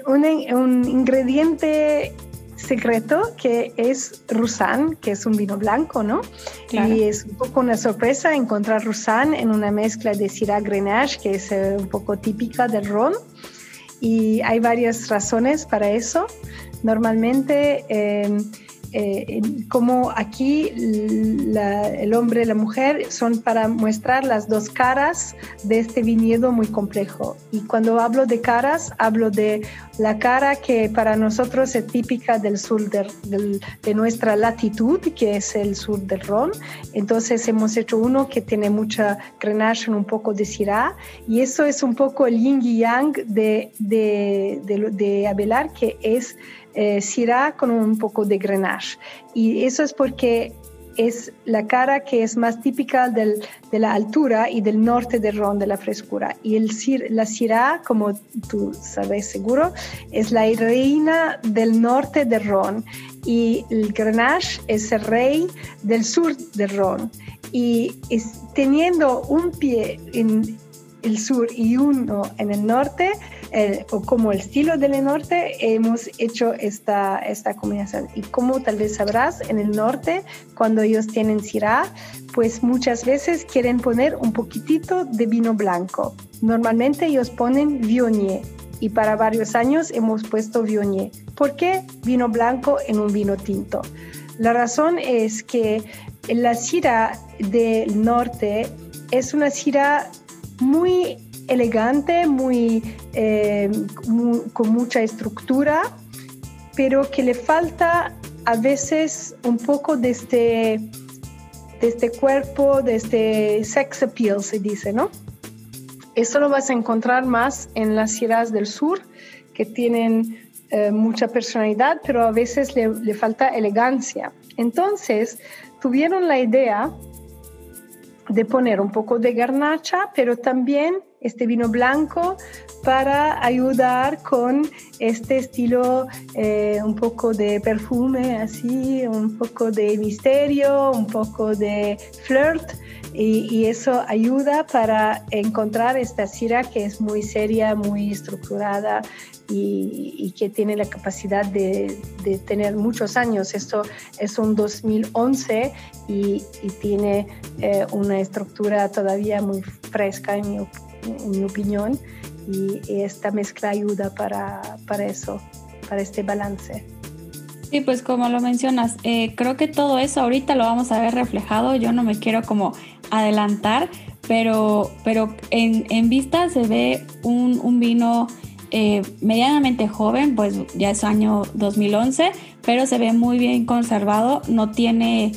Un, 0.06 0.26
un 0.54 0.88
ingrediente 0.88 2.14
secreto 2.58 3.34
que 3.42 3.74
es 3.78 4.24
Roussan, 4.28 4.96
que 4.98 5.12
es 5.12 5.26
un 5.26 5.38
vino 5.38 5.58
blanco, 5.58 6.04
¿no? 6.04 6.22
Claro. 6.68 6.94
Y 6.94 7.04
es 7.04 7.24
un 7.24 7.36
poco 7.36 7.60
una 7.62 7.78
sorpresa 7.78 8.36
encontrar 8.36 8.84
Roussan 8.84 9.34
en 9.34 9.50
una 9.50 9.72
mezcla 9.72 10.12
de 10.14 10.28
Syrah 10.28 10.60
Grenache, 10.60 11.20
que 11.22 11.32
es 11.36 11.52
eh, 11.52 11.78
un 11.80 11.88
poco 11.88 12.18
típica 12.18 12.68
del 12.68 12.86
ron. 12.86 13.14
Y 14.00 14.42
hay 14.42 14.60
varias 14.60 15.08
razones 15.08 15.66
para 15.66 15.90
eso. 15.90 16.28
Normalmente 16.84 17.86
eh, 17.90 18.38
eh, 19.00 19.42
como 19.70 20.12
aquí 20.16 20.70
el 20.76 22.14
hombre 22.16 22.42
y 22.42 22.46
la 22.46 22.56
mujer 22.56 23.12
son 23.12 23.42
para 23.44 23.68
mostrar 23.68 24.24
las 24.24 24.50
dos 24.50 24.72
caras 24.72 25.36
de 25.64 25.78
este 25.78 26.02
viñedo 26.02 26.52
muy 26.52 26.66
complejo. 26.66 27.38
Y 27.52 27.60
cuando 27.62 28.00
hablo 28.00 28.26
de 28.26 28.42
caras, 28.42 28.92
hablo 28.98 29.30
de 29.30 29.62
la 30.00 30.18
cara 30.18 30.56
que 30.56 30.90
para 30.90 31.16
nosotros 31.16 31.76
es 31.76 31.86
típica 31.86 32.40
del 32.40 32.58
sur 32.58 32.90
de, 32.90 33.60
de 33.84 33.94
nuestra 33.94 34.36
latitud, 34.36 35.00
que 35.00 35.36
es 35.38 35.56
el 35.56 35.76
sur 35.76 36.00
del 36.02 36.22
Ron. 36.22 36.50
Entonces 36.94 37.48
hemos 37.48 37.78
hecho 37.78 38.00
uno 38.00 38.28
que 38.28 38.42
tiene 38.42 38.72
mucha 38.72 39.20
grenache, 39.40 39.92
un 39.92 40.06
poco 40.06 40.34
de 40.34 40.44
syrah, 40.44 40.96
y 41.28 41.42
eso 41.42 41.66
es 41.66 41.84
un 41.84 41.94
poco 41.94 42.26
el 42.26 42.40
yin 42.40 42.62
y 42.64 42.80
yang 42.80 43.14
de, 43.28 43.72
de, 43.78 44.60
de, 44.64 44.90
de 44.92 45.28
Abelar, 45.28 45.72
que 45.72 45.98
es 46.02 46.36
eh, 46.80 47.02
con 47.58 47.72
un 47.72 47.98
poco 47.98 48.24
de 48.24 48.38
grenache. 48.38 49.00
Y 49.34 49.64
eso 49.64 49.84
es 49.84 49.94
porque 49.94 50.54
es 50.98 51.32
la 51.46 51.66
cara 51.66 52.04
que 52.04 52.24
es 52.24 52.38
más 52.38 52.62
típica 52.62 53.10
de 53.10 53.40
la 53.72 53.94
altura 53.94 54.50
y 54.50 54.62
del 54.62 54.84
norte 54.84 55.20
del 55.20 55.38
Ron, 55.38 55.60
de 55.60 55.68
la 55.68 55.78
frescura. 55.78 56.36
Y 56.44 56.56
el, 56.56 56.70
la 57.10 57.26
Syrah, 57.26 57.82
como 57.86 58.14
tú 58.50 58.74
sabes 58.74 59.28
seguro, 59.28 59.74
es 60.12 60.32
la 60.32 60.42
reina 60.56 61.40
del 61.44 61.82
norte 61.82 62.26
del 62.26 62.46
Ron. 62.46 62.86
Y 63.26 63.66
el 63.70 63.94
Grenache 63.94 64.62
es 64.68 64.92
el 64.92 65.02
rey 65.02 65.48
del 65.84 66.04
sur 66.04 66.36
del 66.56 66.70
Ron. 66.78 67.12
Y 67.52 67.96
teniendo 68.54 69.22
un 69.24 69.52
pie 69.52 70.00
en 70.14 70.58
el 71.04 71.18
sur 71.18 71.48
y 71.56 71.78
uno 71.78 72.24
en 72.38 72.52
el 72.52 72.66
norte, 72.66 73.12
o 73.92 74.02
como 74.02 74.32
el 74.32 74.40
estilo 74.40 74.78
del 74.78 75.04
norte, 75.04 75.74
hemos 75.76 76.10
hecho 76.18 76.54
esta, 76.54 77.20
esta 77.20 77.56
combinación. 77.56 78.08
Y 78.16 78.22
como 78.22 78.62
tal 78.62 78.78
vez 78.78 78.96
sabrás, 78.96 79.42
en 79.50 79.60
el 79.60 79.72
norte, 79.72 80.24
cuando 80.56 80.82
ellos 80.82 81.08
tienen 81.08 81.40
Syrah, 81.40 81.86
pues 82.34 82.64
muchas 82.64 83.06
veces 83.06 83.46
quieren 83.46 83.80
poner 83.80 84.16
un 84.16 84.34
poquitito 84.34 85.06
de 85.06 85.26
vino 85.26 85.54
blanco. 85.54 86.16
Normalmente 86.42 87.06
ellos 87.06 87.30
ponen 87.30 87.82
Viognier 87.82 88.42
y 88.80 88.90
para 88.90 89.16
varios 89.16 89.56
años 89.56 89.92
hemos 89.92 90.24
puesto 90.24 90.64
Viognier. 90.64 91.12
¿Por 91.36 91.56
qué 91.56 91.84
vino 92.04 92.30
blanco 92.30 92.78
en 92.88 93.00
un 93.00 93.12
vino 93.12 93.38
tinto? 93.38 93.82
La 94.38 94.54
razón 94.54 95.00
es 95.00 95.44
que 95.44 95.84
la 96.28 96.54
Syrah 96.54 97.18
del 97.40 98.04
norte 98.04 98.68
es 99.12 99.34
una 99.34 99.50
Syrah 99.50 100.10
muy 100.60 101.18
elegante, 101.48 102.24
eh, 103.14 103.72
muy, 104.08 104.42
con 104.54 104.70
mucha 104.70 105.02
estructura, 105.02 105.82
pero 106.76 107.10
que 107.10 107.24
le 107.24 107.34
falta 107.34 108.14
a 108.46 108.56
veces 108.56 109.36
un 109.44 109.58
poco 109.58 109.98
de 109.98 110.10
este, 110.12 110.80
de 111.82 111.88
este 111.88 112.12
cuerpo, 112.12 112.82
de 112.82 112.96
este 112.96 113.64
sex 113.64 114.04
appeal, 114.04 114.44
se 114.44 114.60
dice, 114.60 114.94
¿no? 114.94 115.10
Eso 116.16 116.40
lo 116.40 116.50
vas 116.50 116.70
a 116.70 116.74
encontrar 116.74 117.26
más 117.26 117.70
en 117.76 117.96
las 117.96 118.12
sierras 118.12 118.52
del 118.52 118.66
sur, 118.66 119.02
que 119.54 119.66
tienen 119.66 120.50
eh, 120.70 120.92
mucha 120.92 121.28
personalidad, 121.28 122.02
pero 122.06 122.24
a 122.24 122.32
veces 122.32 122.76
le 122.76 123.14
falta 123.14 123.50
elegancia. 123.50 124.32
Entonces, 124.58 125.40
tuvieron 125.82 126.28
la 126.28 126.40
idea 126.40 126.92
de 128.30 128.46
poner 128.46 128.82
un 128.82 128.92
poco 128.92 129.20
de 129.20 129.34
garnacha, 129.34 130.10
pero 130.16 130.38
también 130.38 130.96
este 131.22 131.48
vino 131.48 131.68
blanco 131.70 132.38
para 132.84 133.44
ayudar 133.44 134.22
con 134.22 134.70
este 135.00 135.38
estilo 135.38 136.08
eh, 136.36 136.80
un 136.84 136.96
poco 136.96 137.34
de 137.34 137.60
perfume, 137.60 138.38
así, 138.38 139.06
un 139.08 139.38
poco 139.38 139.72
de 139.72 139.98
misterio, 139.98 140.92
un 140.92 141.08
poco 141.08 141.56
de 141.56 141.98
flirt. 142.24 142.74
Y, 143.14 143.66
eso 143.66 144.04
ayuda 144.08 144.68
para 144.68 145.26
encontrar 145.32 145.98
esta 145.98 146.28
cira 146.28 146.64
que 146.64 146.86
es 146.86 147.02
muy 147.02 147.24
seria, 147.24 147.74
muy 147.74 148.12
estructurada 148.12 149.02
y, 149.50 150.32
que 150.38 150.50
tiene 150.50 150.76
la 150.76 150.86
capacidad 150.86 151.44
de, 151.44 151.98
tener 152.46 152.76
muchos 152.76 153.18
años. 153.18 153.56
Esto 153.56 153.82
es 154.20 154.38
un 154.38 154.56
2011 154.56 155.74
y, 156.08 156.44
tiene 156.80 157.28
eh, 157.60 157.88
una 157.92 158.20
estructura 158.20 158.92
todavía 158.92 159.42
muy 159.42 159.64
fresca 159.64 160.36
en 160.36 160.52
mi 160.52 160.60
opinión 160.60 160.87
en 161.08 161.32
mi 161.32 161.44
opinión, 161.44 162.00
y 162.52 162.80
esta 163.02 163.32
mezcla 163.32 163.70
ayuda 163.70 164.14
para, 164.16 164.62
para 164.88 165.06
eso, 165.06 165.42
para 165.90 166.02
este 166.02 166.24
balance. 166.24 166.86
Sí, 167.70 167.82
pues 167.82 168.02
como 168.02 168.30
lo 168.30 168.40
mencionas, 168.40 168.96
eh, 169.04 169.36
creo 169.36 169.58
que 169.58 169.68
todo 169.68 170.00
eso 170.00 170.22
ahorita 170.22 170.56
lo 170.56 170.64
vamos 170.64 170.92
a 170.94 171.02
ver 171.02 171.14
reflejado. 171.14 171.76
Yo 171.76 171.92
no 171.92 172.04
me 172.04 172.18
quiero 172.18 172.42
como 172.42 172.72
adelantar, 173.12 173.90
pero, 174.26 174.90
pero 175.04 175.36
en, 175.50 175.86
en 175.90 176.08
vista 176.08 176.50
se 176.50 176.62
ve 176.64 177.06
un, 177.24 177.60
un 177.62 177.80
vino 177.82 178.28
eh, 178.72 179.02
medianamente 179.22 179.88
joven, 179.88 180.36
pues 180.36 180.60
ya 180.76 180.92
es 180.92 181.04
año 181.04 181.44
2011, 181.56 182.32
pero 182.62 182.86
se 182.86 182.98
ve 182.98 183.12
muy 183.12 183.38
bien 183.38 183.66
conservado, 183.66 184.42
no 184.48 184.72
tiene 184.72 185.34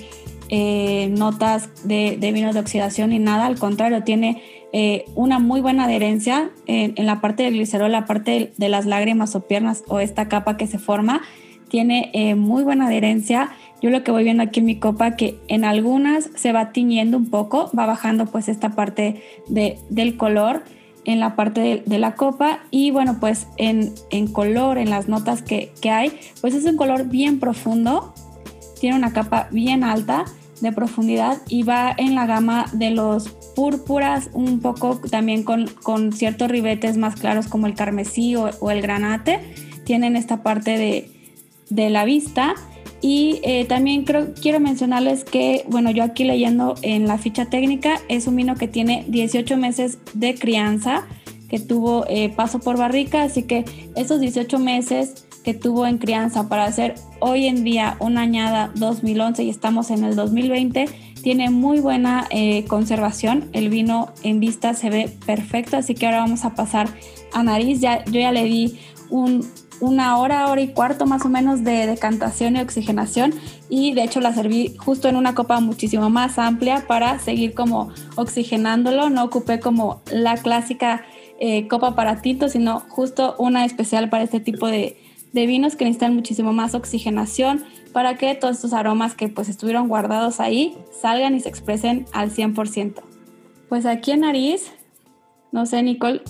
eh, 0.48 1.08
notas 1.16 1.68
de, 1.84 2.16
de 2.18 2.32
vino 2.32 2.52
de 2.52 2.60
oxidación 2.60 3.10
ni 3.10 3.18
nada, 3.18 3.46
al 3.46 3.58
contrario, 3.58 4.04
tiene 4.04 4.42
eh, 4.72 5.04
una 5.16 5.38
muy 5.38 5.60
buena 5.60 5.84
adherencia 5.84 6.50
en, 6.66 6.94
la 7.04 7.20
parte 7.20 7.42
del 7.42 7.54
glicerol, 7.54 7.90
la 7.90 8.06
parte 8.06 8.52
de, 8.56 8.68
las 8.68 8.86
lágrimas 8.86 9.34
o 9.34 9.40
piernas 9.40 9.82
o 9.88 9.98
esta 10.00 10.28
capa 10.28 10.56
que 10.56 10.66
se 10.66 10.78
forma, 10.78 11.22
tiene 11.68 12.10
eh, 12.12 12.34
muy 12.34 12.62
buena 12.62 12.86
adherencia. 12.86 13.50
Yo 13.82 13.90
lo 13.90 14.04
que 14.04 14.12
voy 14.12 14.24
viendo 14.24 14.42
aquí 14.42 14.60
en 14.60 14.66
mi 14.66 14.78
copa, 14.78 15.16
que 15.16 15.38
en 15.48 15.64
algunas 15.64 16.30
se 16.34 16.52
va 16.52 16.72
tiñendo 16.72 17.16
un 17.16 17.30
poco, 17.30 17.70
va 17.76 17.86
bajando 17.86 18.26
pues 18.26 18.48
esta 18.48 18.70
parte 18.70 19.22
del 19.48 20.16
color 20.16 20.62
en 21.04 21.18
la 21.18 21.34
parte 21.34 21.82
de, 21.84 21.98
la 21.98 22.14
copa 22.14 22.60
y 22.70 22.90
bueno 22.90 23.18
pues 23.20 23.46
en, 23.56 23.92
color, 24.32 24.78
en 24.78 24.90
las 24.90 25.08
notas 25.08 25.42
que, 25.42 25.72
que 25.80 25.90
hay, 25.90 26.12
pues 26.40 26.54
es 26.54 26.64
un 26.64 26.76
color 26.76 27.08
bien 27.08 27.40
profundo, 27.40 28.14
tiene 28.80 28.96
una 28.96 29.12
capa 29.12 29.48
bien 29.50 29.82
alta 29.82 30.26
de 30.60 30.72
profundidad 30.72 31.38
y 31.48 31.62
va 31.62 31.94
en 31.96 32.14
la 32.14 32.26
gama 32.26 32.66
de 32.72 32.90
los 32.90 33.34
púrpuras, 33.60 34.30
un 34.32 34.60
poco 34.60 34.98
también 35.10 35.42
con, 35.42 35.66
con 35.82 36.14
ciertos 36.14 36.48
ribetes 36.50 36.96
más 36.96 37.16
claros 37.20 37.46
como 37.46 37.66
el 37.66 37.74
carmesí 37.74 38.34
o, 38.34 38.70
el 38.70 38.80
granate. 38.80 39.38
Tienen 39.84 40.16
esta 40.16 40.42
parte 40.42 40.78
de, 40.78 41.10
de 41.68 41.90
la 41.90 42.06
vista. 42.06 42.54
Y 43.02 43.38
eh, 43.42 43.66
también 43.66 44.04
creo, 44.04 44.32
quiero 44.32 44.60
mencionarles 44.60 45.24
que, 45.24 45.66
bueno, 45.68 45.90
yo 45.90 46.04
aquí 46.04 46.24
leyendo 46.24 46.74
en 46.80 47.06
la 47.06 47.18
ficha 47.18 47.50
técnica, 47.50 48.00
es 48.08 48.26
un 48.26 48.36
vino 48.36 48.54
que 48.54 48.66
tiene 48.66 49.04
18 49.08 49.58
meses 49.58 49.98
de 50.14 50.34
crianza, 50.36 51.06
que 51.50 51.58
tuvo 51.58 52.06
eh, 52.08 52.30
paso 52.30 52.60
por 52.60 52.78
barrica, 52.78 53.24
así 53.24 53.42
que 53.42 53.66
esos 53.94 54.20
18 54.20 54.58
meses 54.58 55.26
que 55.44 55.52
tuvo 55.52 55.86
en 55.86 55.98
crianza 55.98 56.48
para 56.48 56.64
hacer 56.64 56.94
hoy 57.20 57.46
en 57.46 57.62
día 57.64 57.96
una 58.00 58.22
añada 58.22 58.70
2011 58.74 59.44
y 59.44 59.50
estamos 59.50 59.90
en 59.90 60.04
el 60.04 60.16
2020, 60.16 60.86
tiene 61.22 61.50
muy 61.50 61.80
buena 61.80 62.26
eh, 62.30 62.64
conservación. 62.64 63.48
El 63.52 63.68
vino 63.68 64.12
en 64.22 64.40
vista 64.40 64.74
se 64.74 64.90
ve 64.90 65.10
perfecto, 65.26 65.76
así 65.76 65.94
que 65.94 66.06
ahora 66.06 66.20
vamos 66.20 66.44
a 66.44 66.54
pasar 66.54 66.88
a 67.32 67.42
nariz. 67.42 67.80
Ya, 67.80 68.04
yo 68.06 68.20
ya 68.20 68.32
le 68.32 68.44
di 68.44 68.78
una 69.80 70.18
hora, 70.18 70.48
hora 70.48 70.60
y 70.60 70.68
cuarto 70.68 71.06
más 71.06 71.24
o 71.24 71.28
menos 71.28 71.64
de 71.64 71.86
decantación 71.86 72.56
y 72.56 72.60
oxigenación 72.60 73.34
y 73.68 73.92
de 73.92 74.04
hecho 74.04 74.20
la 74.20 74.32
serví 74.32 74.76
justo 74.78 75.08
en 75.08 75.16
una 75.16 75.34
copa 75.34 75.58
muchísimo 75.58 76.10
más 76.10 76.38
amplia 76.38 76.84
para 76.86 77.18
seguir 77.18 77.54
como 77.54 77.90
oxigenándolo. 78.16 79.10
No 79.10 79.24
ocupé 79.24 79.58
como 79.58 80.02
la 80.12 80.36
clásica 80.36 81.04
eh, 81.40 81.66
copa 81.68 81.96
para 81.96 82.20
tinto, 82.22 82.48
sino 82.48 82.80
justo 82.88 83.34
una 83.38 83.64
especial 83.64 84.10
para 84.10 84.24
este 84.24 84.40
tipo 84.40 84.68
de, 84.68 84.96
de 85.32 85.46
vinos 85.46 85.76
que 85.76 85.84
necesitan 85.84 86.14
muchísimo 86.14 86.52
más 86.52 86.74
oxigenación 86.74 87.64
para 87.92 88.16
que 88.16 88.34
todos 88.34 88.56
estos 88.56 88.72
aromas 88.72 89.14
que 89.14 89.28
pues 89.28 89.48
estuvieron 89.48 89.88
guardados 89.88 90.40
ahí 90.40 90.76
salgan 91.00 91.34
y 91.34 91.40
se 91.40 91.48
expresen 91.48 92.06
al 92.12 92.30
100%. 92.30 93.02
Pues 93.68 93.86
aquí 93.86 94.12
en 94.12 94.20
nariz, 94.20 94.72
no 95.52 95.66
sé 95.66 95.82
Nicole, 95.82 96.22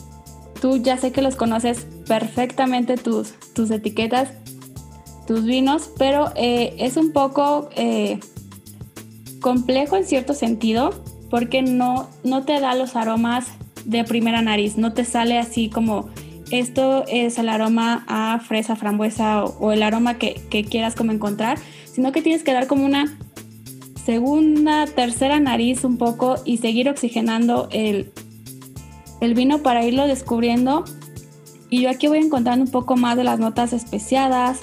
tú 0.61 0.77
ya 0.77 0.97
sé 0.97 1.13
que 1.13 1.23
los 1.23 1.37
conoces 1.37 1.87
perfectamente 2.07 2.97
tus, 2.97 3.35
tus 3.55 3.71
etiquetas, 3.71 4.33
tus 5.27 5.45
vinos, 5.45 5.91
pero 5.99 6.33
eh, 6.37 6.75
es 6.79 6.97
un 6.97 7.13
poco 7.13 7.69
eh, 7.77 8.21
complejo 9.41 9.97
en 9.97 10.05
cierto 10.05 10.35
sentido 10.35 10.91
porque 11.31 11.63
no, 11.63 12.09
no 12.25 12.45
te 12.45 12.61
da 12.61 12.75
los 12.75 12.97
aromas 12.97 13.47
de 13.85 14.05
primera 14.05 14.43
nariz, 14.43 14.77
no 14.77 14.93
te 14.93 15.05
sale 15.05 15.39
así 15.39 15.71
como 15.71 16.11
esto 16.51 17.05
es 17.07 17.39
el 17.39 17.49
aroma 17.49 18.05
a 18.09 18.41
fresa, 18.41 18.77
frambuesa 18.77 19.45
o, 19.45 19.73
el 19.73 19.83
aroma 19.83 20.19
que, 20.19 20.35
quieras 20.69 20.95
como 20.95 21.13
encontrar, 21.13 21.59
sino 21.85 22.13
que 22.13 22.23
tienes 22.23 22.43
que 22.43 22.53
dar 22.53 22.67
como 22.67 22.85
una 22.85 23.17
segunda, 24.05 24.87
tercera 24.87 25.39
nariz 25.39 25.85
un 25.85 25.97
poco 25.97 26.37
y 26.45 26.57
seguir 26.57 26.89
oxigenando 26.89 27.69
el, 27.71 28.13
vino 29.35 29.63
para 29.63 29.85
irlo 29.85 30.07
descubriendo. 30.07 30.85
Y 31.69 31.83
yo 31.83 31.91
aquí 31.91 32.09
voy 32.09 32.19
encontrando 32.19 32.65
un 32.65 32.71
poco 32.71 32.97
más 32.97 33.17
de 33.17 33.23
las 33.23 33.39
notas 33.39 33.73
especiadas, 33.73 34.59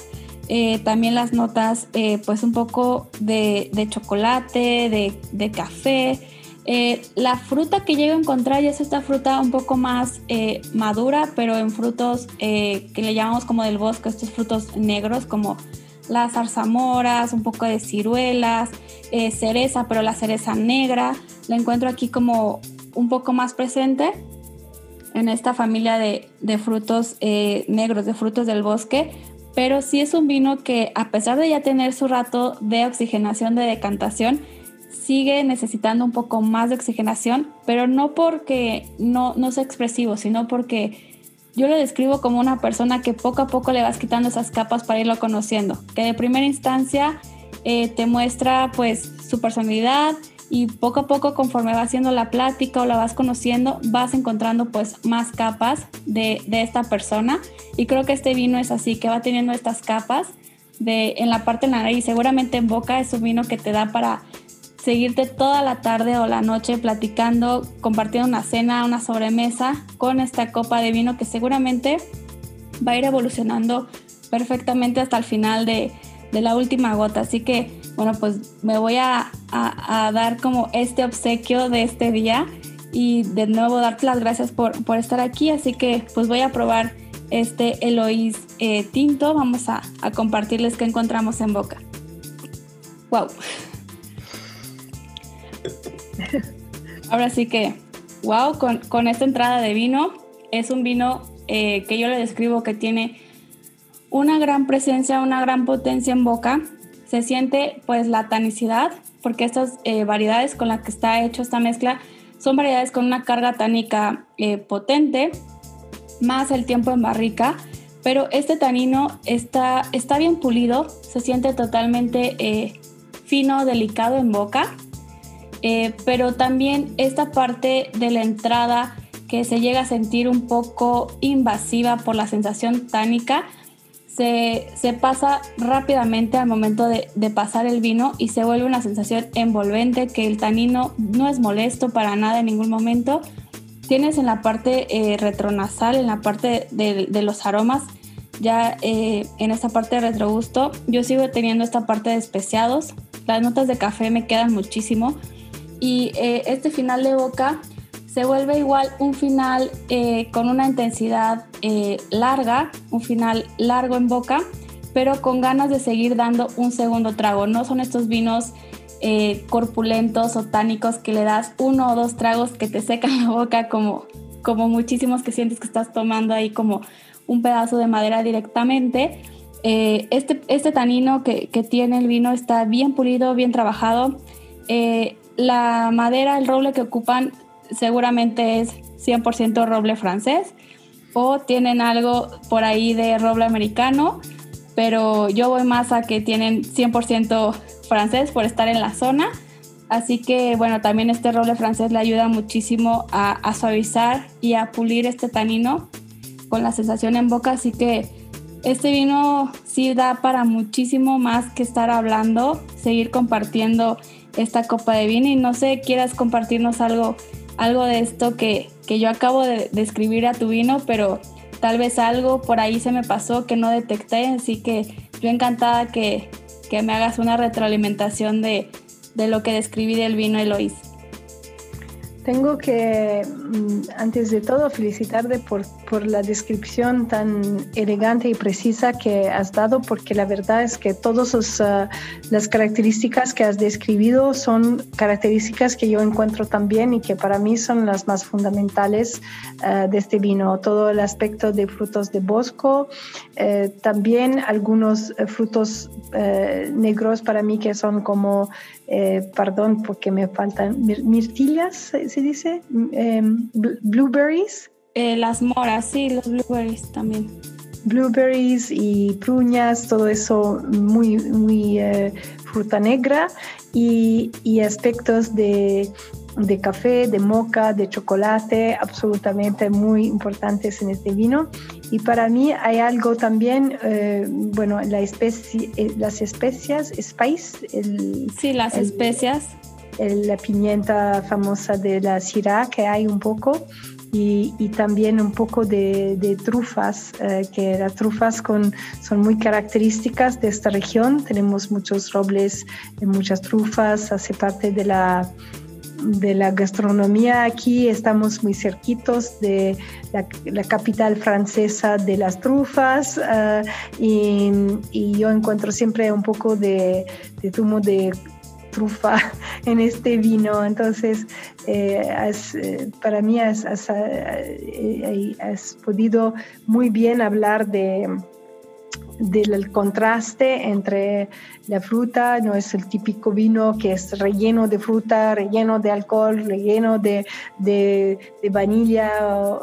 eh, 0.50 0.80
también 0.80 1.16
las 1.16 1.32
notas 1.32 1.88
eh, 1.94 2.20
pues 2.26 2.44
un 2.44 2.52
poco 2.52 3.10
de, 3.20 3.88
chocolate, 3.90 5.16
de, 5.32 5.52
café. 5.52 6.20
Eh, 6.70 7.02
la 7.16 7.38
fruta 7.38 7.86
que 7.86 7.96
llego 7.96 8.14
a 8.14 8.20
encontrar 8.20 8.62
ya 8.62 8.70
es 8.70 8.82
esta 8.82 9.02
fruta 9.02 9.40
un 9.40 9.52
poco 9.52 9.78
más 9.78 10.22
madura, 10.74 11.30
pero 11.36 11.58
en 11.58 11.72
frutos 11.72 12.28
que 12.38 12.92
le 12.96 13.14
llamamos 13.14 13.46
como 13.46 13.64
del 13.64 13.78
bosque, 13.78 14.10
estos 14.10 14.30
frutos 14.30 14.76
negros 14.76 15.26
como 15.26 15.58
las 16.10 16.34
zarzamoras, 16.34 17.32
un 17.32 17.42
poco 17.42 17.66
de 17.66 17.80
ciruelas, 17.80 18.70
cereza, 19.32 19.88
pero 19.88 20.02
la 20.02 20.14
cereza 20.14 20.56
negra. 20.56 21.16
La 21.48 21.56
encuentro 21.56 21.88
aquí 21.88 22.10
como 22.10 22.60
un 22.96 23.08
poco 23.08 23.32
más 23.32 23.54
presente 23.54 24.12
en 25.14 25.30
esta 25.30 25.54
familia 25.54 25.98
de, 25.98 26.28
de 26.42 26.58
frutos 26.58 27.16
negros, 27.22 28.06
de 28.06 28.14
frutos 28.14 28.46
del 28.46 28.62
bosque, 28.62 29.12
pero 29.58 29.82
sí 29.82 30.02
es 30.02 30.14
un 30.14 30.28
vino 30.28 30.58
que 30.58 30.92
a 30.94 31.10
pesar 31.10 31.40
de 31.40 31.50
ya 31.50 31.62
tener 31.62 31.92
su 31.92 32.08
rato 32.08 32.56
de 32.62 32.86
oxigenación 32.86 33.56
de 33.56 33.64
decantación, 33.64 34.42
sigue 35.08 35.42
necesitando 35.46 36.04
un 36.04 36.12
poco 36.12 36.42
más 36.42 36.70
de 36.70 36.76
oxigenación, 36.76 37.48
pero 37.66 37.88
no 37.88 38.14
porque 38.14 38.86
no, 39.00 39.34
no 39.38 39.54
sea 39.54 39.64
expresivo, 39.64 40.18
sino 40.18 40.50
porque 40.50 41.16
yo 41.56 41.70
lo 41.70 41.78
describo 41.78 42.20
como 42.20 42.42
una 42.42 42.60
persona 42.60 43.02
que 43.02 43.14
poco 43.14 43.42
a 43.42 43.48
poco 43.48 43.72
le 43.72 43.82
vas 43.82 43.98
quitando 43.98 44.28
esas 44.28 44.52
capas 44.52 44.84
para 44.84 45.00
irlo 45.00 45.18
conociendo, 45.18 45.80
que 45.96 46.04
de 46.04 46.14
primera 46.14 46.46
instancia 46.46 47.22
eh, 47.64 47.88
te 47.88 48.06
muestra 48.06 48.70
pues 48.76 49.10
su 49.30 49.40
personalidad, 49.40 50.14
y 50.50 50.68
poco 50.68 51.02
a 51.02 51.08
poco 51.08 51.34
conforme 51.34 51.74
va 51.74 51.82
haciendo 51.82 52.12
la 52.12 52.30
plática 52.30 52.82
o 52.82 52.86
la 52.86 52.96
vas 52.96 53.14
conociendo, 53.14 53.80
vas 53.86 54.14
encontrando 54.14 54.66
pues 54.72 55.06
más 55.06 55.32
capas 55.32 55.88
de, 56.06 56.42
esta 56.50 56.84
persona. 56.84 57.40
Y 57.76 57.86
creo 57.86 58.06
que 58.06 58.14
este 58.14 58.34
vino 58.34 58.58
es 58.58 58.72
así, 58.72 58.98
que 58.98 59.10
va 59.10 59.22
teniendo 59.22 59.52
estas 59.52 59.82
capas 59.82 60.28
de, 60.80 61.16
en 61.18 61.30
la 61.30 61.44
parte 61.44 61.66
de 61.66 61.74
la 61.74 61.84
nariz, 61.84 62.06
seguramente 62.06 62.56
en 62.56 62.68
boca 62.68 63.02
es 63.02 63.12
un 63.12 63.24
vino 63.24 63.44
que 63.44 63.58
te 63.58 63.74
da 63.74 63.92
para 63.92 64.22
seguirte 64.88 65.26
toda 65.26 65.62
la 65.64 65.82
tarde 65.82 66.18
o 66.18 66.28
la 66.28 66.42
noche 66.42 66.78
platicando, 66.78 67.68
compartiendo 67.82 68.30
una 68.30 68.42
cena, 68.42 68.86
una 68.86 69.02
sobremesa 69.02 69.86
con 69.98 70.22
esta 70.22 70.54
copa 70.54 70.80
de 70.80 70.94
vino 70.94 71.18
que 71.18 71.26
seguramente 71.26 71.98
va 72.88 72.94
a 72.94 72.98
ir 72.98 73.04
evolucionando 73.04 73.90
perfectamente 74.30 75.02
hasta 75.02 75.18
el 75.18 75.26
final 75.26 75.66
de, 75.66 75.92
de 76.32 76.42
la 76.42 76.56
última 76.56 76.96
gota. 76.96 77.20
Así 77.20 77.42
que 77.42 77.82
bueno, 77.98 78.14
pues 78.18 78.64
me 78.64 78.78
voy 78.78 78.96
a, 78.96 79.30
dar 79.52 80.38
como 80.38 80.70
este 80.72 81.04
obsequio 81.04 81.68
de 81.68 81.84
este 81.84 82.14
día 82.14 82.46
y 82.94 83.24
de 83.24 83.46
nuevo 83.46 83.82
darte 83.82 84.06
las 84.06 84.22
gracias 84.22 84.54
por, 84.54 84.74
estar 84.98 85.20
aquí. 85.20 85.50
Así 85.50 85.74
que 85.74 86.06
pues 86.14 86.30
voy 86.30 86.40
a 86.40 86.54
probar 86.54 86.96
este 87.30 87.86
Eloís 87.86 88.38
eh, 88.60 88.86
tinto. 88.86 89.34
Vamos 89.34 89.68
a, 89.68 89.82
compartirles 90.16 90.78
qué 90.78 90.86
encontramos 90.86 91.42
en 91.42 91.52
boca. 91.52 91.76
¡Wow! 93.10 93.28
Ahora 97.10 97.30
sí 97.30 97.48
que, 97.48 97.74
wow, 98.24 98.58
con, 98.58 99.08
esta 99.08 99.26
entrada 99.26 99.62
de 99.62 99.74
vino. 99.74 100.14
Es 100.52 100.72
un 100.72 100.84
vino 100.84 101.24
eh, 101.48 101.84
que 101.84 101.98
yo 101.98 102.08
le 102.08 102.18
describo 102.18 102.64
que 102.64 102.74
tiene 102.74 103.20
una 104.10 104.40
gran 104.40 104.68
presencia, 104.68 105.22
una 105.22 105.42
gran 105.42 105.66
potencia 105.66 106.14
en 106.14 106.24
boca 106.24 106.62
se 107.06 107.22
siente 107.22 107.82
pues 107.86 108.08
la 108.08 108.28
tanicidad, 108.28 108.92
porque 109.22 109.46
estas 109.46 109.80
eh, 109.86 110.04
variedades 110.04 110.56
con 110.56 110.68
las 110.68 110.82
que 110.82 110.92
está 110.92 111.24
hecho 111.24 111.42
esta 111.42 111.60
mezcla 111.62 112.02
son 112.38 112.58
variedades 112.58 112.92
con 112.92 113.06
una 113.06 113.24
carga 113.24 113.54
tánica 113.54 114.26
eh, 114.38 114.58
potente, 114.58 115.32
más 116.20 116.52
el 116.52 116.66
tiempo 116.66 116.92
en 116.92 117.02
barrica, 117.02 117.56
pero 118.04 118.28
este 118.32 118.58
tanino 118.58 119.20
está, 119.26 119.84
está 119.94 120.18
bien 120.18 120.36
pulido, 120.38 120.90
se 120.90 121.22
siente 121.22 121.54
totalmente 121.54 122.74
fino, 123.26 123.64
delicado 123.64 124.18
en 124.18 124.34
boca, 124.34 124.76
pero 126.06 126.36
también 126.36 126.94
esta 126.98 127.32
parte 127.32 127.90
de 127.98 128.12
la 128.12 128.22
entrada 128.22 128.96
que 129.28 129.44
se 129.44 129.60
llega 129.60 129.82
a 129.82 129.86
sentir 129.86 130.28
un 130.28 130.48
poco 130.48 131.08
invasiva 131.22 131.98
por 131.98 132.16
la 132.16 132.28
sensación 132.28 132.88
tánica, 132.88 133.46
se, 134.18 134.94
pasa 135.00 135.42
rápidamente 135.58 136.38
al 136.38 136.48
momento 136.48 136.88
de, 136.88 137.30
pasar 137.30 137.68
el 137.68 137.82
vino 137.82 138.14
y 138.18 138.30
se 138.30 138.44
vuelve 138.44 138.66
una 138.66 138.82
sensación 138.82 139.28
envolvente 139.36 140.08
que 140.08 140.26
el 140.26 140.38
tanino 140.38 140.96
no 140.98 141.30
es 141.30 141.40
molesto 141.40 141.90
para 141.90 142.16
nada 142.16 142.40
en 142.40 142.48
ningún 142.48 142.70
momento. 142.70 143.22
Tienes 143.88 144.18
en 144.18 144.26
la 144.26 144.42
parte 144.42 144.88
eh, 144.90 145.18
retronasal, 145.18 145.96
en 145.96 146.08
la 146.08 146.22
parte 146.22 146.68
de, 146.72 147.22
los 147.22 147.46
aromas, 147.46 147.84
ya 148.40 148.78
eh, 148.82 149.28
en 149.38 149.52
esta 149.52 149.70
parte 149.70 149.96
de 149.98 150.02
retrogusto, 150.02 150.72
yo 150.88 151.04
sigo 151.04 151.30
teniendo 151.30 151.64
esta 151.64 151.86
parte 151.86 152.10
de 152.10 152.16
especiados. 152.16 152.96
Las 153.28 153.42
notas 153.44 153.68
de 153.68 153.78
café 153.78 154.10
me 154.10 154.26
quedan 154.26 154.52
muchísimo. 154.52 155.16
Y 155.80 156.12
eh, 156.16 156.44
este 156.48 156.70
final 156.70 157.04
de 157.04 157.16
boca 157.16 157.62
se 158.18 158.26
vuelve 158.26 158.58
igual 158.58 158.88
un 158.98 159.14
final 159.14 159.70
eh, 159.90 160.32
con 160.32 160.50
una 160.50 160.66
intensidad 160.66 161.46
eh, 161.62 161.98
larga, 162.10 162.72
un 162.90 163.00
final 163.00 163.46
largo 163.60 163.96
en 163.96 164.08
boca, 164.08 164.40
pero 164.92 165.22
con 165.22 165.40
ganas 165.40 165.70
de 165.70 165.78
seguir 165.80 166.16
dando 166.16 166.48
un 166.58 166.72
segundo 166.72 167.16
trago. 167.16 167.46
No 167.46 167.64
son 167.64 167.80
estos 167.80 168.08
vinos 168.08 168.54
eh, 169.02 169.46
corpulentos 169.52 170.36
o 170.36 170.46
tánicos 170.46 170.98
que 170.98 171.14
le 171.14 171.24
das 171.26 171.54
uno 171.60 171.92
o 171.92 171.96
dos 171.96 172.16
tragos 172.16 172.54
que 172.54 172.68
te 172.68 172.82
secan 172.82 173.24
la 173.24 173.30
boca 173.30 173.70
como, 173.70 174.08
como 174.42 174.68
muchísimos 174.68 175.22
que 175.22 175.32
sientes 175.32 175.60
que 175.60 175.68
estás 175.68 175.94
tomando 175.94 176.34
ahí 176.34 176.50
como 176.50 176.82
un 177.28 177.44
pedazo 177.44 177.78
de 177.78 177.86
madera 177.86 178.24
directamente. 178.24 179.22
este, 179.62 180.42
este 180.48 180.72
tanino 180.72 181.24
que, 181.24 181.50
que, 181.50 181.62
tiene 181.62 182.00
el 182.00 182.08
vino 182.08 182.32
está 182.32 182.66
bien 182.66 182.96
pulido, 182.96 183.36
bien 183.36 183.52
trabajado. 183.52 184.18
La 185.38 185.92
madera, 185.94 186.38
el 186.38 186.48
roble 186.48 186.74
que 186.74 186.82
ocupan 186.82 187.32
seguramente 187.72 188.60
es 188.60 188.74
100% 188.98 189.66
roble 189.66 189.96
francés 189.96 190.54
o 191.14 191.40
tienen 191.40 191.82
algo 191.82 192.30
por 192.50 192.64
ahí 192.64 192.94
de 192.94 193.18
roble 193.18 193.46
americano, 193.46 194.20
pero 194.76 195.30
yo 195.30 195.50
voy 195.50 195.64
más 195.64 195.92
a 195.92 196.02
que 196.02 196.22
tienen 196.22 196.64
100% 196.64 197.54
francés 197.88 198.32
por 198.32 198.46
estar 198.46 198.68
en 198.68 198.82
la 198.82 198.94
zona. 198.94 199.30
Así 199.90 200.20
que 200.20 200.56
bueno, 200.58 200.82
también 200.82 201.10
este 201.10 201.32
roble 201.32 201.56
francés 201.56 201.92
le 201.92 202.00
ayuda 202.00 202.28
muchísimo 202.28 203.08
a, 203.12 203.54
suavizar 203.54 204.28
y 204.42 204.54
a 204.54 204.72
pulir 204.72 205.06
este 205.06 205.30
tanino 205.30 205.90
con 206.50 206.62
la 206.62 206.72
sensación 206.72 207.16
en 207.16 207.30
boca. 207.30 207.52
Así 207.52 207.72
que 207.72 208.08
este 208.64 208.92
vino 208.92 209.52
sí 209.66 209.94
da 209.94 210.20
para 210.22 210.44
muchísimo 210.44 211.20
más 211.20 211.52
que 211.54 211.64
estar 211.64 211.90
hablando, 211.90 212.62
seguir 212.76 213.12
compartiendo 213.12 213.98
esta 214.38 214.64
copa 214.64 214.94
de 214.94 215.08
vino 215.08 215.28
y 215.28 215.36
no 215.36 215.54
sé, 215.54 215.82
quieras 215.84 216.14
compartirnos 216.14 216.82
algo 216.82 217.18
algo 217.58 217.84
de 217.84 218.00
esto 218.00 218.38
que, 218.38 218.70
yo 218.88 219.10
acabo 219.10 219.44
de 219.44 219.70
describir 219.74 220.26
a 220.28 220.34
tu 220.34 220.48
vino, 220.48 220.82
pero 220.86 221.20
tal 221.60 221.78
vez 221.78 222.00
algo 222.00 222.42
por 222.42 222.60
ahí 222.60 222.80
se 222.80 222.92
me 222.92 223.04
pasó 223.04 223.46
que 223.46 223.58
no 223.58 223.70
detecté, 223.70 224.28
así 224.28 224.62
que 224.62 225.10
yo 225.20 225.30
encantada 225.30 225.88
que, 225.88 226.30
me 226.72 226.94
hagas 226.94 227.18
una 227.20 227.38
retroalimentación 227.38 228.42
de, 228.42 228.70
de 229.16 229.28
lo 229.28 229.42
que 229.44 229.54
describí 229.54 229.96
del 229.96 230.16
vino 230.16 230.40
Eloís. 230.40 230.74
Tengo 232.28 232.58
que, 232.58 233.26
mm, 233.26 233.90
antes 233.96 234.32
de 234.32 234.42
todo, 234.42 234.70
felicitarte 234.70 235.40
por, 235.40 235.62
por, 235.90 236.06
la 236.06 236.22
descripción 236.22 237.08
tan 237.08 237.42
elegante 237.74 238.28
y 238.28 238.34
precisa 238.34 238.92
que 238.92 239.30
has 239.30 239.54
dado, 239.54 239.82
porque 239.82 240.14
la 240.14 240.26
verdad 240.26 240.62
es 240.62 240.78
que 240.78 240.94
todas 240.94 241.62
ah, 241.62 241.90
las 242.30 242.50
características 242.50 243.34
que 243.34 243.46
has 243.46 243.58
describido 243.58 244.34
son 244.34 244.84
características 244.98 245.78
que 245.78 245.88
yo 245.88 246.02
encuentro 246.02 246.46
también 246.46 246.94
y 246.94 247.00
que 247.00 247.16
para 247.16 247.40
mí 247.40 247.56
son 247.56 247.86
las 247.86 248.10
más 248.10 248.26
fundamentales 248.26 249.22
ah, 249.64 249.88
de 249.88 249.98
este 249.98 250.20
vino. 250.20 250.60
Todo 250.60 250.90
el 250.90 251.00
aspecto 251.00 251.54
de 251.54 251.66
frutos 251.66 252.12
de 252.12 252.20
bosco, 252.20 252.90
eh, 253.38 253.72
también 253.82 254.40
algunos 254.40 255.12
eh, 255.12 255.28
frutos 255.28 255.90
eh, 256.12 256.70
negros 256.76 257.22
para 257.22 257.42
mí 257.42 257.58
que 257.58 257.74
son 257.74 258.02
como 258.02 258.50
eh, 258.88 259.30
perdón 259.36 259.84
porque 259.84 260.12
me 260.12 260.28
faltan 260.28 260.86
mirtillas, 260.86 261.76
se 261.76 262.22
dice, 262.22 262.62
em, 262.92 263.50
blueberries. 263.82 264.72
Eh, 264.96 265.18
las 265.18 265.42
moras, 265.42 265.86
sí, 265.86 266.10
los 266.10 266.28
blueberries 266.28 266.92
también. 266.92 267.28
Blueberries 267.86 268.72
y 268.72 269.14
pruñas, 269.22 269.88
todo 269.88 270.08
eso 270.08 270.62
muy, 270.70 271.18
muy 271.18 271.80
eh, 271.80 272.14
fruta 272.52 272.80
negra 272.80 273.28
y, 273.74 274.32
y 274.44 274.62
aspectos 274.62 275.36
de 275.36 275.90
de 276.38 276.60
café, 276.60 277.08
de 277.08 277.20
moca, 277.20 277.74
de 277.74 277.90
chocolate, 277.90 278.78
absolutamente 278.80 279.70
muy 279.70 280.06
importantes 280.06 280.82
en 280.82 280.92
este 280.92 281.12
vino. 281.12 281.50
Y 281.92 282.00
para 282.00 282.30
mí 282.30 282.52
hay 282.52 282.80
algo 282.80 283.16
también, 283.16 283.78
eh, 283.84 284.26
bueno, 284.30 284.80
la 284.82 285.00
especie, 285.00 285.72
eh, 285.78 285.94
las 285.98 286.22
especias, 286.22 286.92
spice. 287.00 287.68
El, 287.74 288.32
sí, 288.38 288.54
las 288.54 288.76
especias. 288.76 289.46
la 290.00 290.38
pimienta 290.38 291.24
famosa 291.28 291.76
de 291.76 292.00
la 292.00 292.20
Syrah, 292.20 292.70
que 292.70 292.86
hay 292.86 293.08
un 293.08 293.20
poco. 293.20 293.66
y, 294.14 294.70
también 294.70 295.20
un 295.22 295.32
poco 295.32 295.66
de, 295.66 296.38
trufas, 296.44 297.12
eh, 297.20 297.46
que 297.54 297.78
las 297.78 297.94
trufas 297.94 298.42
con, 298.42 298.74
son 299.02 299.20
muy 299.20 299.38
características 299.38 300.40
de 300.42 300.48
esta 300.48 300.70
región. 300.70 301.24
Tenemos 301.24 301.72
muchos 301.72 302.14
robles, 302.14 302.66
muchas 303.02 303.42
trufas, 303.42 304.12
hace 304.12 304.34
parte 304.34 304.72
de 304.72 304.86
la 304.86 305.30
de 306.04 306.34
la 306.36 306.52
gastronomía 306.52 307.44
aquí, 307.44 307.88
estamos 307.88 308.44
muy 308.44 308.54
cerquitos 308.54 309.40
de 309.40 309.78
la, 310.14 310.64
capital 310.64 311.16
francesa 311.16 311.98
de 311.98 312.18
las 312.18 312.40
trufas 312.40 313.20
eh, 313.24 313.64
y, 314.00 315.18
yo 315.18 315.30
encuentro 315.32 315.72
siempre 315.72 316.12
un 316.12 316.22
poco 316.22 316.56
de, 316.56 317.06
de 317.42 317.52
zumo 317.52 317.80
de 317.80 318.12
trufa 318.72 319.18
en 319.66 319.80
este 319.80 320.18
vino. 320.18 320.64
Entonces, 320.64 321.26
eh, 321.66 322.02
eh, 322.54 322.90
para 323.02 323.22
mí 323.22 323.40
has, 323.40 323.66
has, 323.66 323.88
podido 325.84 326.34
muy 326.66 326.90
bien 326.90 327.22
hablar 327.22 327.68
de 327.68 328.08
del 329.20 329.72
contraste 329.72 330.68
entre 330.70 331.30
la 331.68 331.82
fruta, 331.82 332.40
no 332.40 332.54
es 332.54 332.74
el 332.74 332.88
típico 332.88 333.32
vino 333.32 333.78
que 333.78 333.94
es 333.94 334.18
relleno 334.20 334.68
de 334.68 334.80
fruta, 334.80 335.36
relleno 335.36 335.80
de 335.80 335.92
alcohol, 335.92 336.46
relleno 336.46 337.00
de, 337.00 337.26
de, 337.60 338.20
vanilla, 338.50 339.12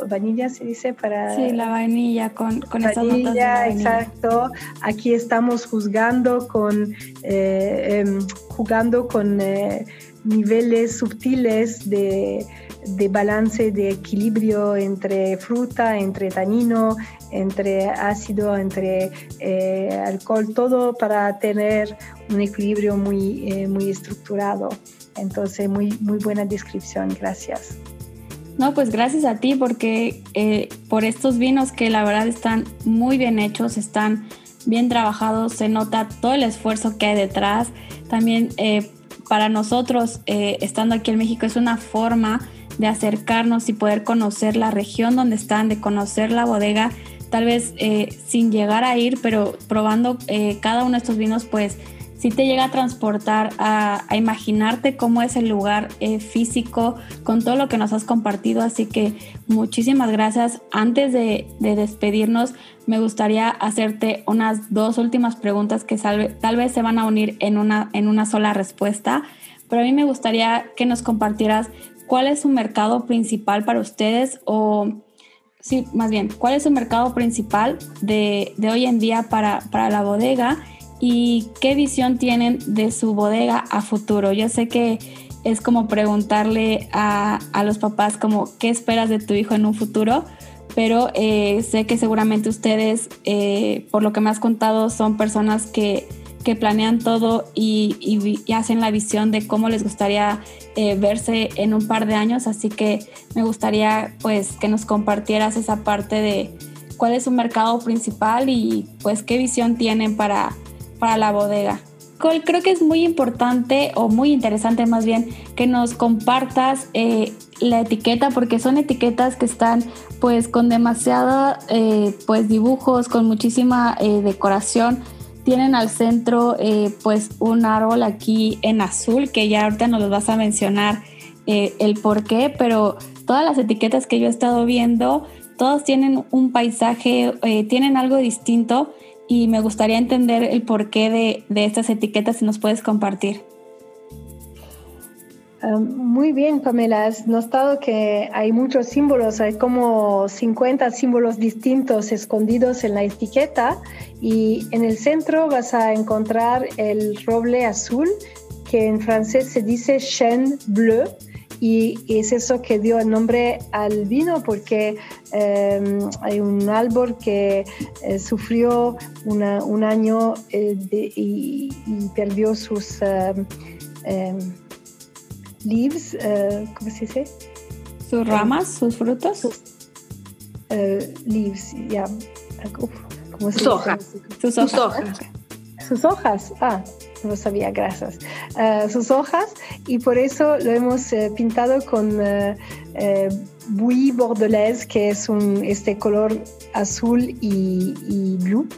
vanilla 0.09 0.49
se 0.49 0.65
dice 0.65 0.93
para... 0.93 1.35
Sí, 1.35 1.51
la 1.51 1.71
vainilla 1.71 2.31
con, 2.31 2.61
con 2.61 2.83
vanilla, 2.83 3.69
exacto. 3.69 4.51
Aquí 4.83 5.15
estamos 5.15 5.67
juzgando 5.67 6.47
con, 6.49 6.95
eh, 7.23 8.03
em, 8.05 8.21
jugando 8.49 9.09
con 9.09 9.41
eh, 9.41 9.87
niveles 10.25 10.99
sutiles 10.99 11.89
de 11.89 12.47
de 12.87 13.09
balance, 13.09 13.71
de 13.71 13.91
equilibrio 13.91 14.77
entre 14.77 15.37
fruta, 15.37 15.99
entre 15.99 16.29
tanino, 16.29 16.97
entre 17.35 17.89
ácido, 17.89 18.57
entre 18.57 19.11
eh, 19.41 20.03
alcohol, 20.07 20.55
todo 20.55 20.95
para 20.95 21.39
tener 21.41 21.97
un 22.31 22.41
equilibrio 22.41 22.97
muy, 22.97 23.51
eh, 23.51 23.69
muy 23.69 23.91
estructurado. 23.91 24.69
Entonces, 25.17 25.69
muy, 25.69 25.97
muy 26.01 26.19
buena 26.19 26.45
descripción, 26.45 27.15
gracias. 27.21 27.77
No, 28.57 28.73
pues 28.73 28.91
gracias 28.91 29.25
a 29.25 29.41
ti 29.41 29.57
porque 29.57 30.23
eh, 30.35 30.69
por 30.89 31.05
estos 31.05 31.39
vinos 31.39 31.73
que 31.73 31.91
la 31.91 32.05
verdad 32.05 32.29
están 32.29 32.65
muy 32.85 33.19
bien 33.19 33.41
hechos, 33.41 33.77
están 33.77 34.29
bien 34.65 34.89
trabajados, 34.89 35.55
se 35.55 35.69
nota 35.69 36.09
todo 36.21 36.35
el 36.35 36.45
esfuerzo 36.45 36.97
que 36.97 37.07
hay 37.07 37.17
detrás. 37.17 37.69
También 38.09 38.51
para 39.29 39.49
nosotros, 39.49 40.21
estando 40.27 40.95
aquí 40.95 41.11
en 41.11 41.19
México, 41.19 41.47
es 41.47 41.57
una 41.57 41.79
forma 41.79 42.49
de 42.79 42.87
acercarnos 42.87 43.69
y 43.69 43.73
poder 43.73 44.05
conocer 44.05 44.57
la 44.57 44.71
región 44.71 45.17
donde 45.17 45.37
están, 45.37 45.69
de 45.69 45.81
conocer 45.81 46.31
la 46.31 46.45
bodega, 46.45 46.91
tal 47.35 47.47
vez 47.47 47.75
eh, 47.79 48.17
sin 48.29 48.53
llegar 48.53 48.85
a 48.85 48.97
ir, 48.97 49.19
pero 49.21 49.59
probando 49.67 50.19
eh, 50.29 50.59
cada 50.61 50.85
uno 50.85 50.93
de 50.93 50.99
estos 50.99 51.17
vinos, 51.17 51.45
pues 51.45 51.81
sí 52.17 52.29
te 52.29 52.47
llega 52.47 52.67
a 52.67 52.71
transportar 52.71 53.51
a, 53.59 54.05
imaginarte 54.13 54.97
cómo 54.97 55.21
es 55.21 55.35
el 55.35 55.49
lugar 55.49 55.89
eh, 55.99 56.21
físico 56.21 56.95
con 57.25 57.43
todo 57.43 57.57
lo 57.57 57.69
que 57.69 57.77
nos 57.77 57.93
has 57.93 58.05
compartido. 58.05 58.63
Así 58.63 58.87
que 58.87 59.15
muchísimas 59.49 60.13
gracias. 60.13 60.63
Antes 60.71 61.13
de, 61.13 61.49
despedirnos, 61.59 62.55
me 62.87 63.01
gustaría 63.01 63.49
hacerte 63.49 64.23
unas 64.29 64.73
dos 64.73 64.97
últimas 64.97 65.35
preguntas 65.35 65.83
que 65.83 65.97
tal 65.97 66.57
vez 66.57 66.71
se 66.71 66.83
van 66.83 67.01
a 67.01 67.05
unir 67.05 67.37
en 67.41 67.59
una, 67.59 67.91
en 67.95 68.07
una 68.07 68.27
sola 68.27 68.55
respuesta. 68.55 69.25
Pero 69.69 69.83
a 69.83 69.85
mí 69.85 69.93
me 69.93 70.05
gustaría 70.05 70.67
que 70.77 70.87
nos 70.87 71.03
compartieras 71.03 71.69
¿cuál 72.07 72.27
es 72.27 72.43
su 72.43 72.49
mercado 72.49 73.07
principal 73.07 73.65
para 73.65 73.81
ustedes? 73.81 74.41
O, 74.45 75.03
sí, 75.65 75.87
más 75.95 76.11
bien, 76.11 76.29
¿cuál 76.39 76.55
es 76.55 76.63
su 76.63 76.71
mercado 76.71 77.15
principal 77.15 77.79
de, 78.03 78.55
hoy 78.71 78.85
en 78.85 78.99
día 78.99 79.25
para, 79.31 79.61
la 79.73 80.03
bodega? 80.03 80.59
¿Y 81.01 81.49
qué 81.61 81.75
visión 81.75 82.19
tienen 82.19 82.59
de 82.67 82.93
su 82.93 83.15
bodega 83.15 83.65
a 83.71 83.81
futuro? 83.81 84.33
Yo 84.33 84.49
sé 84.49 84.69
que 84.69 84.99
es 85.43 85.61
como 85.61 85.89
preguntarle 85.89 86.89
a, 86.93 87.41
los 87.65 87.79
papás 87.79 88.17
como, 88.17 88.49
¿qué 88.59 88.69
esperas 88.69 89.09
de 89.09 89.19
tu 89.19 89.35
hijo 89.35 89.55
en 89.55 89.67
un 89.67 89.75
futuro? 89.75 90.25
Pero 90.75 91.11
eh, 91.15 91.63
sé 91.63 91.87
que 91.87 91.97
seguramente 91.97 92.49
ustedes, 92.49 93.09
eh, 93.25 93.87
por 93.91 94.03
lo 94.03 94.13
que 94.13 94.21
me 94.21 94.31
has 94.31 94.41
contado, 94.41 94.91
son 94.91 95.17
personas 95.17 95.67
que 95.67 96.09
que 96.45 96.55
planean 96.55 97.01
todo 97.01 97.47
y, 97.55 98.45
hacen 98.55 98.81
la 98.81 98.93
visión 98.93 99.33
de 99.33 99.47
cómo 99.47 99.69
les 99.69 99.83
gustaría 99.83 100.41
eh, 100.77 100.95
verse 100.97 101.49
en 101.57 101.75
un 101.75 101.89
par 101.89 102.07
de 102.07 102.15
años. 102.15 102.47
Así 102.47 102.69
que 102.69 103.01
me 103.35 103.43
gustaría 103.43 104.15
pues 104.21 104.53
que 104.53 104.69
nos 104.69 104.85
compartieras 104.85 105.57
esa 105.57 105.83
parte 105.83 106.17
de 106.17 106.57
cuál 106.97 107.15
es 107.15 107.25
su 107.25 107.33
mercado 107.33 107.81
principal 107.81 108.49
y 108.49 108.87
pues 109.03 109.23
qué 109.25 109.39
visión 109.39 109.77
tienen 109.77 110.17
para, 110.17 110.55
para 111.01 111.17
la 111.17 111.33
bodega. 111.33 111.81
Creo 112.19 112.63
que 112.63 112.71
es 112.71 112.81
muy 112.81 113.05
importante 113.05 113.93
o 113.97 114.09
muy 114.09 114.33
interesante 114.33 114.87
más 114.87 115.05
bien 115.05 115.29
que 115.57 115.67
nos 115.67 115.93
compartas 115.93 116.89
eh, 116.95 117.35
la 117.61 117.81
etiqueta 117.81 118.31
porque 118.31 118.59
son 118.59 118.79
etiquetas 118.79 119.37
que 119.37 119.45
están 119.45 119.85
pues 120.21 120.49
con 120.49 120.71
demasiada 120.71 121.59
eh, 121.69 122.17
pues 122.27 122.49
dibujos, 122.49 123.09
con 123.09 123.27
muchísima 123.27 123.99
decoración 124.01 125.03
tienen 125.45 125.75
al 125.75 125.89
centro 125.89 126.57
eh, 126.59 126.93
pues 127.03 127.31
un 127.39 127.65
árbol 127.65 128.03
aquí 128.03 128.59
en 128.63 128.81
azul 128.81 129.31
que 129.31 129.49
ya 129.49 129.65
ahorita 129.65 129.87
nos 129.89 130.01
los 130.01 130.11
vas 130.11 130.29
a 130.29 130.37
mencionar 130.37 131.03
eh, 131.47 131.75
el 131.79 131.95
por 131.95 132.25
qué, 132.25 132.53
pero 132.57 132.97
todas 133.27 133.45
las 133.45 133.59
etiquetas 133.59 134.07
que 134.07 134.19
yo 134.19 134.27
he 134.27 134.31
estado 134.31 134.65
viendo, 134.65 135.27
todas 135.59 135.85
tienen 135.85 136.25
un 136.31 136.53
paisaje, 136.53 137.35
eh, 137.43 137.65
tienen 137.65 137.97
algo 137.97 138.17
distinto 138.17 138.95
y 139.29 139.49
me 139.49 139.61
gustaría 139.61 139.99
entender 139.99 140.43
el 140.43 140.63
porqué 140.63 141.11
de, 141.11 141.45
de 141.49 141.65
estas 141.65 141.91
etiquetas 141.91 142.39
si 142.39 142.45
nos 142.45 142.59
puedes 142.59 142.83
compartir. 142.83 143.43
Ah, 145.67 145.79
muy 145.79 146.33
bien, 146.33 146.61
Pamela. 146.61 147.07
Has 147.07 147.27
notado 147.27 147.81
que 147.81 148.29
hay 148.35 148.53
muchos 148.53 148.87
símbolos, 148.87 149.41
hay 149.41 149.55
como 149.55 150.29
50 150.29 150.91
símbolos 150.91 151.39
distintos 151.39 152.13
escondidos 152.13 152.85
en 152.85 152.93
la 152.93 153.05
etiqueta 153.05 153.81
y 154.21 154.67
en 154.73 154.85
el 154.85 154.99
centro 154.99 155.49
vas 155.49 155.73
a 155.73 155.95
encontrar 155.95 156.69
el 156.77 157.17
roble 157.25 157.65
azul, 157.65 158.11
que 158.71 158.89
en 158.89 159.01
francés 159.01 159.49
se 159.49 159.63
dice 159.63 159.97
chêne 159.97 160.59
bleu 160.67 161.09
y 161.61 161.99
es 162.09 162.33
eso 162.33 162.61
que 162.61 162.79
dio 162.79 162.99
el 162.99 163.09
nombre 163.09 163.59
al 163.73 164.05
vino 164.05 164.43
porque 164.43 164.99
em, 165.33 165.99
hay 166.21 166.41
un 166.41 166.69
árbol 166.69 167.17
que 167.17 167.65
eh, 168.03 168.19
sufrió 168.19 168.99
un 169.25 169.83
año 169.83 170.35
eh, 170.51 170.77
y, 170.91 171.71
perdió 172.15 172.55
sus... 172.55 173.01
Leaves, 175.65 176.15
uh, 176.15 176.67
¿cómo 176.75 176.91
se 176.91 177.01
dice? 177.01 177.25
Sus 178.09 178.27
ramas, 178.27 178.69
sus 178.69 178.97
frutos. 178.97 179.39
Sus, 179.39 179.61
uh, 180.71 180.99
leaves, 181.27 181.73
ya. 181.89 182.05
Yeah. 182.07 183.51
sus 183.53 183.67
hojas. 183.67 184.15
Sus 184.41 184.59
hojas. 184.59 185.21
Sus 185.89 186.05
hojas. 186.05 186.53
Ah, 186.61 186.83
no 187.23 187.31
lo 187.31 187.37
sabía, 187.37 187.71
gracias. 187.71 188.19
Uh, 188.57 188.89
sus 188.89 189.11
hojas 189.11 189.55
y 189.87 189.99
por 189.99 190.19
eso 190.19 190.57
lo 190.59 190.71
hemos 190.71 191.13
uh, 191.13 191.35
pintado 191.35 191.85
con 191.85 192.21
uh, 192.21 192.55
bouillie 193.69 194.13
bordelaise, 194.13 194.87
que 194.87 195.11
es 195.11 195.29
un, 195.29 195.65
este 195.65 195.99
color 195.99 196.39
azul 196.75 197.21
y, 197.41 197.95
y 198.09 198.37
blue. 198.39 198.69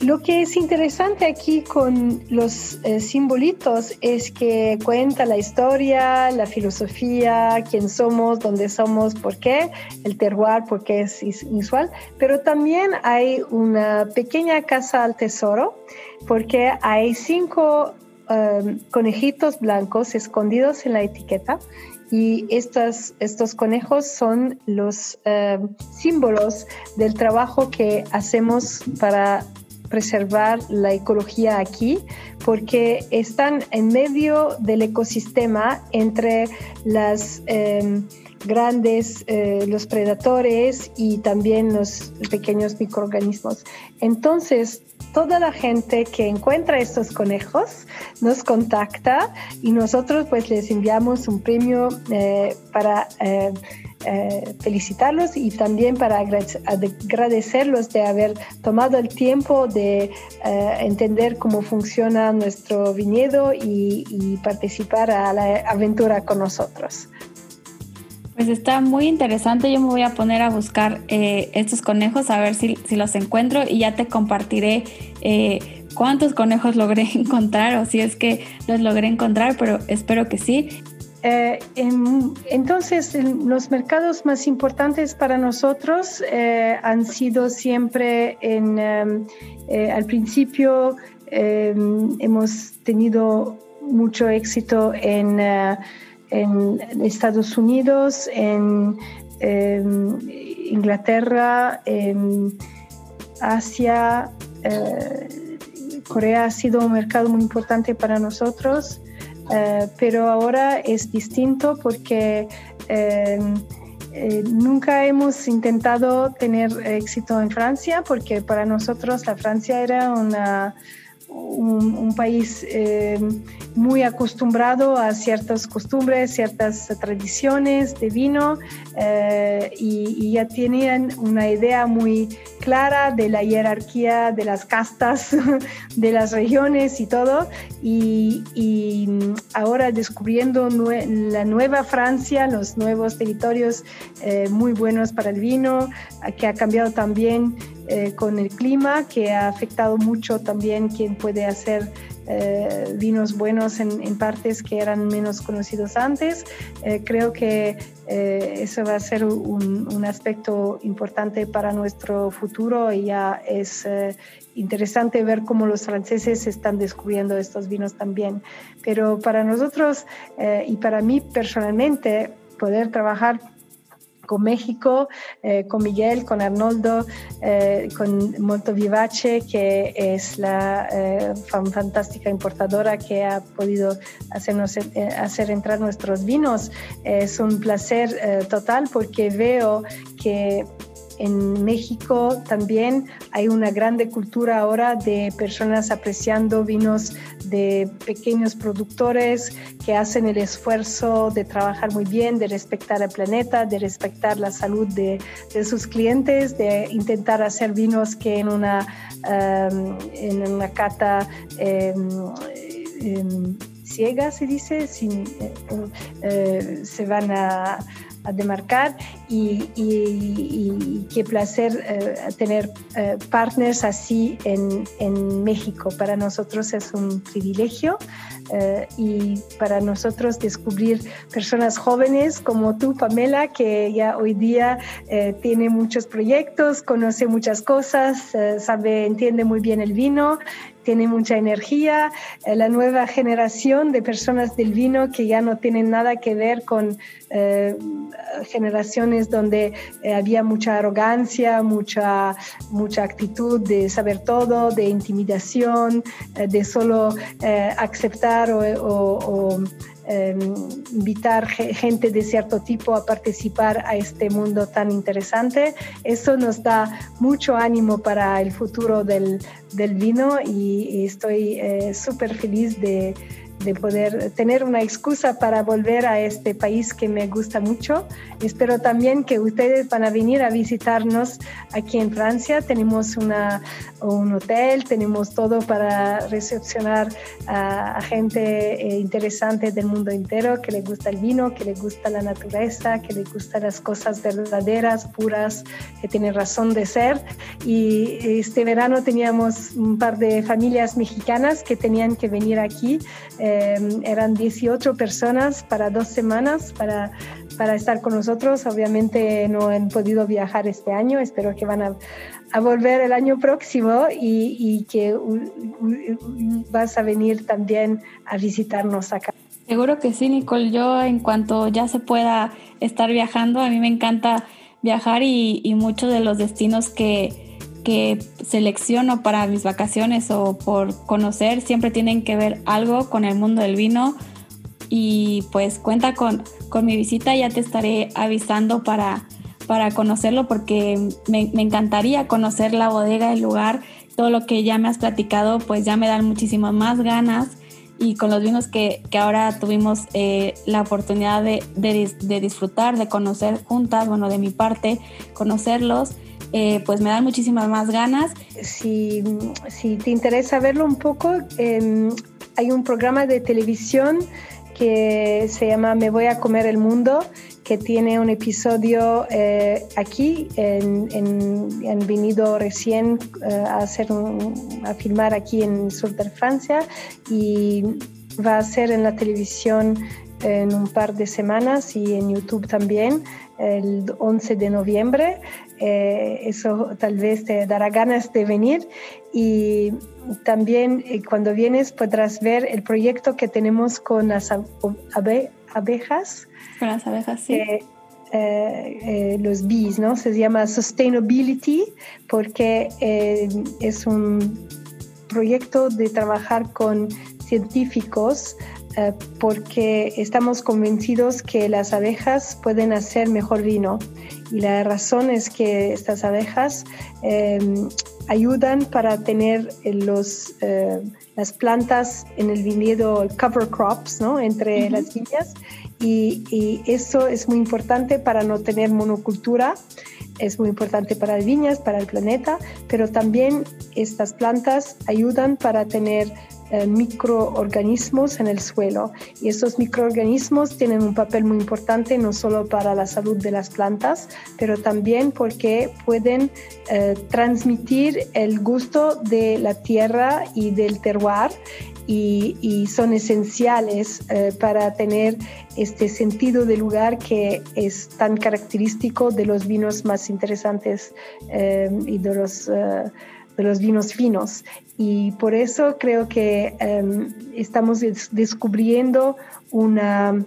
Lo 0.00 0.20
que 0.20 0.42
es 0.42 0.56
interesante 0.56 1.24
aquí 1.24 1.62
con 1.62 2.24
los 2.28 2.80
eh, 2.82 2.98
simbolitos 2.98 3.96
es 4.00 4.32
que 4.32 4.76
cuenta 4.84 5.24
la 5.24 5.36
historia, 5.36 6.30
la 6.32 6.46
filosofía, 6.46 7.62
quién 7.70 7.88
somos, 7.88 8.40
dónde 8.40 8.68
somos, 8.68 9.14
por 9.14 9.36
qué, 9.36 9.70
el 10.02 10.18
terroir, 10.18 10.64
por 10.68 10.82
qué 10.82 11.02
es 11.02 11.22
inusual, 11.22 11.90
pero 12.18 12.40
también 12.40 12.90
hay 13.04 13.42
una 13.50 14.08
pequeña 14.14 14.62
casa 14.62 15.04
al 15.04 15.16
tesoro 15.16 15.78
porque 16.26 16.72
hay 16.82 17.14
cinco 17.14 17.94
um, 18.28 18.80
conejitos 18.90 19.60
blancos 19.60 20.16
escondidos 20.16 20.86
en 20.86 20.94
la 20.94 21.02
etiqueta 21.02 21.60
y 22.10 22.46
estos, 22.50 23.14
estos 23.20 23.54
conejos 23.54 24.06
son 24.06 24.60
los 24.66 25.18
um, 25.24 25.68
símbolos 25.92 26.66
del 26.96 27.14
trabajo 27.14 27.70
que 27.70 28.04
hacemos 28.10 28.82
para 28.98 29.44
preservar 29.94 30.58
la 30.70 30.92
ecología 30.92 31.60
aquí 31.60 32.00
porque 32.44 33.06
están 33.12 33.62
en 33.70 33.86
medio 33.86 34.56
del 34.58 34.82
ecosistema 34.82 35.84
entre 35.92 36.46
las 36.84 37.42
em, 37.46 38.04
grandes, 38.44 39.22
eh, 39.28 39.64
los 39.68 39.86
predadores 39.86 40.90
y 40.96 41.18
también 41.18 41.72
los 41.72 42.12
pequeños 42.28 42.80
microorganismos. 42.80 43.62
Entonces, 44.00 44.82
toda 45.12 45.38
la 45.38 45.52
gente 45.52 46.02
que 46.06 46.26
encuentra 46.26 46.80
estos 46.80 47.12
conejos 47.12 47.86
nos 48.20 48.42
contacta 48.42 49.32
y 49.62 49.70
nosotros 49.70 50.26
pues 50.28 50.50
les 50.50 50.72
enviamos 50.72 51.28
un 51.28 51.40
premio 51.40 51.88
eh, 52.10 52.56
para... 52.72 53.06
Eh, 54.06 54.24
eh, 54.24 54.54
felicitarlos 54.60 55.36
y 55.36 55.50
también 55.50 55.96
para 55.96 56.18
agradecerlos 56.18 57.90
de 57.90 58.02
haber 58.02 58.34
tomado 58.62 58.98
el 58.98 59.08
tiempo 59.08 59.66
de 59.66 60.10
eh, 60.44 60.74
entender 60.80 61.36
cómo 61.36 61.62
funciona 61.62 62.32
nuestro 62.32 62.94
viñedo 62.94 63.52
y, 63.52 64.38
participar 64.42 65.10
a 65.10 65.32
la 65.32 65.56
aventura 65.66 66.24
con 66.24 66.38
nosotros. 66.38 67.08
Pues 68.34 68.48
está 68.48 68.80
muy 68.80 69.06
interesante. 69.06 69.72
Yo 69.72 69.80
me 69.80 69.86
voy 69.86 70.02
a 70.02 70.14
poner 70.14 70.42
a 70.42 70.50
buscar 70.50 71.00
eh, 71.08 71.50
estos 71.54 71.80
conejos 71.82 72.30
a 72.30 72.40
ver 72.40 72.54
si, 72.54 72.76
si, 72.86 72.96
los 72.96 73.14
encuentro 73.14 73.62
y 73.66 73.78
ya 73.78 73.94
te 73.94 74.06
compartiré 74.06 74.84
cuántos 75.94 76.34
conejos 76.34 76.76
logré 76.76 77.08
encontrar 77.14 77.76
o 77.76 77.86
si 77.86 78.00
es 78.00 78.16
que 78.16 78.44
los 78.66 78.80
logré 78.80 79.08
encontrar, 79.08 79.56
pero 79.56 79.78
espero 79.88 80.28
que 80.28 80.38
sí. 80.38 80.82
Eh, 81.26 81.58
entonces, 81.74 83.14
los 83.14 83.70
mercados 83.70 84.26
más 84.26 84.46
importantes 84.46 85.14
para 85.14 85.38
nosotros 85.38 86.22
eh, 86.30 86.76
han 86.82 87.06
sido 87.06 87.48
siempre 87.48 88.36
en, 88.42 88.78
em, 88.78 89.26
eh, 89.68 89.90
al 89.90 90.04
principio 90.04 90.96
em, 91.28 92.14
hemos 92.20 92.72
tenido 92.84 93.56
mucho 93.80 94.28
éxito 94.28 94.92
en, 94.94 95.40
Estados 97.02 97.56
Unidos, 97.56 98.28
en 98.30 98.98
em, 99.40 100.18
Inglaterra, 100.70 101.80
en 101.86 102.52
Asia. 103.40 104.30
Corea 106.06 106.44
ha 106.44 106.50
sido 106.50 106.80
un 106.84 106.92
mercado 106.92 107.30
muy 107.30 107.40
importante 107.40 107.94
para 107.94 108.18
nosotros. 108.18 109.00
Eh, 109.50 109.88
pero 109.98 110.30
ahora 110.30 110.78
es 110.80 111.10
distinto 111.12 111.76
porque 111.82 112.48
eh, 112.88 113.38
eh, 114.12 114.44
nunca 114.48 115.04
hemos 115.04 115.46
intentado 115.48 116.32
tener 116.32 116.70
éxito 116.86 117.40
en 117.40 117.50
Francia 117.50 118.02
porque 118.02 118.40
para 118.40 118.64
nosotros 118.64 119.26
la 119.26 119.36
Francia 119.36 119.82
era 119.82 120.12
una 120.12 120.74
un, 121.34 122.14
país 122.14 122.64
eh, 122.68 123.18
muy 123.74 124.02
acostumbrado 124.02 124.96
a 124.96 125.12
ciertas 125.14 125.66
costumbres, 125.66 126.32
ciertas 126.32 126.88
tradiciones 127.00 127.98
de 127.98 128.08
vino 128.08 128.58
eh, 128.96 129.70
y, 129.76 130.32
ya 130.34 130.48
tenían 130.48 131.10
una 131.18 131.48
idea 131.48 131.86
muy 131.86 132.28
clara 132.60 133.12
de 133.12 133.28
la 133.28 133.40
jerarquía 133.40 134.32
de 134.32 134.44
las 134.44 134.64
castas, 134.64 135.36
de 135.96 136.12
las 136.12 136.32
regiones 136.32 137.00
y 137.00 137.06
todo. 137.06 137.48
Y, 137.82 139.08
ahora 139.54 139.92
descubriendo 139.92 140.68
la 140.68 141.44
nueva 141.44 141.84
Francia, 141.84 142.46
los 142.46 142.76
nuevos 142.76 143.18
territorios 143.18 143.84
eh, 144.22 144.48
muy 144.50 144.72
buenos 144.72 145.12
para 145.12 145.30
el 145.30 145.40
vino, 145.40 145.88
que 146.36 146.46
ha 146.46 146.54
cambiado 146.54 146.90
también 146.92 147.54
eh, 147.86 148.14
con 148.14 148.38
el 148.38 148.48
clima, 148.48 149.06
que 149.08 149.32
ha 149.32 149.48
afectado 149.48 149.98
mucho 149.98 150.40
también 150.40 150.88
quien 150.88 151.16
puede 151.16 151.44
hacer 151.44 151.92
eh, 152.26 152.94
vinos 152.96 153.36
buenos 153.36 153.78
en, 153.78 154.16
partes 154.16 154.62
que 154.62 154.78
eran 154.78 155.06
menos 155.08 155.42
conocidos 155.42 155.96
antes. 155.96 156.44
Eh, 156.82 157.02
creo 157.04 157.32
que 157.32 157.76
eso 158.06 158.84
va 158.84 158.96
a 158.96 159.00
ser 159.00 159.24
un, 159.24 159.88
un, 159.92 160.04
aspecto 160.04 160.78
importante 160.82 161.46
para 161.46 161.72
nuestro 161.72 162.30
futuro 162.30 162.92
y 162.92 163.04
ya 163.04 163.40
es 163.46 163.88
interesante 164.54 165.24
ver 165.24 165.42
cómo 165.42 165.64
los 165.64 165.84
franceses 165.84 166.46
están 166.46 166.78
descubriendo 166.78 167.38
estos 167.38 167.68
vinos 167.68 167.94
también. 167.94 168.42
Pero 168.82 169.18
para 169.18 169.42
nosotros 169.42 170.04
y 170.66 170.76
para 170.76 171.00
mí 171.00 171.22
personalmente, 171.22 172.34
poder 172.58 172.90
trabajar 172.90 173.40
con 174.26 174.42
México, 174.42 175.08
eh, 175.42 175.66
con 175.66 175.82
Miguel, 175.82 176.24
con 176.24 176.40
Arnoldo, 176.40 177.06
eh, 177.42 177.88
con 177.96 178.34
Vivace, 178.74 179.42
que 179.50 179.94
es 179.96 180.38
la 180.38 180.88
eh, 180.90 181.34
fantástica 181.46 182.30
importadora 182.30 182.98
que 182.98 183.24
ha 183.24 183.40
podido 183.40 183.98
hacernos, 184.30 184.76
hacer 185.18 185.50
entrar 185.50 185.80
nuestros 185.80 186.24
vinos. 186.24 186.70
Es 187.04 187.40
un 187.40 187.60
placer 187.60 188.46
total 188.48 188.88
porque 188.92 189.30
veo 189.30 189.82
que 190.22 190.64
en 191.18 191.64
México 191.64 192.42
también 192.48 193.06
hay 193.32 193.48
una 193.48 193.70
grande 193.70 194.08
cultura 194.08 194.58
ahora 194.58 194.96
de 194.96 195.32
personas 195.36 195.90
apreciando 195.90 196.64
vinos 196.64 197.12
de 197.44 197.90
pequeños 198.04 198.54
productores 198.54 199.52
que 199.84 199.94
hacen 199.96 200.26
el 200.26 200.38
esfuerzo 200.38 201.30
de 201.30 201.44
trabajar 201.44 201.92
muy 201.92 202.04
bien, 202.04 202.38
de 202.38 202.48
respetar 202.48 203.02
el 203.02 203.10
planeta, 203.10 203.66
de 203.66 203.78
respetar 203.78 204.38
la 204.38 204.50
salud 204.50 204.88
de, 204.88 205.18
sus 205.64 205.86
clientes, 205.86 206.56
de 206.58 206.88
intentar 206.90 207.42
hacer 207.42 207.72
vinos 207.72 208.16
que 208.16 208.38
en 208.38 208.48
una, 208.48 208.86
um, 209.28 209.98
en 210.14 210.52
una 210.52 210.68
cata 210.70 211.28
em, 211.58 212.08
em, 213.00 213.56
ciega, 213.84 214.30
se 214.30 214.46
dice, 214.46 214.88
eh, 215.02 215.52
eh, 216.22 216.80
se 216.84 217.06
van 217.06 217.30
a 217.30 217.78
demarcar 218.32 218.96
y, 219.28 221.06
qué 221.12 221.24
placer 221.24 221.84
eh, 221.86 222.14
tener 222.36 222.70
eh, 222.96 223.16
partners 223.30 223.84
así 223.84 224.38
en, 224.44 224.84
en, 224.98 225.44
México. 225.44 225.90
Para 225.96 226.16
nosotros 226.16 226.72
es 226.72 226.92
un 226.92 227.20
privilegio 227.20 227.98
eh, 228.52 228.88
y 228.96 229.40
para 229.58 229.80
nosotros 229.80 230.38
descubrir 230.38 231.00
personas 231.32 231.78
jóvenes 231.78 232.40
como 232.40 232.78
tú, 232.78 232.94
Pamela, 232.96 233.48
que 233.48 233.92
ya 233.92 234.16
hoy 234.16 234.34
día 234.34 234.78
tiene 235.42 235.68
muchos 235.68 236.06
proyectos, 236.06 236.82
conoce 236.82 237.26
muchas 237.26 237.62
cosas, 237.62 238.32
sabe, 238.58 239.06
entiende 239.06 239.44
muy 239.44 239.60
bien 239.60 239.80
el 239.80 239.92
vino 239.92 240.38
tiene 240.84 241.08
mucha 241.08 241.36
energía, 241.36 242.12
eh, 242.44 242.54
la 242.54 242.68
nueva 242.68 243.06
generación 243.06 243.90
de 243.90 244.02
personas 244.02 244.56
del 244.56 244.72
vino 244.72 245.10
que 245.10 245.26
ya 245.26 245.40
no 245.40 245.56
tienen 245.56 245.90
nada 245.90 246.16
que 246.16 246.34
ver 246.34 246.64
con 246.64 246.98
eh, 247.30 247.76
generaciones 248.46 249.30
donde 249.30 249.72
eh, 250.02 250.14
había 250.14 250.44
mucha 250.44 250.78
arrogancia, 250.78 251.62
mucha, 251.62 252.36
mucha 252.70 253.02
actitud 253.02 253.60
de 253.60 253.88
saber 253.88 254.18
todo, 254.18 254.70
de 254.70 254.84
intimidación, 254.84 256.04
de 256.34 256.64
solo 256.64 257.14
aceptar 257.78 258.50
o 258.52 259.58
Em, 260.06 260.38
invitar 260.92 261.46
gente 261.46 262.10
de 262.10 262.20
cierto 262.20 262.60
tipo 262.60 262.92
a 262.92 263.06
participar 263.06 263.82
a 263.86 263.96
este 263.96 264.28
mundo 264.28 264.66
tan 264.66 264.90
interesante. 264.90 265.74
Eso 266.04 266.36
nos 266.36 266.62
da 266.62 267.00
mucho 267.20 267.56
ánimo 267.56 267.96
para 267.96 268.38
el 268.42 268.52
futuro 268.52 269.02
del, 269.02 269.38
vino 269.94 270.38
y, 270.44 271.06
estoy 271.06 271.58
eh, 271.58 271.94
súper 271.94 272.34
feliz 272.34 272.78
de 272.82 273.14
de 273.60 273.74
poder 273.74 274.30
tener 274.32 274.62
una 274.62 274.82
excusa 274.82 275.38
para 275.38 275.62
volver 275.62 276.06
a 276.06 276.20
este 276.20 276.54
país 276.54 276.92
que 276.92 277.08
me 277.08 277.26
gusta 277.26 277.60
mucho. 277.60 278.06
Espero 278.42 278.78
también 278.78 279.24
que 279.24 279.40
ustedes 279.40 279.88
van 279.88 280.04
a 280.04 280.10
venir 280.10 280.42
a 280.42 280.50
visitarnos 280.50 281.38
aquí 281.72 281.98
en 281.98 282.12
Francia. 282.12 282.60
Tenemos 282.60 283.16
una, 283.16 283.62
un 284.02 284.34
hotel, 284.34 284.84
tenemos 284.84 285.34
todo 285.34 285.60
para 285.60 286.26
recepcionar 286.28 287.08
a, 287.46 288.00
gente 288.02 288.74
eh, 288.74 288.98
interesante 288.98 289.72
del 289.72 289.86
mundo 289.86 290.10
entero 290.10 290.60
que 290.60 290.72
le 290.72 290.82
gusta 290.82 291.08
el 291.10 291.16
vino, 291.16 291.54
que 291.54 291.64
le 291.64 291.74
gusta 291.74 292.10
la 292.10 292.20
naturaleza, 292.20 293.00
que 293.00 293.14
le 293.14 293.24
gustan 293.24 293.62
las 293.62 293.80
cosas 293.80 294.22
verdaderas, 294.22 295.06
puras, 295.06 295.64
que 296.02 296.08
tienen 296.08 296.34
razón 296.34 296.74
de 296.74 296.84
ser. 296.84 297.24
Y 297.64 298.18
este 298.40 298.64
verano 298.64 299.02
teníamos 299.02 299.72
un 299.72 299.98
par 299.98 300.18
de 300.18 300.42
familias 300.42 300.96
mexicanas 300.98 301.62
que 301.62 301.76
tenían 301.76 302.16
que 302.16 302.28
venir 302.28 302.58
aquí. 302.58 302.98
Eh, 303.38 303.53
Em, 303.54 304.02
eran 304.04 304.34
18 304.34 304.94
personas 304.94 305.62
para 305.62 305.90
dos 305.90 306.08
semanas 306.08 306.72
para, 306.72 307.12
para 307.56 307.74
estar 307.74 308.00
con 308.00 308.14
nosotros. 308.14 308.66
Obviamente 308.66 309.48
no 309.48 309.68
han 309.68 309.88
podido 309.88 310.26
viajar 310.26 310.66
este 310.66 310.92
año, 310.92 311.18
espero 311.20 311.54
que 311.54 311.66
van 311.66 311.82
a, 311.82 312.60
volver 312.60 313.00
el 313.00 313.12
año 313.12 313.38
próximo 313.38 314.06
y, 314.10 314.86
que 314.88 315.16
vas 316.70 316.96
a 316.96 317.02
venir 317.02 317.46
también 317.46 318.00
a 318.26 318.36
visitarnos 318.36 319.12
acá. 319.12 319.34
Seguro 319.66 319.98
que 319.98 320.12
sí, 320.12 320.28
Nicole. 320.28 320.70
Yo 320.70 321.02
en 321.02 321.18
cuanto 321.18 321.68
ya 321.68 321.88
se 321.88 321.98
pueda 321.98 322.52
estar 322.80 323.10
viajando, 323.10 323.60
a 323.60 323.68
mí 323.70 323.80
me 323.80 323.88
encanta 323.88 324.44
viajar 324.82 325.22
y 325.22 325.74
muchos 325.76 326.12
de 326.12 326.20
los 326.20 326.38
destinos 326.38 326.90
que, 326.90 327.43
que 327.84 328.18
selecciono 328.44 329.22
para 329.22 329.46
mis 329.46 329.62
vacaciones 329.62 330.30
o 330.30 330.58
por 330.58 331.06
conocer 331.06 331.60
siempre 331.60 331.90
tienen 331.90 332.24
que 332.24 332.34
ver 332.34 332.60
algo 332.64 333.08
con 333.10 333.24
el 333.24 333.36
mundo 333.36 333.62
del 333.62 333.76
vino. 333.76 334.16
Y 334.88 335.44
pues 335.52 335.78
cuenta 335.78 336.14
con, 336.14 336.42
con 336.68 336.84
mi 336.84 336.96
visita, 336.96 337.34
ya 337.34 337.48
te 337.48 337.60
estaré 337.60 338.08
avisando 338.14 338.82
para, 338.82 339.26
para 339.66 339.90
conocerlo 339.90 340.46
porque 340.46 341.08
me, 341.28 341.50
me, 341.52 341.62
encantaría 341.62 342.26
conocer 342.26 342.74
la 342.74 342.88
bodega, 342.88 343.32
el 343.32 343.40
lugar, 343.40 343.80
todo 344.16 344.30
lo 344.30 344.46
que 344.46 344.62
ya 344.62 344.78
me 344.78 344.88
has 344.88 344.98
platicado 344.98 345.58
pues 345.58 345.84
ya 345.84 345.96
me 345.96 346.08
dan 346.08 346.24
muchísimas 346.24 346.72
más 346.72 347.00
ganas. 347.00 347.58
Y 347.98 348.16
con 348.16 348.30
los 348.30 348.42
vinos 348.42 348.66
que, 348.66 349.02
ahora 349.18 349.58
tuvimos 349.60 350.00
eh, 350.14 350.54
la 350.66 350.82
oportunidad 350.82 351.42
de, 351.44 351.62
de, 351.76 352.40
disfrutar, 352.40 352.98
de 352.98 353.08
conocer 353.08 353.62
juntas, 353.64 354.08
bueno, 354.08 354.28
de 354.28 354.38
mi 354.38 354.50
parte, 354.50 355.00
conocerlos, 355.32 356.10
eh, 356.56 356.80
pues 356.86 357.00
me 357.00 357.10
dan 357.10 357.24
muchísimas 357.24 357.68
más 357.68 357.90
ganas. 357.90 358.30
Si, 358.62 359.24
te 360.04 360.10
interesa 360.10 360.60
verlo 360.60 360.84
un 360.84 360.94
poco, 360.94 361.32
em, 361.58 362.10
hay 362.56 362.70
un 362.70 362.84
programa 362.84 363.26
de 363.26 363.40
televisión 363.40 364.20
que 364.72 365.48
se 365.50 365.66
llama 365.66 365.96
Me 365.96 366.10
voy 366.10 366.26
a 366.26 366.38
comer 366.38 366.66
el 366.66 366.78
mundo, 366.78 367.24
que 367.64 367.76
tiene 367.76 368.20
un 368.20 368.30
episodio 368.30 369.26
eh, 369.30 369.84
aquí, 369.96 370.46
han 370.56 372.06
venido 372.06 372.56
recién 372.56 373.18
eh, 373.50 373.64
a, 373.66 373.78
a 373.78 374.94
filmar 374.94 375.34
aquí 375.34 375.64
en 375.64 375.90
sur 375.90 376.14
de 376.14 376.30
Francia 376.30 376.86
y 377.28 377.82
va 378.46 378.58
a 378.58 378.62
ser 378.62 378.92
en 378.92 379.02
la 379.02 379.16
televisión 379.16 379.98
en 380.44 380.72
un 380.74 380.86
par 380.86 381.14
de 381.14 381.26
semanas 381.26 381.96
y 381.96 382.14
en 382.14 382.32
YouTube 382.32 382.68
también 382.68 383.24
el 383.58 384.12
11 384.18 384.56
de 384.56 384.70
noviembre. 384.70 385.40
Eh, 385.80 386.40
eso 386.44 386.90
tal 386.98 387.16
vez 387.16 387.44
te 387.44 387.66
dará 387.66 387.90
ganas 387.90 388.32
de 388.32 388.44
venir 388.44 388.88
y 389.32 389.92
también 390.44 391.04
cuando 391.28 391.52
vienes 391.52 391.90
podrás 391.90 392.40
ver 392.40 392.64
el 392.70 392.84
proyecto 392.84 393.36
que 393.36 393.48
tenemos 393.48 393.98
con 393.98 394.28
las 394.28 394.52
abejas 395.74 396.46
con 396.78 396.88
las 396.88 397.06
abejas, 397.06 397.40
sí. 397.40 397.60
Eh, 398.36 398.98
eh, 399.02 399.38
los 399.40 399.64
bees, 399.68 400.00
¿no? 400.00 400.16
Se 400.16 400.36
llama 400.36 400.66
Sustainability 400.66 401.84
porque 402.28 402.88
eh, 403.00 403.48
es 403.80 404.08
un 404.08 404.66
proyecto 405.28 405.88
de 405.88 406.08
trabajar 406.08 406.72
con 406.72 407.08
científicos 407.46 408.56
porque 409.40 410.14
estamos 410.16 410.62
convencidos 410.62 411.42
que 411.42 411.68
las 411.68 411.92
abejas 411.92 412.58
pueden 412.62 412.92
hacer 412.92 413.28
mejor 413.28 413.62
vino 413.62 413.98
y 414.50 414.60
la 414.60 414.84
razón 414.84 415.30
es 415.30 415.50
que 415.50 415.92
estas 415.92 416.24
abejas 416.24 416.84
ayudan 418.28 418.84
para 418.86 419.22
tener 419.24 419.68
los, 419.84 420.54
las 421.36 421.52
plantas 421.52 422.26
en 422.36 422.50
el 422.50 422.62
viñedo 422.62 423.26
cover 423.40 423.68
crops, 423.68 424.20
¿no? 424.20 424.38
Entre 424.38 424.90
las 424.90 425.12
viñas 425.14 425.54
y, 426.04 426.82
eso 426.86 427.28
es 427.28 427.48
muy 427.48 427.58
importante 427.58 428.18
para 428.18 428.42
no 428.42 428.60
tener 428.60 428.90
monocultura, 428.90 429.74
es 430.38 430.58
muy 430.58 430.68
importante 430.68 431.16
para 431.16 431.36
las 431.36 431.44
viñas, 431.44 431.78
para 431.78 431.98
el 431.98 432.06
planeta, 432.06 432.58
pero 432.88 433.08
también 433.08 433.64
estas 433.94 434.32
plantas 434.32 434.96
ayudan 435.06 435.56
para 435.56 435.86
tener 435.86 436.32
eh, 436.74 436.86
microorganismos 436.86 438.40
en 438.40 438.48
el 438.48 438.58
suelo. 438.58 439.12
Y 439.40 439.48
estos 439.48 439.78
microorganismos 439.78 440.76
tienen 440.76 441.02
un 441.02 441.14
papel 441.14 441.44
muy 441.44 441.58
importante 441.58 442.18
no 442.18 442.32
solo 442.32 442.66
para 442.66 442.94
la 442.96 443.06
salud 443.06 443.36
de 443.36 443.52
las 443.52 443.70
plantas, 443.70 444.28
pero 444.58 444.76
también 444.76 445.30
porque 445.30 445.90
pueden 446.04 446.50
eh, 446.90 447.14
transmitir 447.28 448.26
el 448.32 448.58
gusto 448.58 449.14
de 449.14 449.58
la 449.58 449.74
tierra 449.74 450.44
y 450.54 450.72
del 450.72 451.00
terroir 451.00 451.52
y, 452.06 452.86
son 452.86 453.12
esenciales 453.12 454.22
eh, 454.28 454.52
para 454.58 454.94
tener 454.94 455.36
este 455.76 456.08
sentido 456.08 456.64
de 456.64 456.76
lugar 456.76 457.18
que 457.18 457.62
es 457.74 458.08
tan 458.10 458.36
característico 458.36 459.30
de 459.30 459.46
los 459.46 459.66
vinos 459.66 460.04
más 460.04 460.30
interesantes 460.30 461.14
eh, 461.48 461.90
y 462.06 462.18
de 462.18 462.34
los, 462.34 462.68
eh, 462.68 463.04
de 463.56 463.62
los 463.62 463.78
vinos 463.78 464.12
finos. 464.12 464.64
Y 464.96 465.32
por 465.32 465.54
eso 465.54 465.96
creo 465.98 466.28
que 466.28 466.74
estamos 467.54 468.00
descubriendo 468.30 469.36
una 469.70 470.44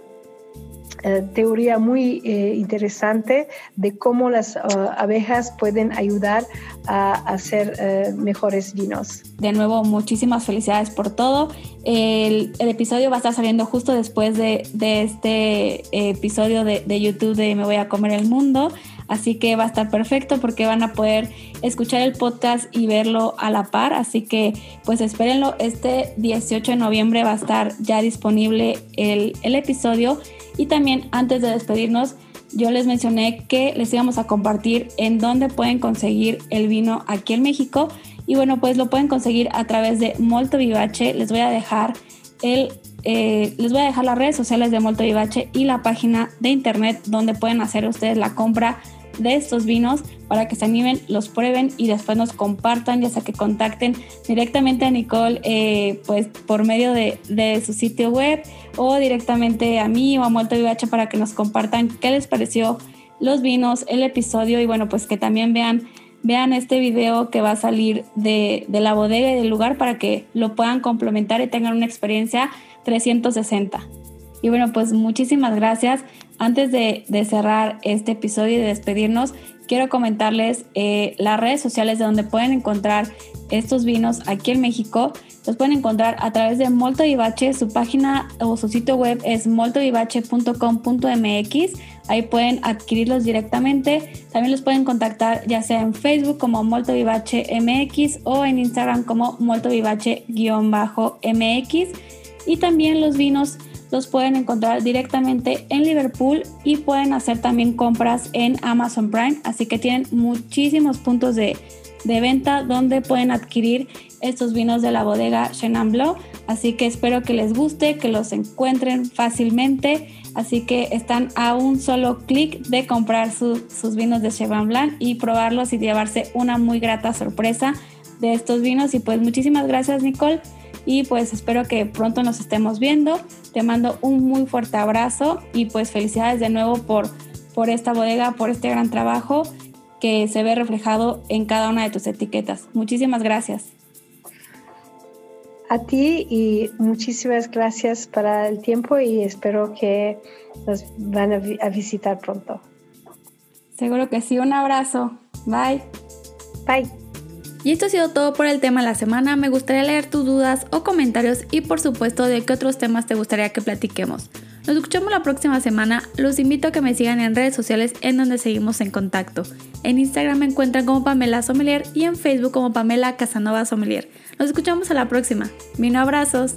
eh, 1.04 1.22
teoría 1.32 1.78
muy 1.78 2.20
eh, 2.24 2.54
interesante 2.56 3.46
de 3.76 3.96
cómo 3.96 4.30
las 4.30 4.56
uh, 4.56 4.60
abejas 4.96 5.52
pueden 5.52 5.92
ayudar 5.92 6.44
a 6.88 7.12
hacer 7.12 8.14
mejores 8.16 8.74
vinos. 8.74 9.22
De 9.38 9.52
nuevo, 9.52 9.84
muchísimas 9.84 10.44
felicidades 10.44 10.90
por 10.90 11.10
todo. 11.10 11.50
El, 11.84 12.52
el 12.58 12.68
episodio 12.68 13.10
va 13.10 13.16
a 13.16 13.18
estar 13.18 13.34
saliendo 13.34 13.64
justo 13.66 13.92
después 13.92 14.36
de, 14.36 14.66
de 14.72 15.02
este 15.02 16.10
episodio 16.10 16.64
de, 16.64 16.82
de 16.86 17.00
YouTube 17.00 17.36
de 17.36 17.54
Me 17.54 17.64
voy 17.64 17.76
a 17.76 17.88
comer 17.88 18.12
el 18.12 18.26
mundo. 18.26 18.72
Así 19.08 19.36
que 19.36 19.56
va 19.56 19.64
a 19.64 19.66
estar 19.66 19.90
perfecto 19.90 20.38
porque 20.40 20.66
van 20.66 20.82
a 20.82 20.92
poder 20.92 21.30
escuchar 21.62 22.02
el 22.02 22.12
podcast 22.12 22.74
y 22.76 22.86
verlo 22.86 23.34
a 23.38 23.50
la 23.50 23.64
par. 23.64 23.94
Así 23.94 24.22
que 24.22 24.52
pues 24.84 25.00
espérenlo. 25.00 25.54
Este 25.58 26.12
18 26.18 26.72
de 26.72 26.76
noviembre 26.76 27.24
va 27.24 27.32
a 27.32 27.36
estar 27.36 27.72
ya 27.80 28.02
disponible 28.02 28.78
el, 28.96 29.32
el 29.42 29.54
episodio 29.54 30.20
y 30.56 30.66
también 30.66 31.08
antes 31.12 31.40
de 31.40 31.48
despedirnos, 31.48 32.16
yo 32.52 32.70
les 32.70 32.86
mencioné 32.86 33.44
que 33.48 33.74
les 33.76 33.92
íbamos 33.92 34.18
a 34.18 34.26
compartir 34.26 34.88
en 34.96 35.18
dónde 35.18 35.48
pueden 35.48 35.78
conseguir 35.78 36.38
el 36.50 36.68
vino 36.68 37.04
aquí 37.06 37.34
en 37.34 37.42
México. 37.42 37.88
Y 38.26 38.34
bueno, 38.34 38.60
pues 38.60 38.76
lo 38.76 38.90
pueden 38.90 39.08
conseguir 39.08 39.48
a 39.52 39.64
través 39.64 40.00
de 40.00 40.14
Molto 40.18 40.58
Vivace. 40.58 41.14
Les 41.14 41.30
voy 41.30 41.40
a 41.40 41.50
dejar 41.50 41.94
el 42.42 42.70
eh, 43.04 43.54
les 43.58 43.72
voy 43.72 43.80
a 43.80 43.84
dejar 43.84 44.04
las 44.04 44.18
redes 44.18 44.36
sociales 44.36 44.70
de 44.70 44.80
Molto 44.80 45.04
Vivace 45.04 45.48
y 45.52 45.64
la 45.64 45.82
página 45.82 46.30
de 46.40 46.48
internet 46.50 47.00
donde 47.06 47.34
pueden 47.34 47.60
hacer 47.60 47.86
ustedes 47.86 48.18
la 48.18 48.34
compra 48.34 48.80
de 49.18 49.34
estos 49.34 49.64
vinos 49.64 50.02
para 50.28 50.48
que 50.48 50.56
se 50.56 50.64
animen, 50.64 51.00
los 51.08 51.28
prueben 51.28 51.70
y 51.76 51.88
después 51.88 52.16
nos 52.16 52.32
compartan, 52.32 53.00
ya 53.00 53.10
sea 53.10 53.22
que 53.22 53.32
contacten 53.32 53.94
directamente 54.26 54.84
a 54.84 54.90
Nicole 54.90 55.40
eh, 55.44 56.00
pues 56.06 56.28
por 56.28 56.64
medio 56.64 56.92
de, 56.92 57.18
de, 57.28 57.60
su 57.60 57.72
sitio 57.72 58.10
web 58.10 58.42
o 58.76 58.96
directamente 58.96 59.78
a 59.80 59.88
mí 59.88 60.18
o 60.18 60.24
a 60.24 60.28
Molto 60.28 60.56
Vivache 60.56 60.86
para 60.86 61.08
que 61.08 61.16
nos 61.16 61.32
compartan 61.32 61.88
qué 61.88 62.10
les 62.10 62.26
pareció 62.26 62.78
los 63.20 63.42
vinos, 63.42 63.84
el 63.88 64.02
episodio 64.02 64.60
y 64.60 64.66
bueno 64.66 64.88
pues 64.88 65.06
que 65.06 65.16
también 65.16 65.52
vean 65.52 65.88
vean 66.22 66.52
este 66.52 66.80
video 66.80 67.30
que 67.30 67.40
va 67.40 67.52
a 67.52 67.56
salir 67.56 68.04
de, 68.14 68.64
de 68.68 68.80
la 68.80 68.94
bodega 68.94 69.30
y 69.30 69.36
del 69.36 69.48
lugar 69.48 69.78
para 69.78 69.98
que 69.98 70.26
lo 70.34 70.54
puedan 70.54 70.80
complementar 70.80 71.40
y 71.40 71.46
tengan 71.46 71.76
una 71.76 71.86
experiencia 71.86 72.50
360. 72.84 73.80
Y 74.42 74.48
bueno, 74.48 74.72
pues 74.72 74.92
muchísimas 74.92 75.54
gracias. 75.54 76.04
Antes 76.38 76.70
de, 76.70 77.04
cerrar 77.24 77.78
este 77.82 78.12
episodio 78.12 78.54
y 78.54 78.60
de 78.60 78.68
despedirnos, 78.68 79.34
quiero 79.66 79.88
comentarles 79.88 80.66
eh, 80.74 81.16
las 81.18 81.40
redes 81.40 81.60
sociales 81.60 81.98
de 81.98 82.04
donde 82.04 82.22
pueden 82.22 82.52
encontrar 82.52 83.08
estos 83.50 83.84
vinos 83.84 84.20
aquí 84.26 84.52
en 84.52 84.60
México. 84.60 85.12
Los 85.46 85.56
pueden 85.56 85.72
encontrar 85.72 86.16
a 86.20 86.32
través 86.32 86.58
de 86.58 86.70
Molto 86.70 87.02
Vivace. 87.02 87.54
Su 87.54 87.66
página 87.68 88.28
o 88.40 88.56
su 88.56 88.68
sitio 88.68 88.94
web 88.96 89.20
es 89.24 89.48
moltovivace.com.mx. 89.48 91.72
Ahí 92.08 92.22
pueden 92.22 92.60
adquirirlos 92.62 93.24
directamente. 93.24 94.12
También 94.32 94.52
los 94.52 94.62
pueden 94.62 94.84
contactar 94.84 95.44
ya 95.46 95.62
sea 95.62 95.80
en 95.80 95.94
Facebook 95.94 96.38
como 96.38 96.62
Molto 96.62 96.92
Vivace 96.92 97.48
MX 97.60 98.20
o 98.24 98.44
en 98.44 98.58
Instagram 98.58 99.02
como 99.04 99.36
Molto 99.40 99.70
Vivace-MX. 99.70 101.88
Y 102.46 102.58
también 102.58 103.00
los 103.00 103.16
vinos 103.16 103.58
los 103.90 104.06
pueden 104.06 104.36
encontrar 104.36 104.82
directamente 104.82 105.66
en 105.70 105.82
Liverpool 105.82 106.42
y 106.64 106.78
pueden 106.78 107.12
hacer 107.12 107.40
también 107.40 107.74
compras 107.74 108.30
en 108.32 108.56
Amazon 108.62 109.10
Prime. 109.10 109.38
Así 109.44 109.66
que 109.66 109.78
tienen 109.78 110.06
muchísimos 110.10 110.98
puntos 110.98 111.36
de, 111.36 111.56
venta 112.04 112.62
donde 112.62 113.00
pueden 113.00 113.30
adquirir 113.30 113.88
estos 114.20 114.52
vinos 114.52 114.82
de 114.82 114.92
la 114.92 115.04
bodega 115.04 115.50
Chenin 115.52 115.92
Blanc. 115.92 116.18
Así 116.46 116.74
que 116.74 116.86
espero 116.86 117.22
que 117.22 117.34
les 117.34 117.52
guste, 117.52 117.96
que 117.96 118.08
los 118.08 118.32
encuentren 118.32 119.06
fácilmente. 119.06 120.08
Así 120.34 120.62
que 120.62 120.88
están 120.92 121.28
a 121.34 121.54
un 121.54 121.80
solo 121.80 122.18
clic 122.26 122.60
de 122.68 122.86
comprar 122.86 123.32
sus 123.32 123.96
vinos 123.96 124.22
de 124.22 124.30
Chenin 124.30 124.68
Blanc 124.68 124.94
y 124.98 125.16
probarlos 125.16 125.72
y 125.72 125.78
llevarse 125.78 126.30
una 126.34 126.58
muy 126.58 126.78
grata 126.78 127.12
sorpresa 127.12 127.74
de 128.20 128.32
estos 128.34 128.60
vinos. 128.60 128.94
Y 128.94 129.00
pues 129.00 129.20
muchísimas 129.20 129.66
gracias 129.66 130.02
Nicole 130.02 130.40
y 130.88 131.04
pues 131.04 131.34
espero 131.34 131.64
que 131.64 131.84
pronto 131.84 132.22
nos 132.22 132.40
estemos 132.40 132.78
viendo. 132.78 133.20
Te 133.52 133.62
mando 133.62 133.98
un 134.02 134.24
muy 134.24 134.46
fuerte 134.46 134.76
abrazo 134.76 135.40
y 135.52 135.66
pues 135.66 135.90
felicidades 135.90 136.40
de 136.40 136.48
nuevo 136.48 136.78
por, 136.78 137.08
por 137.54 137.70
esta 137.70 137.92
bodega, 137.92 138.32
por 138.32 138.50
este 138.50 138.68
gran 138.68 138.90
trabajo 138.90 139.42
que 140.00 140.28
se 140.28 140.42
ve 140.42 140.54
reflejado 140.54 141.22
en 141.28 141.46
cada 141.46 141.68
una 141.68 141.82
de 141.82 141.90
tus 141.90 142.06
etiquetas. 142.06 142.68
Muchísimas 142.72 143.22
gracias. 143.22 143.64
A 145.70 145.80
ti 145.80 146.26
y 146.30 146.70
muchísimas 146.78 147.50
gracias 147.50 148.06
para 148.06 148.48
el 148.48 148.60
tiempo 148.60 148.98
y 148.98 149.22
espero 149.22 149.74
que 149.74 150.18
nos 150.66 150.84
van 150.96 151.32
a, 151.32 151.42
a 151.60 151.68
visitar 151.68 152.18
pronto. 152.18 152.60
Seguro 153.78 154.08
que 154.08 154.20
sí. 154.20 154.38
Un 154.38 154.52
abrazo. 154.52 155.12
Bye. 155.46 155.82
Bye. 156.66 157.07
Y 157.64 157.72
esto 157.72 157.86
ha 157.86 157.88
sido 157.88 158.10
todo 158.10 158.32
por 158.32 158.46
el 158.46 158.60
tema 158.60 158.80
de 158.80 158.86
la 158.88 158.94
semana. 158.94 159.36
Me 159.36 159.48
gustaría 159.48 159.82
leer 159.82 160.06
tus 160.06 160.24
dudas 160.24 160.66
o 160.70 160.84
comentarios 160.84 161.44
y 161.50 161.62
por 161.62 161.80
supuesto 161.80 162.24
de 162.24 162.44
qué 162.44 162.52
otros 162.52 162.78
temas 162.78 163.06
te 163.06 163.14
gustaría 163.14 163.50
que 163.50 163.60
platiquemos. 163.60 164.30
Nos 164.66 164.76
escuchamos 164.76 165.10
la 165.10 165.22
próxima 165.22 165.60
semana. 165.60 166.02
Los 166.16 166.38
invito 166.38 166.68
a 166.68 166.72
que 166.72 166.82
me 166.82 166.94
sigan 166.94 167.20
en 167.20 167.34
redes 167.34 167.54
sociales 167.54 167.94
en 168.02 168.18
donde 168.18 168.38
seguimos 168.38 168.80
en 168.80 168.90
contacto. 168.90 169.42
En 169.82 169.98
Instagram 169.98 170.38
me 170.38 170.46
encuentran 170.46 170.84
como 170.84 171.04
Pamela 171.04 171.42
Sommelier 171.42 171.84
y 171.94 172.04
en 172.04 172.16
Facebook 172.16 172.52
como 172.52 172.72
Pamela 172.72 173.16
Casanova 173.16 173.64
Sommelier. 173.64 174.10
Nos 174.38 174.48
escuchamos 174.48 174.90
a 174.90 174.94
la 174.94 175.08
próxima. 175.08 175.48
Mino 175.78 176.00
abrazos. 176.00 176.56